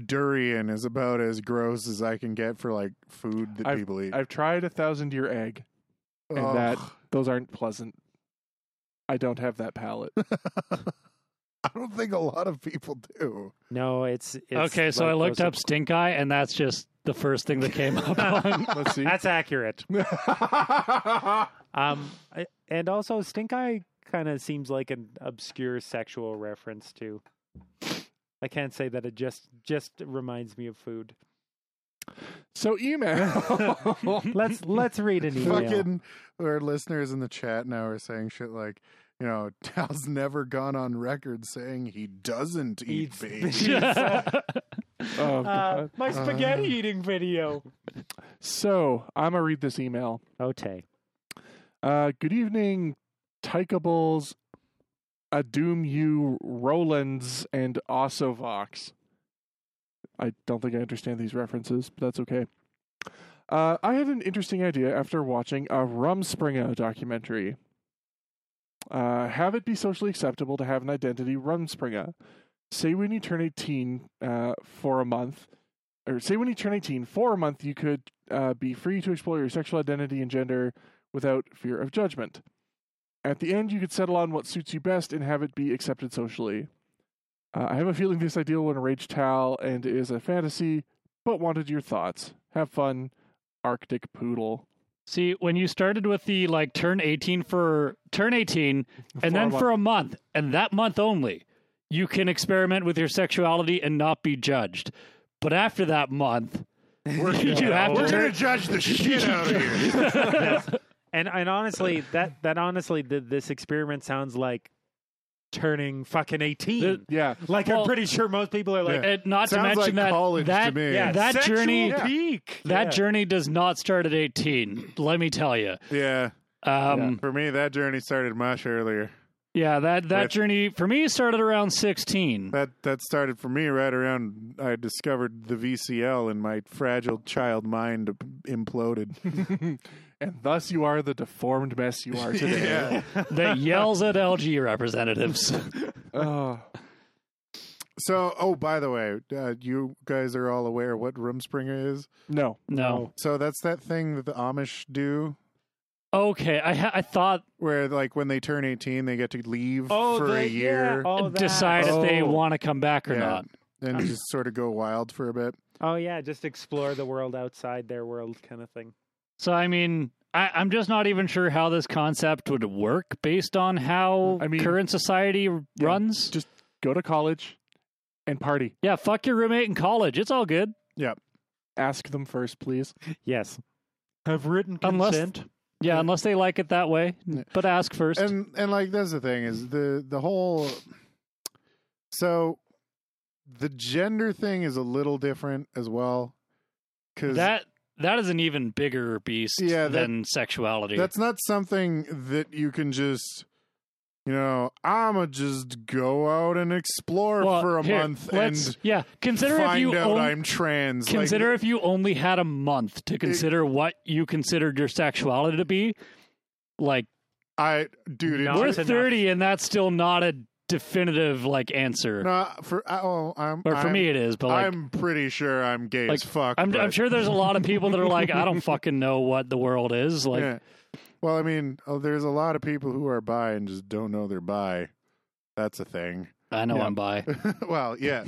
[0.06, 4.14] durian is about as gross as I can get for like food that people eat.
[4.14, 5.64] I've tried a thousand year egg,
[6.30, 6.56] and Ugh.
[6.56, 6.78] that
[7.12, 7.96] those aren't pleasant.
[9.10, 10.14] I don't have that palate.
[11.64, 13.52] I don't think a lot of people do.
[13.72, 14.04] no.
[14.04, 17.46] It's, it's okay, so like I looked up stink eye, and that's just the first
[17.48, 18.18] thing that came up.
[18.46, 18.66] on.
[18.76, 19.04] Let's see.
[19.04, 19.84] That's accurate.
[19.90, 20.06] Um,
[22.36, 23.82] I- and also stink eye
[24.12, 27.22] kind of seems like an obscure sexual reference too.
[28.42, 31.16] I can't say that it just just reminds me of food.
[32.54, 33.98] so email.
[34.34, 35.62] Let's let's read an email.
[35.62, 36.02] Fucking
[36.40, 38.82] our listeners in the chat now are saying shit like,
[39.20, 43.76] you know, Tal's never gone on record saying he doesn't eat Eats baby.
[45.20, 45.92] oh, Uh, God.
[45.98, 46.78] my spaghetti Uh.
[46.78, 47.64] eating video.
[48.40, 50.22] So I'm gonna read this email.
[50.40, 50.84] Okay.
[51.82, 52.96] Uh, good evening,
[53.42, 54.36] Tykables,
[55.34, 58.94] Adum U, Rolands, and Osovox.
[60.20, 62.46] I don't think I understand these references, but that's okay.
[63.50, 67.58] Uh, I had an interesting idea after watching a Rumspringa documentary.
[68.92, 72.14] Uh, have it be socially acceptable to have an identity Run Rumspringa.
[72.72, 75.48] Say when you turn 18 uh, for a month,
[76.08, 79.12] or say when you turn 18 for a month, you could uh, be free to
[79.12, 80.74] explore your sexual identity and gender
[81.14, 82.42] without fear of judgment.
[83.24, 85.74] At the end, you could settle on what suits you best and have it be
[85.74, 86.68] accepted socially.
[87.54, 90.84] Uh, I have a feeling this idea will enrage Tal and is a fantasy,
[91.24, 92.34] but wanted your thoughts.
[92.54, 93.12] Have fun,
[93.64, 94.68] Arctic Poodle.
[95.06, 99.40] See, when you started with the like turn 18 for turn 18 For and a
[99.40, 99.60] then month.
[99.60, 101.44] for a month and that month only,
[101.90, 104.92] you can experiment with your sexuality and not be judged.
[105.42, 106.64] But after that month,
[107.06, 110.80] We're, you have we're to gonna judge the shit out of you.
[111.12, 114.72] And and honestly, that that honestly, th this experiment sounds like
[115.54, 117.06] turning fucking eighteen.
[117.10, 119.10] Yeah, like Well- I'm pretty sure most people are like, Yeah.
[119.12, 120.94] and not to mention like that college that to me.
[120.94, 122.62] yeah, that sexual journey peak.
[122.66, 122.90] that Yeah.
[122.90, 124.94] journey does not start at 18.
[124.98, 125.76] Let me tell you.
[125.92, 126.32] yeah,
[126.64, 129.12] Um, for me, that journey started much earlier.
[129.54, 132.52] yeah, that that With- journey for me started around 16.
[132.52, 137.66] That that started for me right around I discovered the VCL and my fragile child
[137.68, 138.10] mind
[138.48, 139.78] imploded.
[140.24, 143.04] and thus you are the deformed mess you are today.
[143.16, 143.24] yeah.
[143.32, 145.54] that yells at LG representatives.
[146.14, 146.60] Oh,
[148.00, 152.08] So, oh, by the way, uh, you guys are all aware what Rumspringa is.
[152.28, 152.58] no.
[152.68, 153.14] No.
[153.18, 155.36] So that's that thing that the Amish do,
[156.12, 159.88] Okay, I ha- I thought where like when they turn eighteen, they get to leave
[159.92, 161.02] oh, for the- a year Yeah.
[161.06, 161.40] Oh, that.
[161.40, 162.28] decide if they Oh.
[162.28, 163.20] want to come back or Yeah.
[163.20, 163.46] not.
[163.82, 165.56] and just sort of go wild for a bit.
[165.82, 168.94] Oh yeah, just explore the world outside their world, kind of thing.
[169.44, 173.58] So I mean, I, I'm just not even sure how this concept would work based
[173.58, 175.50] on how I mean- current society
[175.82, 176.30] runs.
[176.30, 176.48] just-
[176.82, 177.58] Go to college
[178.28, 178.76] and party.
[178.82, 180.18] yeah, fuck your roommate in college.
[180.20, 180.74] It's all good.
[180.98, 181.14] Yeah.
[181.78, 182.94] Ask them first, please.
[183.26, 183.60] Yes.
[184.26, 185.50] Have written Unless- consent.
[185.82, 187.14] Yeah, unless they like it that way.
[187.54, 188.20] But ask first.
[188.22, 190.70] And and like that's the thing is the the whole.
[192.12, 192.60] So,
[193.60, 196.36] the gender thing is a little different as well,
[197.16, 197.66] because that
[197.98, 200.98] that is an even bigger beast Yeah, that- than sexuality.
[200.98, 203.46] that's not something that you can just.
[204.26, 209.04] You know, I'ma just go out and explore Well, for a here, month and yeah,
[209.22, 211.12] consider if you out own- I'm trans.
[211.14, 215.66] Like, if you only had a month to consider what you considered your sexuality to
[215.66, 215.94] be.
[216.80, 217.06] Like
[217.58, 218.88] I, dude, it, we're enough.
[218.88, 220.34] 30 and that's still not a
[220.74, 222.24] definitive like answer.
[222.24, 225.64] no, for oh, I'm, or for I'm, me it is, but like I'm pretty sure
[225.64, 226.56] I'm gay like, as fuck.
[226.58, 228.98] I'm, but, I'm sure there's a lot of people that are like, I don't fucking
[228.98, 230.26] know what the world is.
[230.26, 230.60] Like, yeah.
[231.22, 234.12] Well, I mean, oh, there's a lot of people who are bi and just don't
[234.12, 234.90] know they're bi.
[235.56, 236.28] That's a thing.
[236.52, 236.86] I know Yeah.
[236.86, 237.24] I'm bi.
[237.70, 238.24] well, yeah,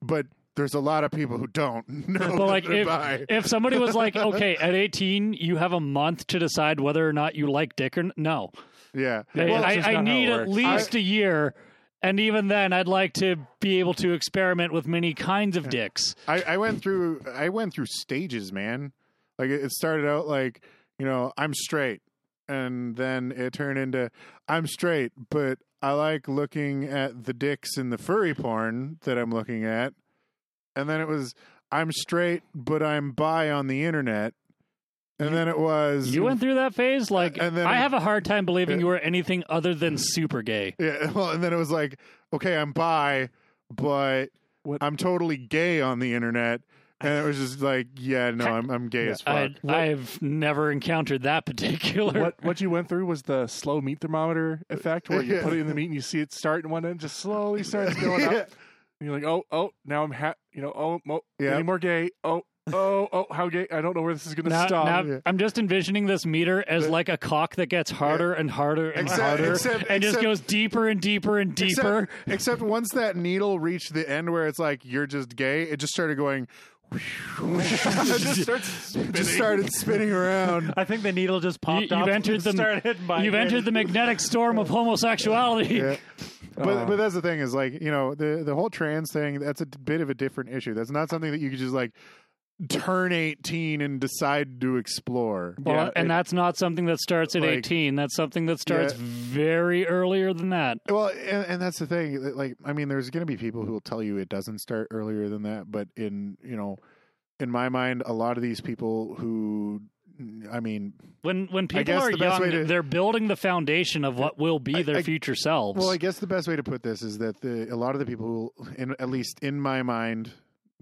[0.00, 3.24] but there's a lot of people who don't know But like, they're if, bi.
[3.28, 7.12] if somebody was like, okay, at 18, you have a month to decide whether or
[7.12, 8.50] not you like dick or n- no.
[8.94, 11.54] yeah, well, I, I need at least a year.
[12.02, 16.16] And even then, I'd like to be able to experiment with many kinds of dicks.
[16.26, 18.92] I, I went through I went through stages, man.
[19.38, 20.64] Like it it started out like,
[20.98, 22.02] you know, I'm straight.
[22.48, 24.10] And then it turned into
[24.48, 29.30] I'm straight, but I like looking at the dicks in the furry porn that I'm
[29.30, 29.94] looking at.
[30.74, 31.34] And then it was
[31.70, 34.34] I'm straight, but I'm bi on the internet.
[35.22, 37.10] And then it was You went through that phase?
[37.10, 40.42] Like, And then- I have a hard time believing you were anything other than super
[40.42, 40.74] gay.
[40.78, 41.98] Yeah, well, and then it was like,
[42.32, 43.28] okay, I'm bi,
[43.70, 44.30] but
[44.64, 46.60] What- I'm totally gay on the internet.
[47.00, 49.50] And it was just like, yeah, no, I'm I'm gay as fuck.
[49.66, 52.20] I, I've never encountered that particular.
[52.20, 55.42] what what you went through was the slow meat thermometer effect, where you Yeah.
[55.42, 57.64] put it in the meat and you see it start in one end, just slowly
[57.64, 58.32] starts going up.
[58.32, 58.44] Yeah.
[59.00, 61.54] And you're like, oh, oh, now I'm ha- you know, oh, mo- Yeah.
[61.56, 62.10] any more gay?
[62.22, 63.66] Oh, oh, oh, how gay?
[63.72, 64.84] I don't know where this is going to Now, stop.
[64.86, 65.18] now yeah.
[65.26, 69.02] I'm just envisioning this meter as like a cock that gets harder and harder and
[69.08, 72.08] Except- harder, except- and just except- goes deeper and deeper and deeper.
[72.26, 75.78] Except, except once that needle reached the end where it's like you're just gay, it
[75.78, 76.46] just started going.
[76.92, 76.98] it
[78.20, 79.12] just starts spinning.
[79.12, 80.74] just started spinning around.
[80.76, 83.46] I think the needle just popped You- you've up entered the- started my You've head.
[83.46, 85.76] entered the magnetic storm of homosexuality.
[85.76, 85.96] Yeah.
[86.54, 86.84] But Uh.
[86.84, 89.66] but that's the thing is like you know the the whole trans thing that's a
[89.66, 90.74] bit of a different issue.
[90.74, 91.92] That's not something that you could just like
[92.68, 95.56] turn 18 and decide to explore.
[95.60, 97.96] Well, Yeah, and it- that's not something that starts at Like- 18.
[97.96, 99.00] That's something that starts Yeah.
[99.02, 100.78] very earlier than that.
[100.88, 102.22] Well, and, and that's the thing.
[102.36, 104.88] Like, I mean, there's going to be people who will tell you it doesn't start
[104.90, 106.78] earlier than that, but in you know,
[107.40, 109.82] in my mind, a lot of these people who,
[110.52, 110.92] I mean,
[111.22, 114.76] When when people are the young, to- they're building the foundation of what will be
[114.76, 115.78] I- their I- future selves.
[115.80, 117.98] well, I guess the best way to put this is that the a lot of
[117.98, 120.30] the people, who, in at least in my mind,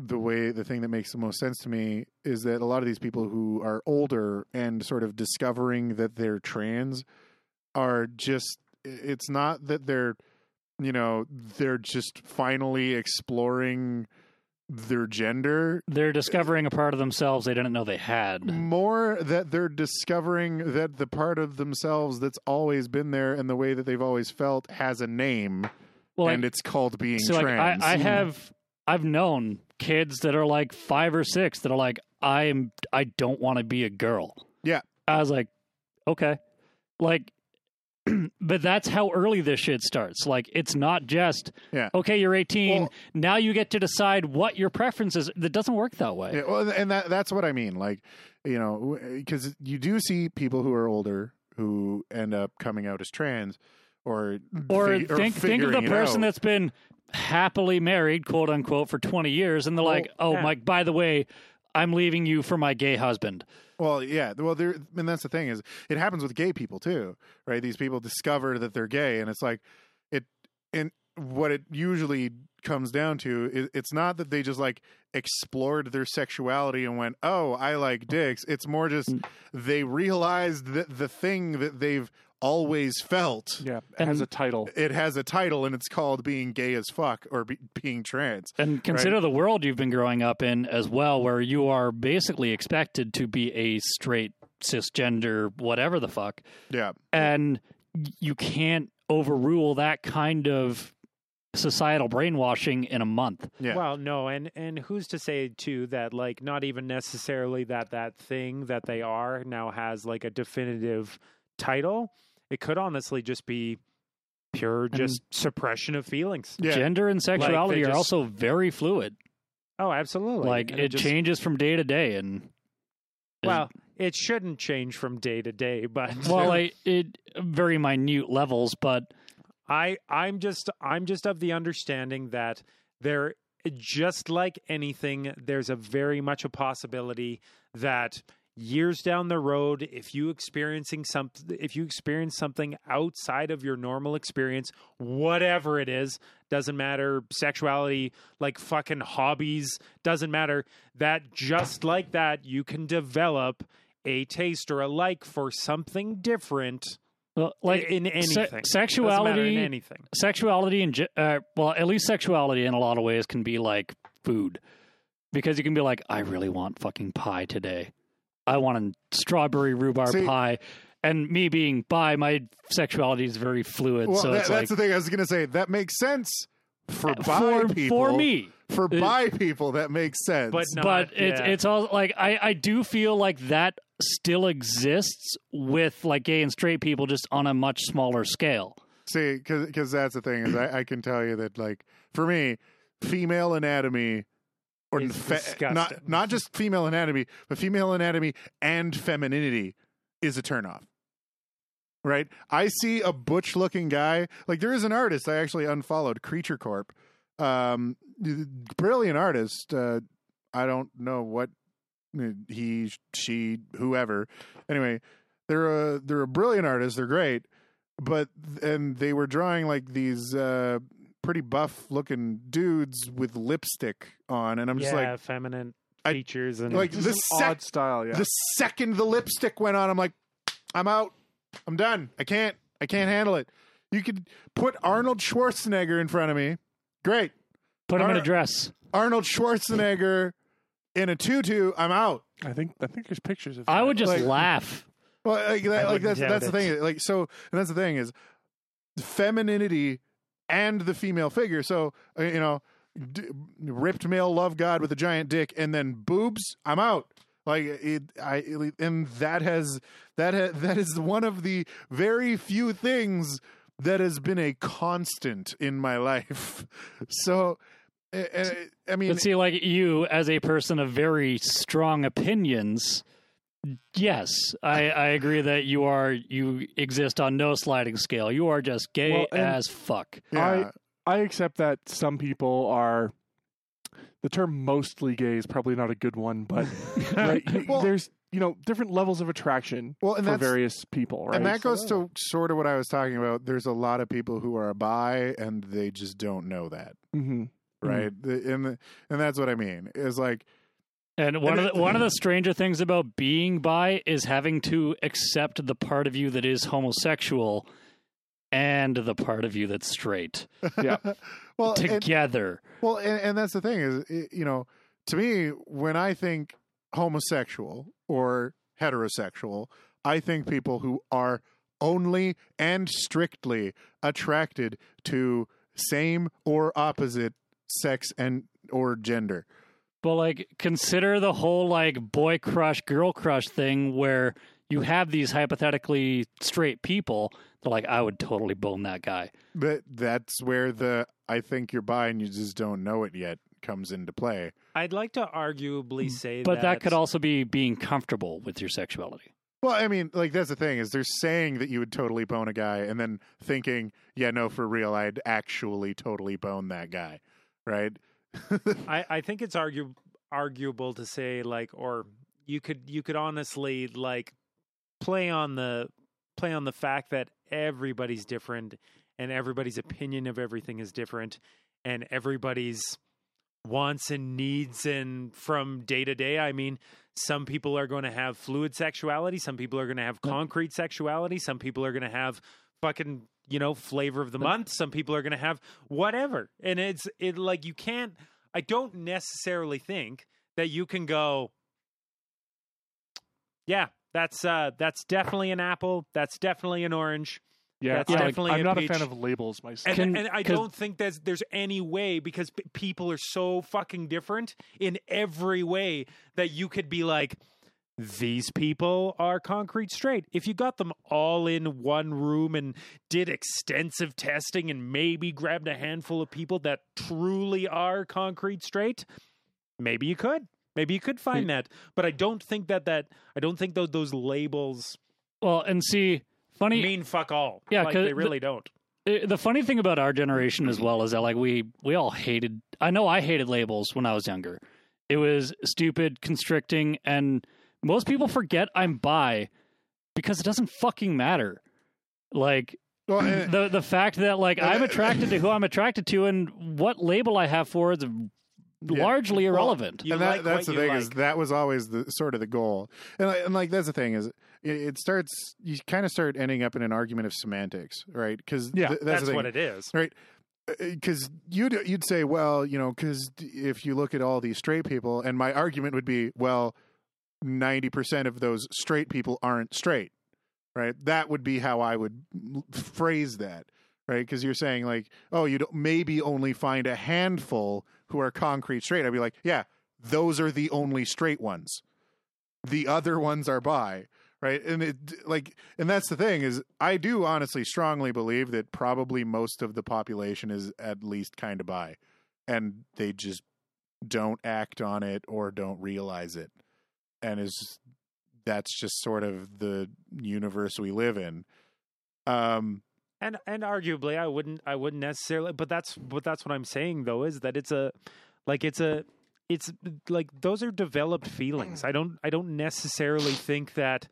[0.06, 2.78] the way the thing that makes the most sense to me is that a lot
[2.78, 7.04] of these people who are older and sort of discovering that they're trans
[7.74, 10.16] are just it's not that they're
[10.80, 14.06] you know they're just finally exploring
[14.68, 18.44] their gender they're discovering a part of themselves they didn't know they had.
[18.44, 23.56] more that they're discovering that the part of themselves that's always been there and the
[23.56, 25.68] way that they've always felt has a name
[26.16, 27.82] Well, like, and it's called being so like I, trans.
[27.82, 28.52] I have
[28.86, 33.40] I've known kids that are like five or six that are like I'm I don't
[33.40, 34.34] want to be a girl.
[34.62, 34.82] Yeah.
[35.08, 35.48] I was like,
[36.06, 36.36] okay,
[37.00, 37.32] like,
[38.40, 40.26] but that's how early this shit starts.
[40.26, 41.88] Like, it's not just Yeah.
[41.94, 42.82] okay, you're 18.
[42.82, 45.30] Well- now you get to decide what your preference is.
[45.36, 46.34] That doesn't work that way.
[46.36, 47.74] Yeah, well, and that that's what I mean.
[47.74, 48.00] Like,
[48.44, 53.00] you know, because you do see people who are older who end up coming out
[53.00, 53.58] as trans,
[54.04, 54.38] or
[54.70, 56.72] Or fig- think think of the person that's been
[57.14, 60.42] happily married, quote unquote, for 20 years, and they're Well, like, oh, yeah.
[60.42, 61.26] Mike, by the way,
[61.74, 63.44] I'm leaving you for my gay husband.
[63.78, 64.34] Well, yeah.
[64.36, 67.16] Well, there, and that's the thing is, it happens with gay people too,
[67.46, 67.62] right?
[67.62, 69.60] These people discover that they're gay, and it's like
[70.12, 70.24] it.
[70.72, 72.30] And what it usually
[72.62, 74.82] comes down to is, it's not that they just like
[75.14, 79.24] explored their sexuality and went, "Oh, I like dicks." It's more just Mm.
[79.54, 82.10] they realized that the thing that they've
[82.40, 83.60] always felt.
[83.62, 84.68] yeah, it has a title.
[84.76, 88.50] It has a title, and it's called being gay as fuck or be, being trans.
[88.58, 92.50] And consider the world you've been growing up in as well, where you are basically
[92.50, 96.40] expected to be a straight, cisgender, whatever the fuck.
[96.70, 97.60] Yeah, And
[98.20, 100.92] you can't overrule that kind of
[101.54, 103.48] societal brainwashing in a month.
[103.58, 103.74] yeah.
[103.74, 108.16] Well, no, and and who's to say too that like not even necessarily that that
[108.18, 111.18] thing that they are now has like a definitive
[111.58, 112.12] title.
[112.50, 113.78] It could honestly just be
[114.52, 116.56] pure just suppression of feelings.
[116.60, 116.72] yeah.
[116.72, 119.16] Gender and sexuality are just- also very fluid.
[119.78, 120.48] Oh, absolutely.
[120.48, 122.48] like And it just- changes from day to day and
[123.44, 128.74] Well, it shouldn't change from day to day, but well like it very minute levels
[128.74, 129.04] but
[129.68, 132.62] I I'm just I'm just of the understanding that
[133.00, 133.34] there
[133.72, 137.40] just like anything there's a very much a possibility
[137.74, 138.22] that
[138.60, 143.76] years down the road if you experiencing some if you experience something outside of your
[143.76, 146.18] normal experience whatever it is
[146.50, 150.64] doesn't matter sexuality like fucking hobbies doesn't matter
[150.96, 153.64] that just like that you can develop
[154.04, 156.98] a taste or a like for something different
[157.36, 158.44] well, like in se- anything.
[158.44, 160.06] Doesn't sexuality in anything.
[160.14, 163.94] sexuality and uh, well at least sexuality in a lot of ways can be like
[164.24, 164.60] food.
[165.32, 167.92] Because you can be like i really want fucking pie today
[168.46, 170.58] i want a strawberry rhubarb See- pie
[171.02, 174.78] and me being bi my sexuality is very fluid Well, so that, it's that's like
[174.78, 175.46] the thing I was going to say.
[175.46, 176.46] That makes sense
[176.88, 177.96] for uh, bi for, people.
[177.98, 180.52] for me for It- bi people, that makes sense.
[180.52, 185.36] But not, but it's it's all like I I do feel like that still exists
[185.52, 188.76] with like gay and straight people just on a much smaller scale
[189.06, 191.84] See, because that's the thing is I, I can tell you that like
[192.14, 192.58] for me,
[193.02, 194.24] female anatomy
[194.92, 199.74] or fe- not not just female anatomy, but female anatomy and femininity
[200.22, 200.82] is a turnoff.
[202.02, 202.28] Right?
[202.50, 204.26] I see a butch looking guy.
[204.48, 206.92] Like there is an artist I actually unfollowed, Creature Corp.
[207.38, 207.96] Um,
[208.76, 209.72] brilliant artist.
[209.74, 210.00] Uh,
[210.52, 211.50] I don't know what
[212.48, 214.26] he, she, whoever.
[214.68, 215.00] Anyway,
[215.48, 216.96] they're a they're a brilliant artist.
[216.96, 217.46] They're great,
[218.00, 218.28] but
[218.62, 220.78] and they were drawing like these uh,
[221.22, 225.74] pretty buff looking dudes with lipstick on, and I'm just like, yeah, like, feminine
[226.04, 228.14] I- features and like the sec- odd style, yeah.
[228.14, 228.24] the
[228.56, 230.12] second the lipstick went on, I'm like,
[230.74, 231.12] I'm out.
[231.66, 232.10] I'm done.
[232.18, 232.56] I can't.
[232.80, 233.48] I can't handle it.
[233.92, 236.56] You could put Arnold Schwarzenegger in front of me.
[237.04, 237.32] Great.
[237.88, 238.72] Put him in a dress.
[238.94, 240.30] Arnold Schwarzenegger
[240.94, 241.72] in a tutu.
[241.76, 242.22] I'm out.
[242.44, 243.64] I think I think there's pictures of.
[243.68, 243.86] I that.
[243.86, 244.86] would just Like- laugh.
[245.24, 246.80] Well, like, that, like wouldn't that's doubt that's the thing.
[246.80, 248.12] Like so, and that's the thing is
[248.98, 250.00] femininity
[250.50, 251.62] and the female figure.
[251.62, 252.62] So uh, you know,
[253.12, 253.28] d-
[253.60, 256.56] ripped male love god with a giant dick, and then boobs.
[256.64, 257.08] I'm out.
[257.46, 258.44] Like it, I
[258.78, 259.80] and that has
[260.16, 263.40] that ha, that is one of the very few things
[263.78, 266.66] that has been a constant in my life.
[267.08, 267.58] So,
[268.12, 268.50] uh, uh,
[268.88, 273.02] I mean, But see, like you, as a person of very strong opinions,
[273.94, 274.30] yes,
[274.62, 278.30] I, I agree that you are you exist on no sliding scale.
[278.32, 280.20] You are just gay Well, as fuck.
[280.32, 280.70] yeah,
[281.06, 283.12] I accept that some people are.
[284.22, 286.66] The term "mostly gay" is probably not a good one, but
[287.16, 291.36] right, Well- there's you know different levels of attraction well, and for various people, right?
[291.36, 293.44] And that goes So- to sort of what I was talking about.
[293.46, 297.48] There's a lot of people who are bi and they just don't know that, Mhm.
[297.82, 298.12] right?
[298.22, 299.90] The- And and that's what I mean.
[299.94, 300.44] Is like
[301.20, 304.60] And one And of the, one of the stranger things about being bi is having
[304.62, 307.66] to accept the part of you that is homosexual
[308.50, 310.46] and the part of you that's straight
[310.82, 310.96] Yeah.
[311.58, 312.62] well, and, together.
[312.80, 314.66] well, and, and that's the thing is, you know,
[315.08, 316.54] to me, when I think
[316.94, 319.66] homosexual or heterosexual,
[320.04, 321.42] I think people who are
[321.82, 327.34] only and strictly attracted to same or opposite
[327.68, 329.46] sex and or gender.
[330.02, 334.34] But like consider the whole like boy crush girl crush thing where
[334.68, 337.32] you have these hypothetically straight people
[337.62, 339.30] they're like I would totally bone that guy.
[339.54, 343.38] But that's where the I think you're bi and you just don't know it yet
[343.62, 344.52] comes into play.
[344.74, 348.60] I'd like to arguably say Mm, But that, that could also be being comfortable with
[348.60, 349.34] your sexuality.
[349.62, 352.48] Well, I mean, like that's the thing is they're saying that you would totally bone
[352.48, 357.20] a guy, and then thinking, yeah, no, for real, I'd actually totally bone that guy,
[357.66, 357.92] right?
[358.88, 359.94] I, I think it's argu-
[360.32, 362.06] arguable to say like or
[362.46, 364.34] you could you could honestly like
[365.00, 365.88] play on the
[366.36, 368.74] play on the fact that everybody's different
[369.18, 371.38] and everybody's opinion of everything is different
[371.84, 372.80] and everybody's
[373.66, 376.38] wants and needs and from day to day.
[376.38, 376.78] I mean
[377.16, 380.72] some people are going to have fluid sexuality some people are going to have concrete
[380.72, 382.40] sexuality some people are going to have
[382.80, 384.70] fucking you know flavor of the month.
[384.70, 386.48] Some people are going to have whatever.
[386.62, 388.14] And it's it like you can't
[388.54, 391.52] i don't necessarily think that you can go
[393.66, 396.06] yeah that's uh that's definitely an apple.
[396.14, 397.40] That's definitely an orange.
[397.82, 398.90] Yeah, That's I- definitely I'm a not peach.
[398.90, 399.98] a fan of labels myself.
[399.98, 403.62] and, Can- and I don't think there's there's any way because p- people are so
[403.62, 406.04] fucking different in every way
[406.36, 407.36] that you could be like
[408.00, 410.24] these people are concrete straight.
[410.32, 412.74] If you got them all in one room and
[413.08, 419.04] did extensive testing and maybe grabbed a handful of people that truly are concrete straight,
[419.78, 420.46] maybe you could.
[420.76, 421.68] Maybe you could find that.
[421.94, 423.06] But I don't think that that
[423.36, 424.96] I don't think those those labels
[425.42, 426.22] Well, and see,
[426.58, 427.62] funny mean fuck all.
[427.70, 428.68] Yeah, like, they the- really don't.
[429.06, 432.10] Uh, the funny thing about our generation as well is that like we we all
[432.10, 434.60] hated i know i hated labels when i was younger
[435.08, 437.46] it was stupid constricting and
[437.82, 439.48] most people forget i'm bi
[440.14, 441.60] because it doesn't fucking matter
[442.32, 442.76] like
[443.08, 446.26] Well, and- the the fact that like i'm eh, attracted to who i'm attracted to
[446.26, 448.04] and what label i have for is
[448.82, 451.88] largely irrelevant You and that, like that's the what you thing is that was always
[451.88, 454.98] the sort of the goal, and like, and like that's the thing is it, it
[454.98, 458.38] starts you kind of start ending up in an argument of semantics, right?
[458.38, 459.90] Because Yeah, that's, That's what it is.
[459.92, 460.12] Right?
[460.68, 464.56] Eh, because you'd you'd say, well, you know, because if you look at all these
[464.58, 466.74] straight people, and my argument would be, well,
[467.42, 470.12] ninety percent of those straight people aren't straight,
[470.74, 470.94] right?
[471.04, 472.22] That would be how I would
[472.72, 473.66] phrase that,
[474.08, 474.20] right?
[474.20, 478.82] Because you're saying like, oh, you don't maybe only find a handful who are concrete
[478.82, 479.06] straight.
[479.06, 479.64] I'd be like, yeah,
[480.02, 481.82] those are the only straight ones.
[482.66, 484.06] The other ones are bi,
[484.42, 484.62] right?
[484.64, 484.96] And it
[485.26, 489.74] like, and that's the thing is, I do honestly strongly believe that probably most of
[489.74, 491.96] the population is at least kind of bi,
[492.46, 493.42] and they just
[494.06, 496.50] don't act on it or don't realize it,
[497.22, 497.78] and is
[498.44, 499.88] that's just sort of the
[500.20, 501.44] universe we live in.
[502.26, 502.82] Um,
[503.20, 507.04] And and arguably, I wouldn't I wouldn't necessarily, but that's but that's what I'm saying
[507.04, 507.92] though is that it's a
[508.46, 509.04] like it's a
[509.48, 509.72] it's
[510.08, 511.84] like those are developed feelings.
[511.84, 514.08] I don't I don't necessarily think that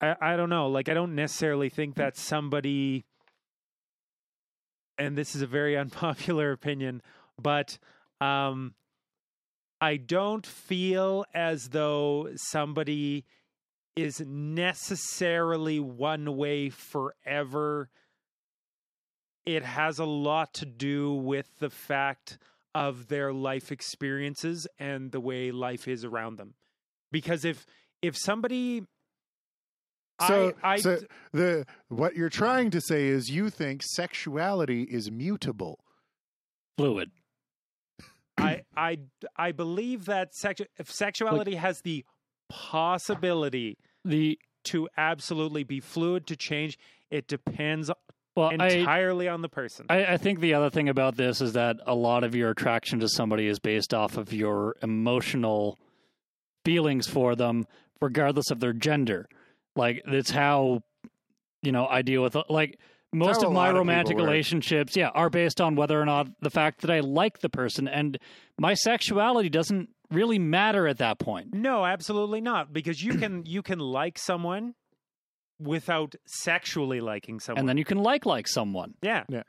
[0.00, 3.04] I I don't know like I don't necessarily think that somebody
[4.98, 7.02] and this is a very unpopular opinion,
[7.40, 7.78] but
[8.20, 8.74] um
[9.80, 13.24] I don't feel as though somebody
[13.96, 17.90] is necessarily one way forever.
[19.46, 22.38] It has a lot to do with the fact
[22.74, 26.54] of their life experiences and the way life is around them.
[27.10, 27.66] Because if
[28.02, 28.84] if somebody
[30.26, 30.98] so, I, I so
[31.32, 35.84] the what you're trying to say is you think sexuality is mutable.
[36.76, 37.10] Fluid.
[38.38, 38.98] I I
[39.36, 42.04] I believe that sexu- if sexuality has the
[42.48, 46.78] possibility The to absolutely be fluid to change.
[47.10, 47.90] It depends
[48.36, 49.86] well, I, entirely on the person.
[49.88, 53.00] I, I think the other thing about this is that a lot of your attraction
[53.00, 55.78] to somebody is based off of your emotional
[56.64, 57.66] feelings for them,
[58.00, 59.28] regardless of their gender.
[59.74, 60.82] Like it's how
[61.62, 62.78] you know I deal with like
[63.12, 64.30] most of my of romantic people work.
[64.30, 64.96] relationships.
[64.96, 68.18] Yeah, are based on whether or not the fact that I like the person, and
[68.58, 71.52] my sexuality doesn't really matter at that point.
[71.54, 74.74] no, absolutely not, because you can you can like someone
[75.60, 77.60] without sexually liking someone.
[77.60, 78.94] And then you can like like someone.
[79.02, 79.24] Yeah.
[79.28, 79.42] Yeah,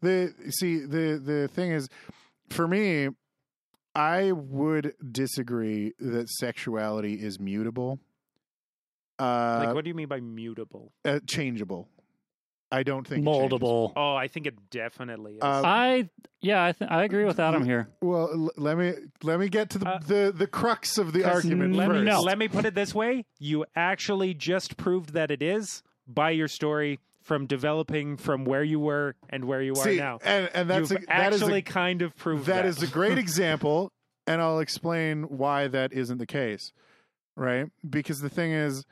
[0.00, 1.88] The see the the thing is,
[2.50, 3.08] for me,
[3.94, 7.98] I would disagree that sexuality is mutable.
[9.18, 10.92] Uh, like what do you mean by mutable?
[11.04, 11.88] uh, changeable.
[12.70, 13.28] I don't think it.
[13.28, 13.92] Moldable.
[13.94, 15.42] Oh, I think it definitely is.
[15.42, 16.10] Uh, I
[16.40, 17.88] yeah, I th- I agree with Adam here.
[18.00, 21.24] Well, l- let me let me get to the Uh, the, the crux of the
[21.24, 22.04] argument let me first.
[22.06, 22.20] know.
[22.22, 26.48] Let me put it this way: you actually just proved that it is by your
[26.48, 30.18] story from developing from where you were and where you are now.
[30.24, 32.66] and and that's You've a, that is a- actually kind of proved that that.
[32.66, 33.92] is a great example,
[34.26, 36.72] and I'll explain why that isn't the case.
[37.36, 37.66] Right?
[37.88, 38.84] Because the thing is,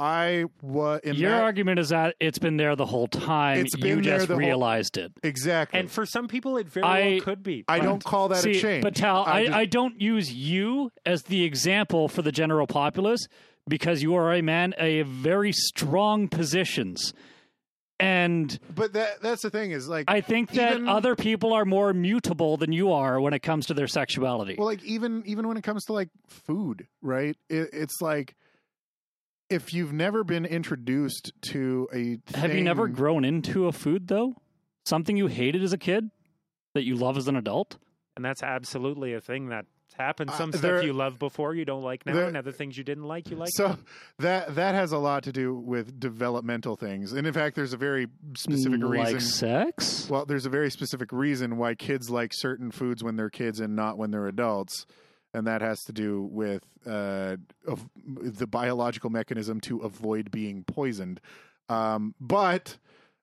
[0.00, 3.58] I was Your that argument is that it's been there the whole time.
[3.58, 5.12] It's you been there just the whole- realized it.
[5.22, 5.78] exactly.
[5.78, 7.64] and for some people, it very I- well could be.
[7.68, 8.82] I but- don't call that See, a change.
[8.82, 12.66] but Tal, I I, just- I don't use you as the example for the general
[12.66, 13.26] populace
[13.68, 17.12] because you are a man a very strong positions.
[17.98, 21.66] And but that that's the thing is like I think that Even- other people are
[21.66, 24.54] more mutable than you are when it comes to their sexuality.
[24.56, 27.36] Well, like even even when it comes to like food, right?
[27.50, 28.34] It, it's like
[29.50, 34.34] if you've never been introduced to a Have you never grown into a food though?
[34.86, 36.10] Something you hated as a kid
[36.74, 37.76] that you love as an adult?
[38.16, 39.64] and that's absolutely a thing that
[39.96, 40.28] happened.
[40.28, 42.76] Uh, Some there- stuff you love before you don't like now, there- and other things
[42.76, 43.48] you didn't like you like.
[43.52, 43.78] so
[44.18, 47.76] that that has a lot to do with developmental things, and in fact, there's a
[47.78, 49.20] very specific like reason.
[49.20, 50.10] sex?
[50.10, 53.74] Well, there's a very specific reason why kids like certain foods when they're kids and
[53.74, 54.84] not when they're adults,
[55.34, 57.36] and that has to do with uh,
[57.66, 61.20] of the biological mechanism to avoid being poisoned.
[61.68, 62.76] Um, but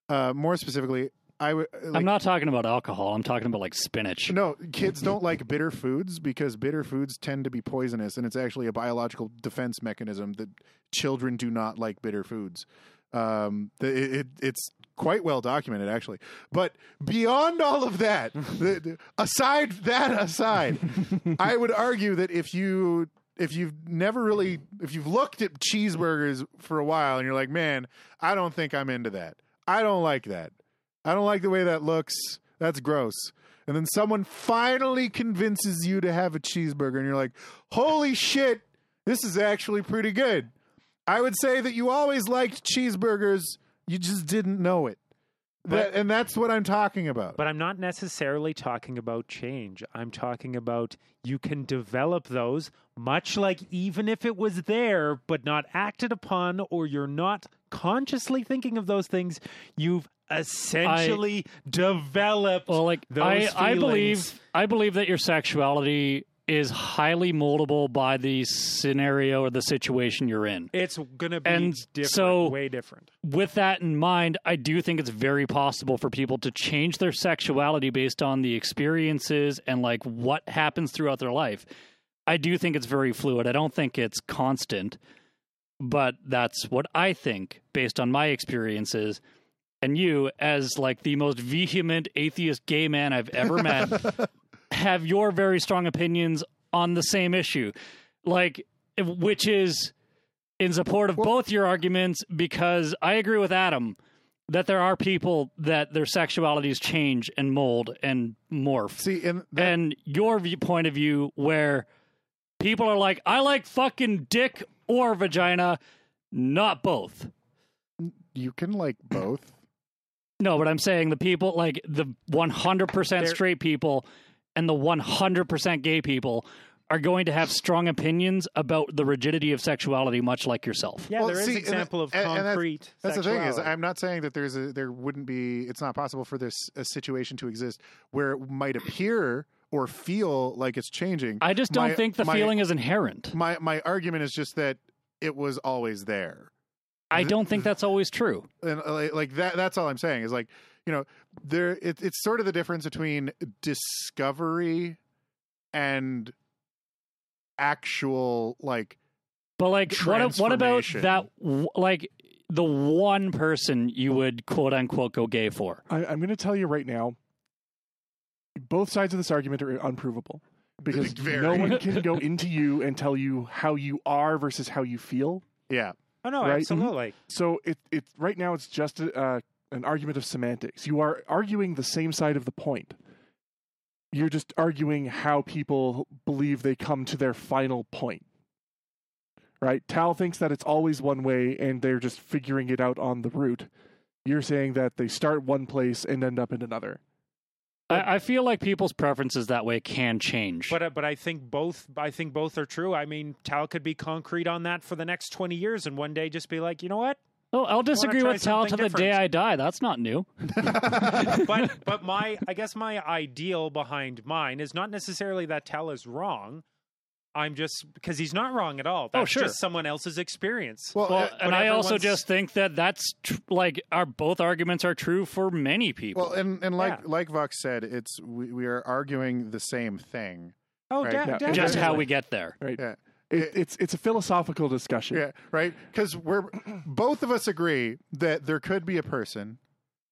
[0.09, 1.09] uh, more specifically,
[1.39, 1.67] I would.
[1.83, 3.13] Like, I'm not talking about alcohol.
[3.13, 4.31] I'm talking about like spinach.
[4.31, 8.35] no, kids don't like bitter foods because bitter foods tend to be poisonous, and it's
[8.35, 10.49] actually a biological defense mechanism that
[10.91, 12.65] children do not like bitter foods.
[13.13, 16.17] Um, it, it, it's quite well documented, actually.
[16.51, 20.77] But beyond all of that, the, the- aside that aside,
[21.39, 23.07] I would argue that if you
[23.37, 27.49] if you've never really if you've looked at cheeseburgers for a while and you're like,
[27.49, 27.87] man,
[28.19, 29.37] I don't think I'm into that.
[29.67, 30.51] I don't like that.
[31.05, 32.13] I don't like the way that looks.
[32.59, 33.13] That's gross.
[33.67, 37.31] And then someone finally convinces you to have a cheeseburger, and you're like,
[37.73, 38.61] holy shit,
[39.05, 40.49] this is actually pretty good.
[41.05, 43.43] I would say that you always liked cheeseburgers,
[43.87, 44.97] you just didn't know it.
[45.65, 47.35] That, and that's what I'm talking about.
[47.35, 49.83] But I'm not necessarily talking about change.
[49.93, 50.95] I'm talking about
[51.25, 56.61] you can develop those, much like even if it was there but not acted upon,
[56.69, 59.41] or you're not consciously thinking of those things,
[59.75, 62.69] you've essentially developed.
[62.69, 68.15] Well, like those I, I believe, I believe that your sexuality is highly moldable by
[68.17, 70.69] the scenario or the situation you're in.
[70.71, 73.11] it's going to be And different, so- way different.
[73.23, 77.11] With that in mind, I do think it's very possible for people to change their
[77.11, 81.65] sexuality based on the experiences and like what happens throughout their life.
[82.25, 83.47] I do think it's very fluid.
[83.47, 84.97] I don't think it's constant.
[85.79, 89.21] but that's what I think based on my experiences.
[89.81, 93.89] And you, as like the most vehement atheist gay man I've ever met,
[94.71, 97.71] have your very strong opinions on the same issue.
[98.25, 98.65] Like,
[98.99, 99.93] which is
[100.59, 103.95] in support of both your arguments because I agree with Adam
[104.49, 108.91] that there are people that their sexualities change and mold and morph.
[108.99, 111.85] See, and that, and your view, point of view where
[112.59, 115.79] people are like, I like fucking dick or vagina,
[116.31, 117.27] not both.
[118.33, 119.51] you can like both.
[120.39, 124.05] No, but I'm saying the people like the 100% They're- straight people
[124.57, 126.45] and the 100% gay people
[126.89, 131.05] are going to have strong opinions about the rigidity of sexuality, much like yourself.
[131.09, 132.93] Yeah, Well, there is see, an and example of and- and that's- concrete.
[133.01, 133.59] That's the thing is.
[133.59, 135.63] I'm not saying that there's a there wouldn't be.
[135.63, 137.81] It's not possible for this a situation to exist
[138.11, 141.39] where it might appear or feel like it's changing.
[141.41, 143.33] I just don't My- think the my- feeling is inherent.
[143.35, 144.77] My my argument is just that
[145.19, 146.51] it was always there.
[147.11, 148.47] I don't think that's always true.
[148.63, 150.47] and uh, like, like that that's all i'm saying is like
[150.87, 151.03] you know
[151.43, 153.31] there it, it's sort of the difference between
[153.61, 154.97] discovery
[155.73, 156.33] and
[157.59, 158.97] actual like
[159.57, 161.27] But like, what what about that?
[161.75, 162.09] Like
[162.49, 165.83] the one person you would quote unquote go gay for?
[165.89, 167.15] I, I'm going to tell you right now,
[168.57, 170.41] both sides of this argument are unprovable
[170.81, 171.41] because Very.
[171.41, 174.97] no one can go into you and tell you how you are versus how you
[174.97, 175.43] feel.
[175.69, 175.91] yeah
[176.23, 176.59] oh no, right?
[176.59, 177.13] absolutely.
[177.27, 179.39] So it it right now it's just a, uh,
[179.71, 180.87] an argument of semantics.
[180.87, 182.93] You are arguing the same side of the point.
[184.11, 188.25] You're just arguing how people believe they come to their final point.
[189.61, 189.81] Right?
[189.87, 193.29] Tal thinks that it's always one way and they're just figuring it out on the
[193.29, 193.67] route.
[194.25, 196.99] You're saying that they start one place and end up in another.
[197.89, 200.69] I, I feel like people's preferences that way can change.
[200.69, 202.93] But uh, but I think both I think both are true.
[202.93, 206.13] I mean, Tal could be concrete on that for the next twenty years, and one
[206.13, 207.17] day just be like, you know what?
[207.53, 209.11] Oh, I'll disagree with Tal to something the day.
[209.11, 209.55] I die.
[209.55, 210.25] That's not new.
[211.45, 216.05] but but my I guess my ideal behind mine is not necessarily that Tal is
[216.07, 216.63] wrong.
[217.35, 219.09] I'm just because he's not wrong at all.
[219.13, 219.43] That's Oh, sure.
[219.43, 220.91] just someone else's experience.
[220.95, 224.41] well, Well, uh, and I also everyone's- just think that that's tr- like our both
[224.41, 226.23] arguments are true for many people.
[226.23, 227.05] well and and like Yeah.
[227.05, 230.53] like vox said it's we, we are arguing the same thing
[230.89, 231.11] oh, right.
[231.11, 231.25] de- Yeah.
[231.25, 231.55] definitely.
[231.55, 232.57] just how we get there.
[232.59, 232.75] Right?
[232.79, 232.95] yeah
[233.29, 235.17] It, it's it's a philosophical discussion.
[235.17, 235.73] Yeah, right.
[235.91, 236.43] Because we're
[236.85, 239.57] both of us agree that there could be a person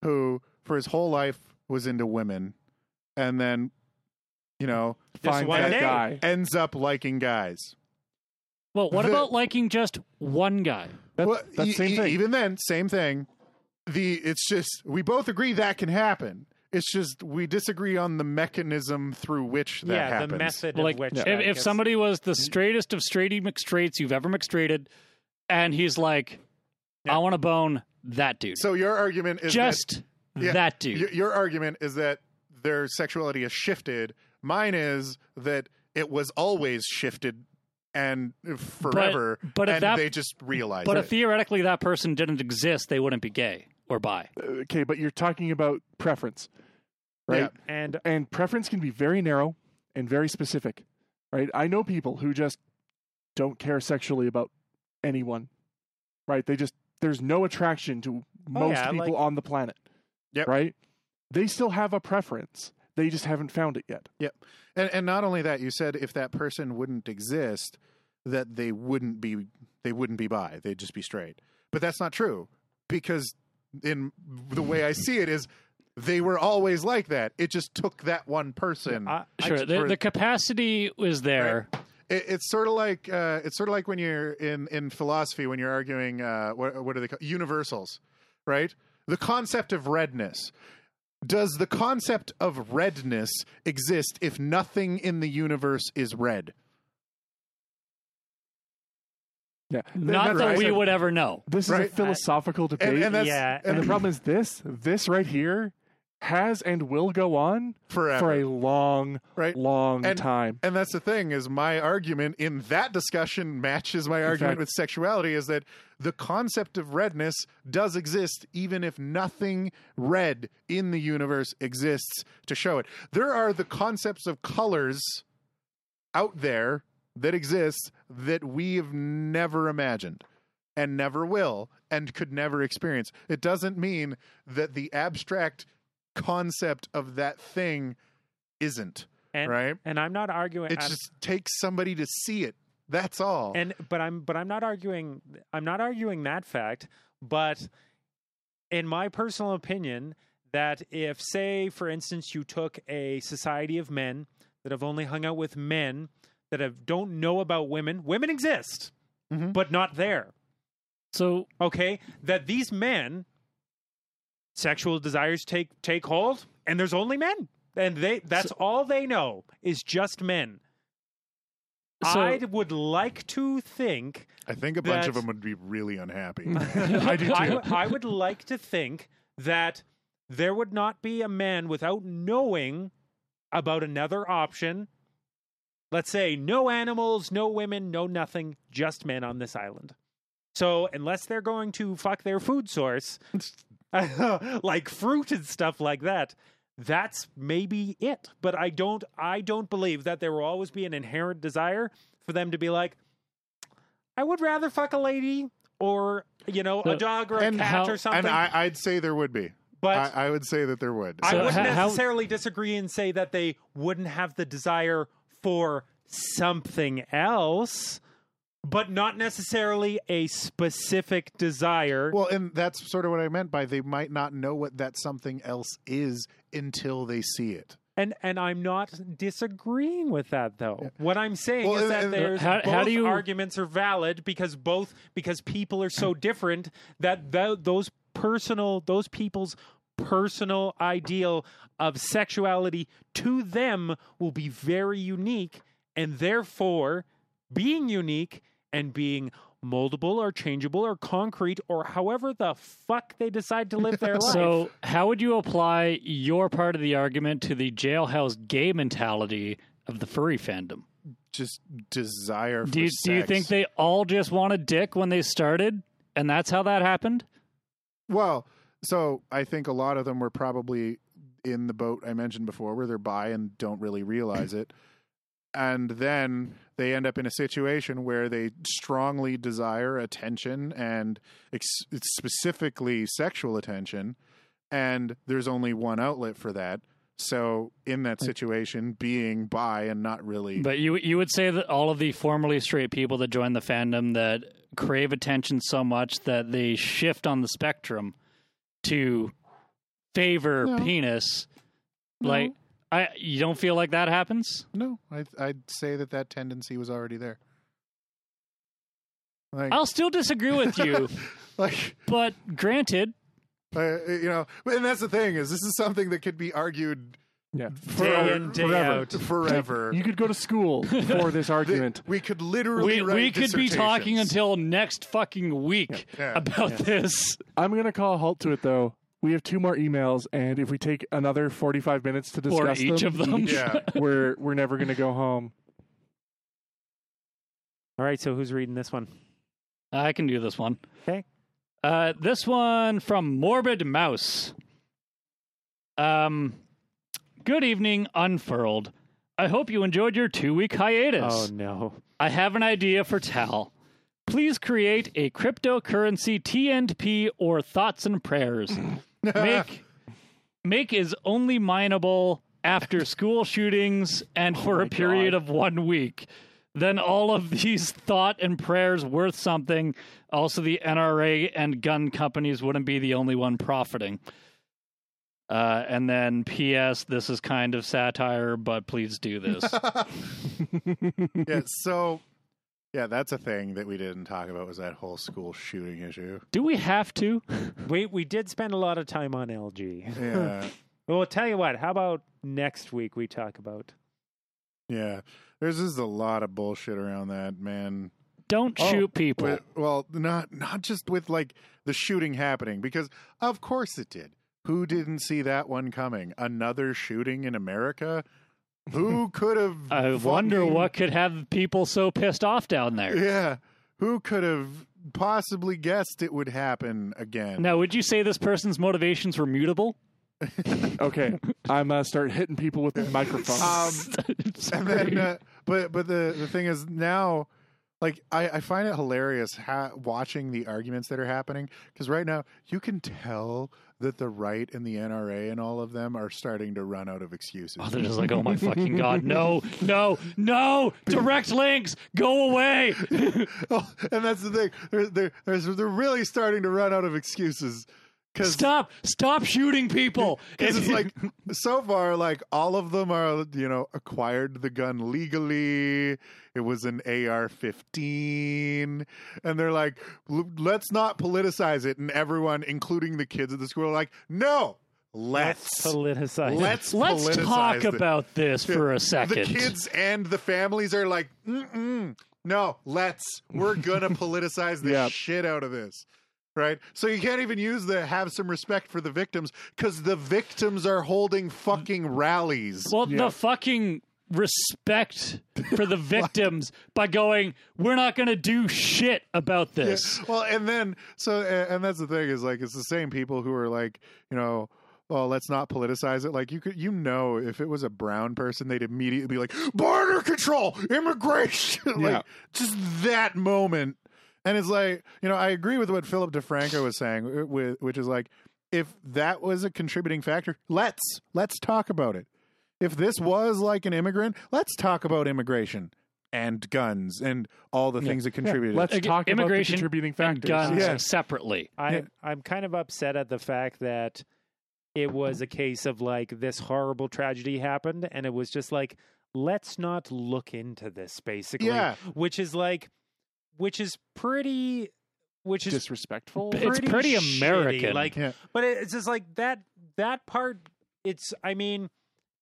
[0.02, 2.54] who, for his whole life, was into women,
[3.16, 3.72] and then,
[4.60, 5.80] you know, Just Find one that day.
[5.80, 6.20] guy.
[6.22, 7.76] ends up liking guys.
[8.74, 10.90] Well, what The- about liking just one guy?
[11.16, 12.14] That, Well, that's e- the same e- thing.
[12.14, 13.28] Even then, same thing.
[13.88, 16.48] The it's just we both agree that can happen.
[16.76, 20.32] It's just we disagree on the mechanism through which that yeah, happens.
[20.32, 21.18] the method Like of which.
[21.18, 22.42] if, if somebody was the mm-hmm.
[22.42, 24.88] straightest of straighty McStraights you've ever McStraighted,
[25.50, 26.40] and he's like,
[27.06, 27.16] Yeah.
[27.16, 28.58] I want to bone that dude.
[28.58, 30.46] So your argument is that- just mm-hmm.
[30.46, 31.00] Yeah, that dude.
[31.00, 32.20] Your, your argument is that
[32.62, 34.14] their sexuality has shifted.
[34.42, 37.46] Mine is that it was always shifted
[37.94, 41.02] and forever, but if and that- they just realized but it.
[41.02, 44.28] if theoretically that person didn't exist, they wouldn't be gay or bi.
[44.44, 46.50] okay, but you're talking about preference,
[47.28, 47.42] right?
[47.42, 47.50] Yeah.
[47.68, 49.56] and And preference can be very narrow
[49.96, 50.84] and very specific,
[51.32, 51.50] right?
[51.54, 52.60] I know people who just
[53.36, 54.52] don't care sexually about
[55.04, 55.50] anyone,
[56.28, 56.46] right?
[56.46, 59.78] They just there's no attraction to oh, most yeah, people like- on the planet,
[60.34, 60.48] Yep.
[60.48, 60.76] right?
[61.32, 62.72] They still have a preference.
[62.96, 64.08] They just haven't found it yet.
[64.20, 64.36] Yep.
[64.78, 67.78] And, and not only that, you said if that person wouldn't exist,
[68.26, 69.48] that they wouldn't be
[69.84, 70.60] they wouldn't be bi.
[70.64, 71.40] They'd just be straight.
[71.72, 72.48] But that's not true
[72.88, 73.36] because
[73.84, 74.12] in
[74.50, 75.48] the way I see it is
[75.98, 77.32] they were always like that.
[77.38, 79.08] It just took that one person.
[79.08, 81.70] I, I- Sure, the, for- the capacity was there.
[82.10, 85.48] It, it's sort of like uh, it's sort of like when you're in in philosophy
[85.48, 88.00] when you're arguing uh, what what are they called universals,
[88.46, 88.74] right?
[89.08, 90.52] The concept of redness.
[91.26, 93.32] Does the concept of redness
[93.66, 96.54] exist if nothing in the universe is red?
[99.72, 100.58] Yeah, Not That's that right.
[100.60, 101.42] we would ever know.
[101.48, 104.62] This is a philosophical debate, And, and that's Yeah, And and the problem is this:
[104.64, 105.74] this right here
[106.22, 109.56] has and will go on forever, for a long, right?
[109.56, 110.60] long And- time.
[110.64, 114.70] And that's the thing is my argument in that discussion matches my argument fact- with
[114.70, 115.64] sexuality is that
[116.00, 117.36] the concept of redness
[117.70, 122.86] does exist even if nothing red in the universe exists to show it.
[123.12, 125.02] There are the concepts of colors
[126.14, 126.84] out there
[127.16, 130.24] that exist that we have never imagined
[130.76, 133.12] and never will and could never experience.
[133.30, 135.66] It doesn't mean that the abstract
[136.16, 137.96] concept of that thing
[138.60, 139.76] isn't, and, right?
[139.86, 140.72] and I'm not arguing.
[140.72, 142.56] It I'm- just takes somebody to see it.
[142.90, 143.52] That's all.
[143.56, 145.22] and but I'm but I'm not arguing
[145.52, 146.88] I'm not arguing that fact,
[147.22, 147.68] but
[148.72, 150.14] in my personal opinion
[150.54, 154.28] that if say for instance you took a society of men
[154.64, 156.10] that have only hung out with men
[156.52, 158.92] that have don't know about women, women exist,
[159.34, 159.52] Mhm.
[159.52, 160.32] but not there.
[161.14, 162.00] So Okay?
[162.22, 163.26] That these men
[164.56, 167.48] sexual desires take take hold and there's only men.
[167.76, 170.60] And they that's all they know is just men.
[172.04, 175.98] So- I would like to think I think a bunch of them would be really
[175.98, 176.46] unhappy.
[176.56, 177.34] I do too.
[177.34, 179.84] I, I would like to think that
[180.30, 182.92] there would not be a man without knowing
[183.52, 184.88] about another option.
[185.92, 189.96] Let's say no animals, no women, no nothing, just men on this island.
[190.56, 193.20] So unless they're going to fuck their food source,
[194.64, 196.36] like fruit and stuff like that,
[196.78, 198.30] that's maybe it.
[198.42, 201.92] But I don't I don't believe that there will always be an inherent desire
[202.28, 202.98] for them to be like,
[204.18, 205.48] I would rather fuck a lady
[205.80, 208.20] or you know a dog or a and cat how- or something.
[208.20, 209.52] and I, I'd say there would be.
[209.82, 211.20] but I, I would say that there would.
[211.24, 215.08] I wouldn't ho- how- necessarily disagree and say that they wouldn't have the desire
[215.44, 218.00] for something else,
[218.66, 222.12] but not necessarily a specific desire.
[222.14, 224.98] Well, and that's sort of what I meant by they might not know what that
[224.98, 227.78] something else is until they see it.
[227.98, 230.92] and and I'm not disagreeing with that though.
[230.98, 233.58] What I'm saying Well, is and- that and- there's How- both how do you- arguments
[233.58, 236.70] are valid because both because people are so different
[237.00, 239.56] that th- those personal those people's
[239.98, 241.46] personal ideal
[241.80, 245.62] of sexuality to them will be very unique
[245.96, 247.06] and therefore
[247.54, 248.42] being unique
[248.76, 249.32] and being
[249.64, 252.54] moldable or changeable or concrete or however the
[252.88, 254.34] fuck they decide to live their life.
[254.34, 259.58] So, how would you apply your part of the argument to the jailhouse gay mentality
[259.88, 260.84] of the furry fandom?
[261.32, 262.66] Just desire.
[262.66, 265.82] For Do you, do you think they all just wanted dick when they started,
[266.16, 267.26] and that's how that happened?
[268.08, 268.48] Well,
[268.84, 271.00] so I think a lot of them were probably
[271.44, 274.72] in the boat I mentioned before, where they're bi and don't really realize it,
[275.56, 281.20] and then they end up in a situation where they strongly desire attention and
[281.54, 281.68] ex-
[282.04, 284.16] specifically sexual attention,
[284.72, 286.82] and there's only one outlet for that.
[287.18, 291.70] So in that situation, being bi and not really But you you would say that
[291.70, 294.44] all of the formerly straight people that join the fandom that
[294.76, 298.16] crave attention so much that they shift on the spectrum
[298.84, 299.32] to
[300.14, 300.78] favor No.
[300.84, 301.48] penis.
[302.20, 302.30] No.
[302.30, 302.52] Like
[302.92, 304.66] I you don't feel like that happens?
[304.74, 307.40] no, I, I'd say that that tendency was already there.
[309.52, 311.08] Like, I'll still disagree with you,
[311.58, 313.14] like but granted,
[313.76, 317.18] Uh, you know, and that's the thing is this is something that could be argued
[317.54, 317.70] Yeah.
[317.98, 319.00] Day in, day forever.
[319.02, 319.12] out.
[319.14, 319.92] forever.
[319.94, 322.02] You could go to school for this argument.
[322.06, 326.34] we could literally we write we could be talking until next fucking week Yeah.
[326.36, 327.38] about this.
[327.56, 328.94] I'm going to call a halt to it, though.
[329.22, 333.04] We have two more emails, and if we take another 45 minutes to discuss each
[333.04, 333.46] of them.
[333.48, 333.80] Yeah.
[333.96, 335.52] we're we're never going to go home.
[337.98, 339.08] All right, so who's reading this one?
[339.92, 340.78] I can do this one.
[341.04, 341.24] Okay.
[341.84, 344.54] Uh, this one from Morbid Mouse.
[345.98, 346.56] Um,
[347.44, 348.92] good evening, Unfurled.
[349.38, 351.50] I hope you enjoyed your two week hiatus.
[351.50, 351.94] Oh no.
[352.20, 353.72] I have an idea for Tal.
[354.28, 358.76] Please create a cryptocurrency TNP or thoughts and prayers.
[359.24, 359.86] Make
[360.66, 366.28] make is only mineable after school shootings and for a period of one week.
[366.74, 369.96] Then all of these thought and prayers worth something.
[370.32, 374.20] Also, the NRA and gun companies wouldn't be the only one profiting.
[375.48, 377.04] Uh, and then, P.S.
[377.04, 379.64] This is kind of satire, but please do this.
[381.48, 382.20] yeah, so
[382.96, 386.40] yeah, that's a thing that we didn't talk about was that whole school shooting issue.
[386.52, 387.42] do we have to?
[387.90, 390.18] We we did spend a lot of time on LG.
[390.20, 390.68] Yeah.
[391.08, 391.76] Well, I'll tell you what.
[391.76, 393.92] How about next week we talk about?
[394.90, 395.22] yeah.
[395.60, 398.10] There's just a lot of bullshit around that, man.
[398.48, 399.48] Don't Oh, shoot people.
[399.48, 401.54] With, well, not not just with like
[401.86, 403.10] the shooting happening because
[403.42, 404.32] of course it did.
[404.66, 406.34] Who didn't see that one coming?
[406.40, 408.24] Another shooting in America?
[408.92, 413.18] Who could have I wonder what could have people so pissed off down there.
[413.18, 413.58] Yeah.
[414.00, 417.62] Who could have possibly guessed it would happen again?
[417.62, 419.96] Now, would you say this person's motivations were mutable?
[421.00, 421.38] Okay,
[421.70, 423.62] I'm uh, start hitting people with the microphone.
[423.62, 424.36] Um,
[424.74, 427.48] and then, uh, but but the the thing is now,
[428.00, 432.26] like I, I find it hilarious ha- watching the arguments that are happening because right
[432.26, 436.30] now you can tell that the right and the NRA and all of them are
[436.30, 437.78] starting to run out of excuses.
[437.80, 442.94] Oh, they're just like, oh my fucking god, no, no, no, direct links, go away.
[443.72, 444.72] Oh, and that's the thing.
[444.92, 447.88] They're, they're, they're, they're really starting to run out of excuses.
[448.44, 450.40] Stop, stop shooting people.
[450.58, 451.14] Because it's like
[451.52, 456.18] so far, like all of them are, you know, acquired the gun legally.
[456.54, 457.02] It was an
[457.96, 459.06] AR-15,
[459.44, 459.98] and they're like,
[460.30, 461.98] let's not politicize it.
[461.98, 464.78] And everyone, including the kids at the school, are like, no,
[465.14, 466.56] let's Politicize.
[466.60, 469.36] let's Let's politicize talk it." about this for a second.
[469.48, 473.42] The kids and the families are like, Mm-mm, no, let's.
[473.54, 475.10] We're gonna politicize the Yeah.
[475.10, 476.06] shit out of this.
[476.56, 480.16] Right, so you can't even use the have some respect for the victims because the
[480.16, 482.88] victims are holding fucking rallies.
[482.92, 483.18] Well, Yeah.
[483.26, 484.02] the fucking
[484.32, 485.40] respect
[485.76, 490.26] for the victims by going, we're not going to do shit about this.
[490.28, 493.42] Well, and then so a- and that's the thing is like it's the same people
[493.42, 494.00] who are like
[494.32, 494.70] you know.
[495.08, 496.32] Well, let's not politicize it.
[496.32, 499.54] Like you could, you know, if it was a brown person, they'd immediately be like,
[499.76, 502.08] border control, immigration, Yeah.
[502.08, 503.98] like just that moment.
[504.46, 507.98] And it's like, you know, I agree with what Philip DeFranco was saying, with which
[507.98, 508.30] is like,
[508.72, 511.02] if that was a contributing factor, let's
[511.34, 512.28] let's talk about it.
[512.80, 515.92] If this was like an immigrant, let's talk about immigration
[516.34, 518.76] and guns and all the things that contributed.
[518.76, 520.50] Let's Ag- talk about the immigration contributing And factors.
[520.50, 520.98] guns Yeah.
[520.98, 521.70] separately.
[521.78, 522.02] I Yeah.
[522.22, 524.22] I'm kind of upset at the fact that
[524.94, 528.98] it was a case of like this horrible tragedy happened and it was just like
[529.34, 531.96] let's not look into this basically Yeah.
[532.14, 532.90] which is like
[533.58, 534.90] which is pretty
[535.44, 536.52] which is Disrespectful.
[536.56, 537.38] It's pretty shitty.
[537.38, 537.94] American.
[537.94, 538.32] like Yeah.
[538.54, 539.60] but it's just like that
[539.98, 540.58] that part
[541.04, 541.88] it's i mean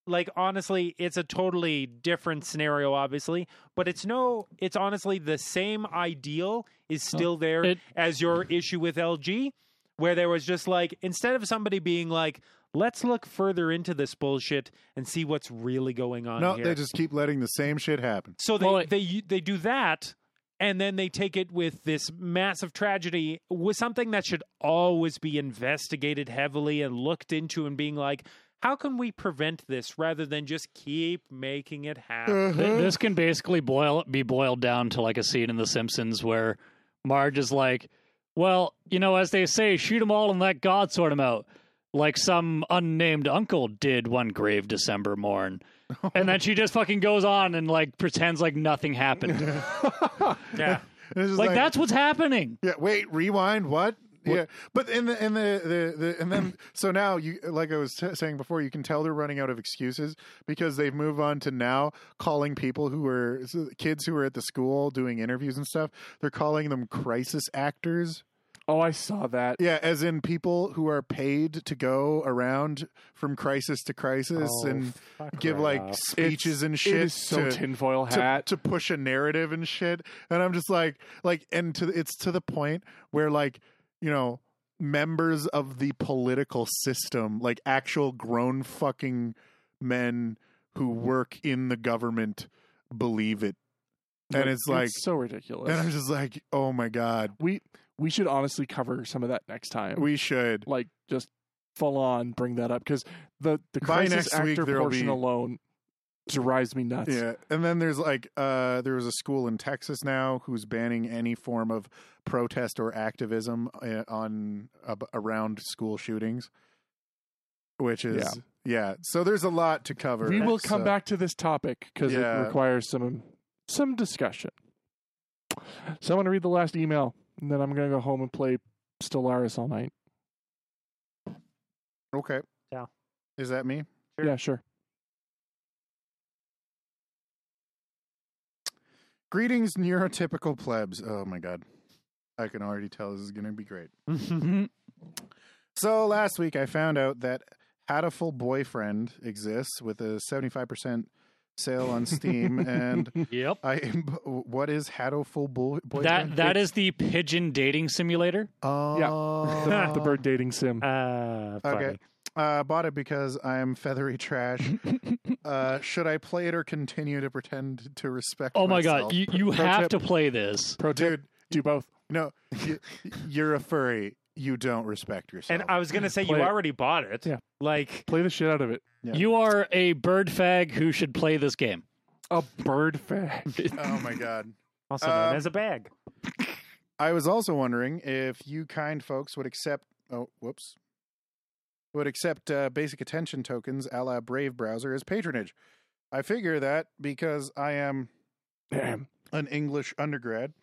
[0.07, 5.85] like honestly it's a totally different scenario obviously but it's no it's honestly the same
[5.87, 9.51] ideal is still there it- as your issue with lg
[9.97, 12.39] where there was just like instead of somebody being like
[12.73, 16.75] let's look further into this bullshit and see what's really going on no, here they
[16.75, 18.33] just keep letting the same shit happen.
[18.39, 20.15] so they, Well, it- they they do that,
[20.63, 25.37] and then they take it with this massive tragedy with something that should always be
[25.37, 28.23] investigated heavily and looked into, and being like,
[28.61, 32.33] how can we prevent this rather than just keep making it happen?
[32.51, 32.61] Uh-huh.
[32.63, 36.23] Th- This can basically boil be boiled down to like a scene in The Simpsons
[36.23, 36.55] where
[37.03, 37.89] Marge is like,
[38.37, 41.45] "Well, you know, as they say, shoot them all and let God sort them out,"
[41.93, 45.61] like some unnamed uncle did one grave December morn.
[46.15, 49.39] And then she just fucking goes on and like pretends like nothing happened.
[50.57, 50.79] yeah,
[51.15, 52.57] just like that's what's happening.
[52.61, 53.67] Yeah, wait, rewind.
[53.67, 53.95] What?
[54.25, 57.77] Yeah, but in the in the, the the and then so now you like I
[57.77, 60.15] was t- saying before, you can tell they're running out of excuses
[60.47, 63.41] because they've moved on to now calling people who were
[63.77, 65.91] kids who were at the school doing interviews and stuff.
[66.21, 68.23] They're calling them crisis actors.
[68.67, 69.57] Oh, I saw that.
[69.59, 74.67] Yeah, as in people who are paid to go around from crisis to crisis Oh,
[74.67, 74.93] and
[75.39, 76.95] give like speeches and shit.
[76.95, 78.45] is so to, tinfoil hat.
[78.47, 80.01] to push a narrative and shit.
[80.29, 83.59] And I'm just like, like, and to it's to the point where like,
[83.99, 84.39] you know,
[84.79, 89.35] members of the political system, like actual grown fucking
[89.81, 90.37] men
[90.77, 92.47] who work in the government,
[92.95, 93.57] believe it.
[94.33, 95.69] And it's like, so ridiculous.
[95.69, 97.61] and I'm just like, oh my god, we
[97.97, 99.99] we should honestly cover some of that next time.
[100.01, 100.65] we should.
[100.67, 101.27] like just
[101.75, 103.03] full on bring that up because
[103.39, 105.57] the the By crisis next week, actor there'll portion be- alone
[106.29, 107.13] drives me nuts.
[107.13, 111.07] Yeah, and then there's like uh there was a school in Texas now who's banning
[111.09, 111.87] any form of
[112.25, 116.49] protest or activism uh, on uh, around school shootings,
[117.77, 118.93] which is yeah.
[119.01, 120.29] So there's a lot to cover.
[120.29, 122.41] We will come So- back to this topic because Yeah.
[122.41, 123.23] it requires some
[123.67, 124.51] some discussion.
[125.99, 128.57] So I'm gonna read the last email, and then I'm gonna go home and play
[129.01, 129.91] Stellaris all night.
[132.15, 132.39] Okay.
[132.71, 132.85] Yeah.
[133.37, 133.83] Is that me?
[134.17, 134.27] Sure.
[134.27, 134.63] Yeah, sure.
[139.29, 141.03] Greetings, neurotypical plebs.
[141.05, 141.63] Oh my god.
[142.37, 143.89] I can already tell this is going to be great.
[145.75, 147.41] So last week I found out that
[147.89, 151.05] Hatoful Boyfriend exists with a 75%
[151.57, 153.59] sale on Steam and Yep.
[153.63, 153.77] I
[154.23, 156.31] what is Hatoful Boy, Boyfriend?
[156.31, 158.49] That that is the pigeon dating simulator.
[158.61, 159.61] Oh.
[159.63, 160.81] The, the bird dating sim.
[160.83, 161.85] uh, funny.
[161.85, 161.97] Okay.
[162.35, 164.71] Uh, bought it because I'm feathery trash.
[165.45, 168.53] uh, should I play it or continue to pretend to respect?
[168.55, 169.11] Oh my myself?
[169.11, 169.89] god, you you Pro have tip.
[169.91, 170.75] to play this.
[170.77, 171.27] Pro tip: dude.
[171.51, 171.85] do both.
[172.09, 172.31] No,
[172.65, 172.79] you,
[173.27, 174.15] you're a furry.
[174.35, 175.61] You don't respect yourself.
[175.61, 176.41] And I was gonna say you it.
[176.41, 177.25] already bought it.
[177.25, 177.37] Yeah.
[177.61, 178.81] Like Play the shit out of it.
[179.03, 179.13] Yeah.
[179.13, 181.83] You are a bird fag who should play this game.
[182.31, 183.75] A bird fag.
[183.85, 184.51] oh my god.
[184.89, 185.89] also known Um, as a bag.
[186.99, 189.85] I was also wondering if you kind folks would accept.
[190.11, 190.77] Oh, whoops.
[191.93, 195.53] Would accept uh, basic attention tokens a la Brave browser as patronage.
[196.11, 198.09] I figure that because I am
[198.71, 199.07] Damn.
[199.31, 200.53] an English undergrad,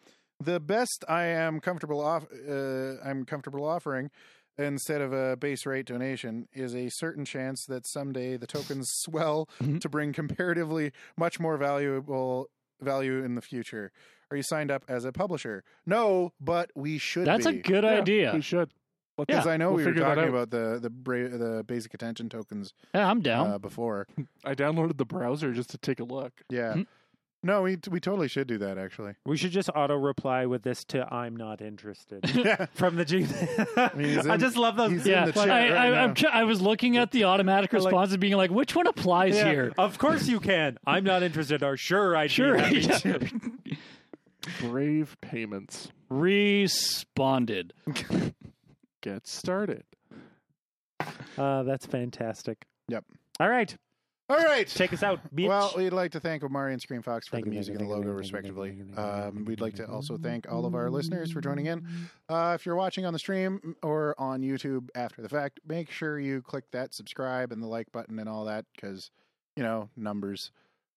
[0.41, 2.27] the best I am comfortable off.
[2.33, 4.11] Uh, I'm comfortable offering
[4.59, 9.49] instead of a base rate donation is a certain chance that someday the tokens swell
[9.63, 9.81] Mhm.
[9.81, 12.49] to bring comparatively much more valuable
[12.81, 13.91] value in the future.
[14.31, 15.65] Are you signed up as a publisher?
[15.87, 17.27] No, but we should.
[17.27, 18.33] That's a good Yeah, idea.
[18.35, 18.71] We should.
[19.19, 22.29] Because that- I know we'll we were talking about the the bra- the basic attention
[22.31, 23.51] tokens Yeah, I'm down.
[23.51, 24.07] uh, before.
[24.45, 26.33] I downloaded the browser just to take a look.
[26.49, 26.75] Yeah.
[26.75, 26.87] Mhm.
[27.43, 29.15] No, we we totally should do that actually.
[29.25, 32.67] We should just auto reply with this to "I'm not interested" yeah.
[32.75, 33.23] from the G.
[33.23, 33.33] he's
[34.27, 34.91] I in- just love those.
[34.93, 36.03] he's in yeah, the chat I, right I, now.
[36.05, 39.51] I'm I was looking at the automatic Like- responses, being like, which one applies Yeah,
[39.51, 39.73] here?
[39.79, 40.77] Of course you can.
[40.87, 41.63] I'm not interested.
[41.63, 42.57] Or sure, I'd Sure.
[42.57, 43.31] be happy
[43.65, 43.77] yeah.
[44.61, 45.89] Brave payments.
[46.11, 47.73] Responded.
[49.03, 49.85] Get started.
[51.39, 52.67] Uh, that's fantastic.
[52.89, 53.05] Yep.
[53.39, 53.75] All right,
[54.31, 54.67] All right.
[54.67, 55.49] take us out, bitch.
[55.49, 57.91] Well, we'd like to thank Omari and Scream Fox for Thank the music thank and
[57.91, 58.79] the logo, you, respectively.
[58.79, 61.87] you, Um, we'd like to also thank all of our listeners for joining in.
[62.29, 66.19] Uh, if you're watching on the stream or on YouTube after the fact, make sure
[66.19, 69.11] you click that subscribe and the like button and all that because,
[69.57, 70.51] you know, numbers.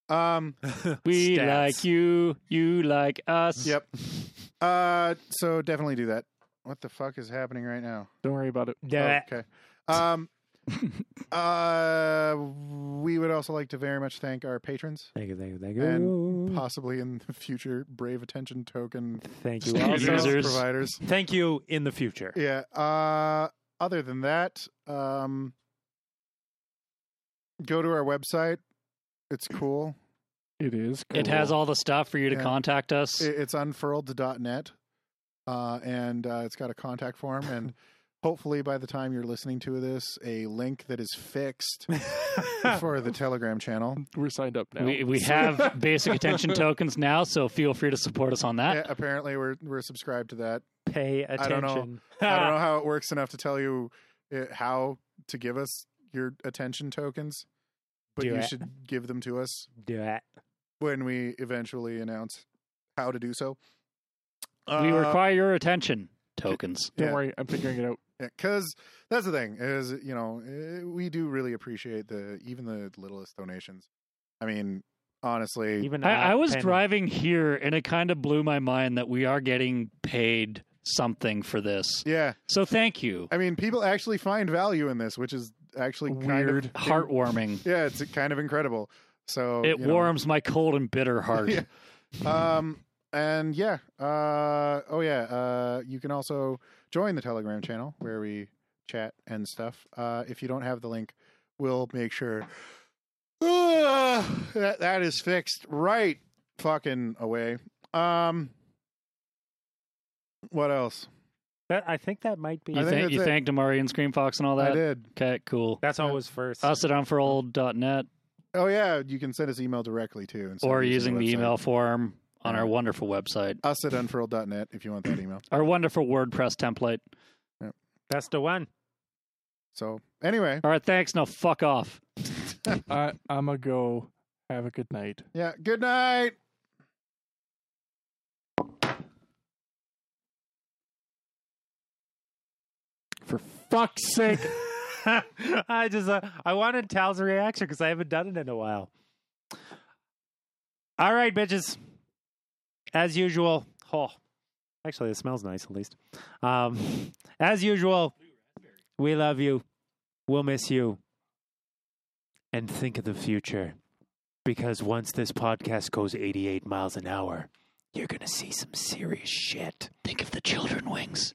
[0.10, 0.56] Um,
[1.06, 1.48] We Stats.
[1.48, 2.36] like you.
[2.50, 3.66] You like us.
[3.66, 3.88] yep.
[4.62, 6.26] Uh, so definitely do that.
[6.64, 8.08] What the fuck is happening right now?
[8.22, 8.78] Don't worry about it.
[8.88, 9.22] Yeah.
[9.32, 9.48] Oh, okay.
[9.88, 10.30] Um,
[11.32, 15.12] uh, we would also like to very much thank our patrons.
[15.16, 15.84] Thank you, thank you, thank you.
[15.84, 19.74] And possibly in the future brave attention token thank you.
[19.76, 20.26] Users.
[20.26, 20.42] Also.
[20.58, 22.32] providers Thank you in the future.
[22.36, 23.50] yeah uh
[23.80, 25.54] other than that um
[27.66, 28.58] go to our website
[29.32, 29.96] it's cool
[30.60, 31.04] It is.
[31.14, 32.44] It has all the stuff for you to Yeah.
[32.44, 33.20] contact us.
[33.22, 34.72] It- it's unfurled.net
[35.48, 37.74] uh and uh, it's got a contact form and
[38.24, 41.86] hopefully by the time you're listening to this a link that is fixed
[42.80, 44.86] for the telegram channel We're signed up now.
[44.86, 48.76] we we have basic attention tokens now, so feel free to support us on that.
[48.78, 51.72] yeah, apparently we're we're subscribed to that Pay I don't know.
[51.74, 52.02] attention.
[52.22, 53.92] I don't know how it works enough to tell you
[54.36, 54.98] uh, how
[55.28, 57.46] to give us your attention tokens,
[58.16, 58.48] but Do you it.
[58.48, 60.22] should give them to us Do it.
[60.80, 62.46] when we eventually announce
[62.98, 63.58] how to do so.
[64.68, 66.92] we Uh, require your attention tokens.
[66.98, 67.14] Don't yeah.
[67.14, 68.00] worry, I'm figuring it out.
[68.20, 68.76] Because
[69.10, 73.36] that's the thing is you know eh, we do really appreciate the even the littlest
[73.38, 73.88] donations.
[74.42, 74.84] I mean,
[75.22, 76.62] honestly, Even I was penny.
[76.62, 81.42] driving here, and it kind of blew my mind that we are getting paid something
[81.44, 82.04] for this.
[82.06, 82.34] yeah.
[82.50, 83.30] So thank you.
[83.32, 86.66] I mean, people actually find value in this, which is actually kind Weird.
[86.66, 87.64] of Heartwarming.
[87.66, 88.90] Yeah, it's kind of incredible.
[89.28, 91.50] So It you know, warms my cold and bitter heart.
[92.22, 92.58] Yeah.
[92.58, 92.80] um
[93.12, 96.60] and yeah uh oh yeah uh you can also
[96.94, 98.48] join the telegram channel where we
[98.88, 101.12] chat and stuff uh if you don't have the link
[101.58, 102.46] we'll make sure
[103.42, 106.20] uh, that that is fixed right
[106.60, 107.58] fucking away
[107.96, 108.52] um
[110.50, 111.08] what else
[111.70, 112.76] That, I think that might be.
[112.76, 113.26] I You, think thank, that's you it.
[113.26, 114.74] thanked Amari and Scream Fox and all that.
[114.74, 114.76] i that?
[114.76, 115.80] did Okay, cool.
[115.82, 116.64] That's always first.
[116.64, 118.06] Us at unfurled.net
[118.56, 121.30] oh yeah you can send us email directly too instead or of using the website.
[121.34, 122.14] email form
[122.44, 126.56] on our wonderful website, us at unfurled.net if you want that email our wonderful WordPress
[126.56, 127.00] template.
[128.10, 128.68] that's the one.
[129.74, 131.16] so anyway All right, thanks.
[131.16, 132.02] Now fuck off.
[132.90, 134.10] I, I'm going to go
[134.50, 135.22] have a good night.
[135.34, 136.34] yeah good night
[143.26, 143.40] For
[143.70, 144.40] fuck's sake.
[145.06, 148.90] I just uh, I wanted Tal's reaction because I haven't done it in a while.
[151.00, 151.78] All right, bitches.
[152.94, 153.66] As usual.
[153.92, 154.10] Oh,
[154.86, 155.96] actually, it smells nice at least.
[156.42, 156.78] Um,
[157.40, 158.16] as usual,
[158.98, 159.64] we love you.
[160.28, 160.98] We'll miss you.
[162.52, 163.74] And think of the future,
[164.46, 167.50] because once this podcast goes 88 miles an hour,
[167.94, 169.90] you're gonna see some serious shit.
[170.04, 171.34] Think of the children wings.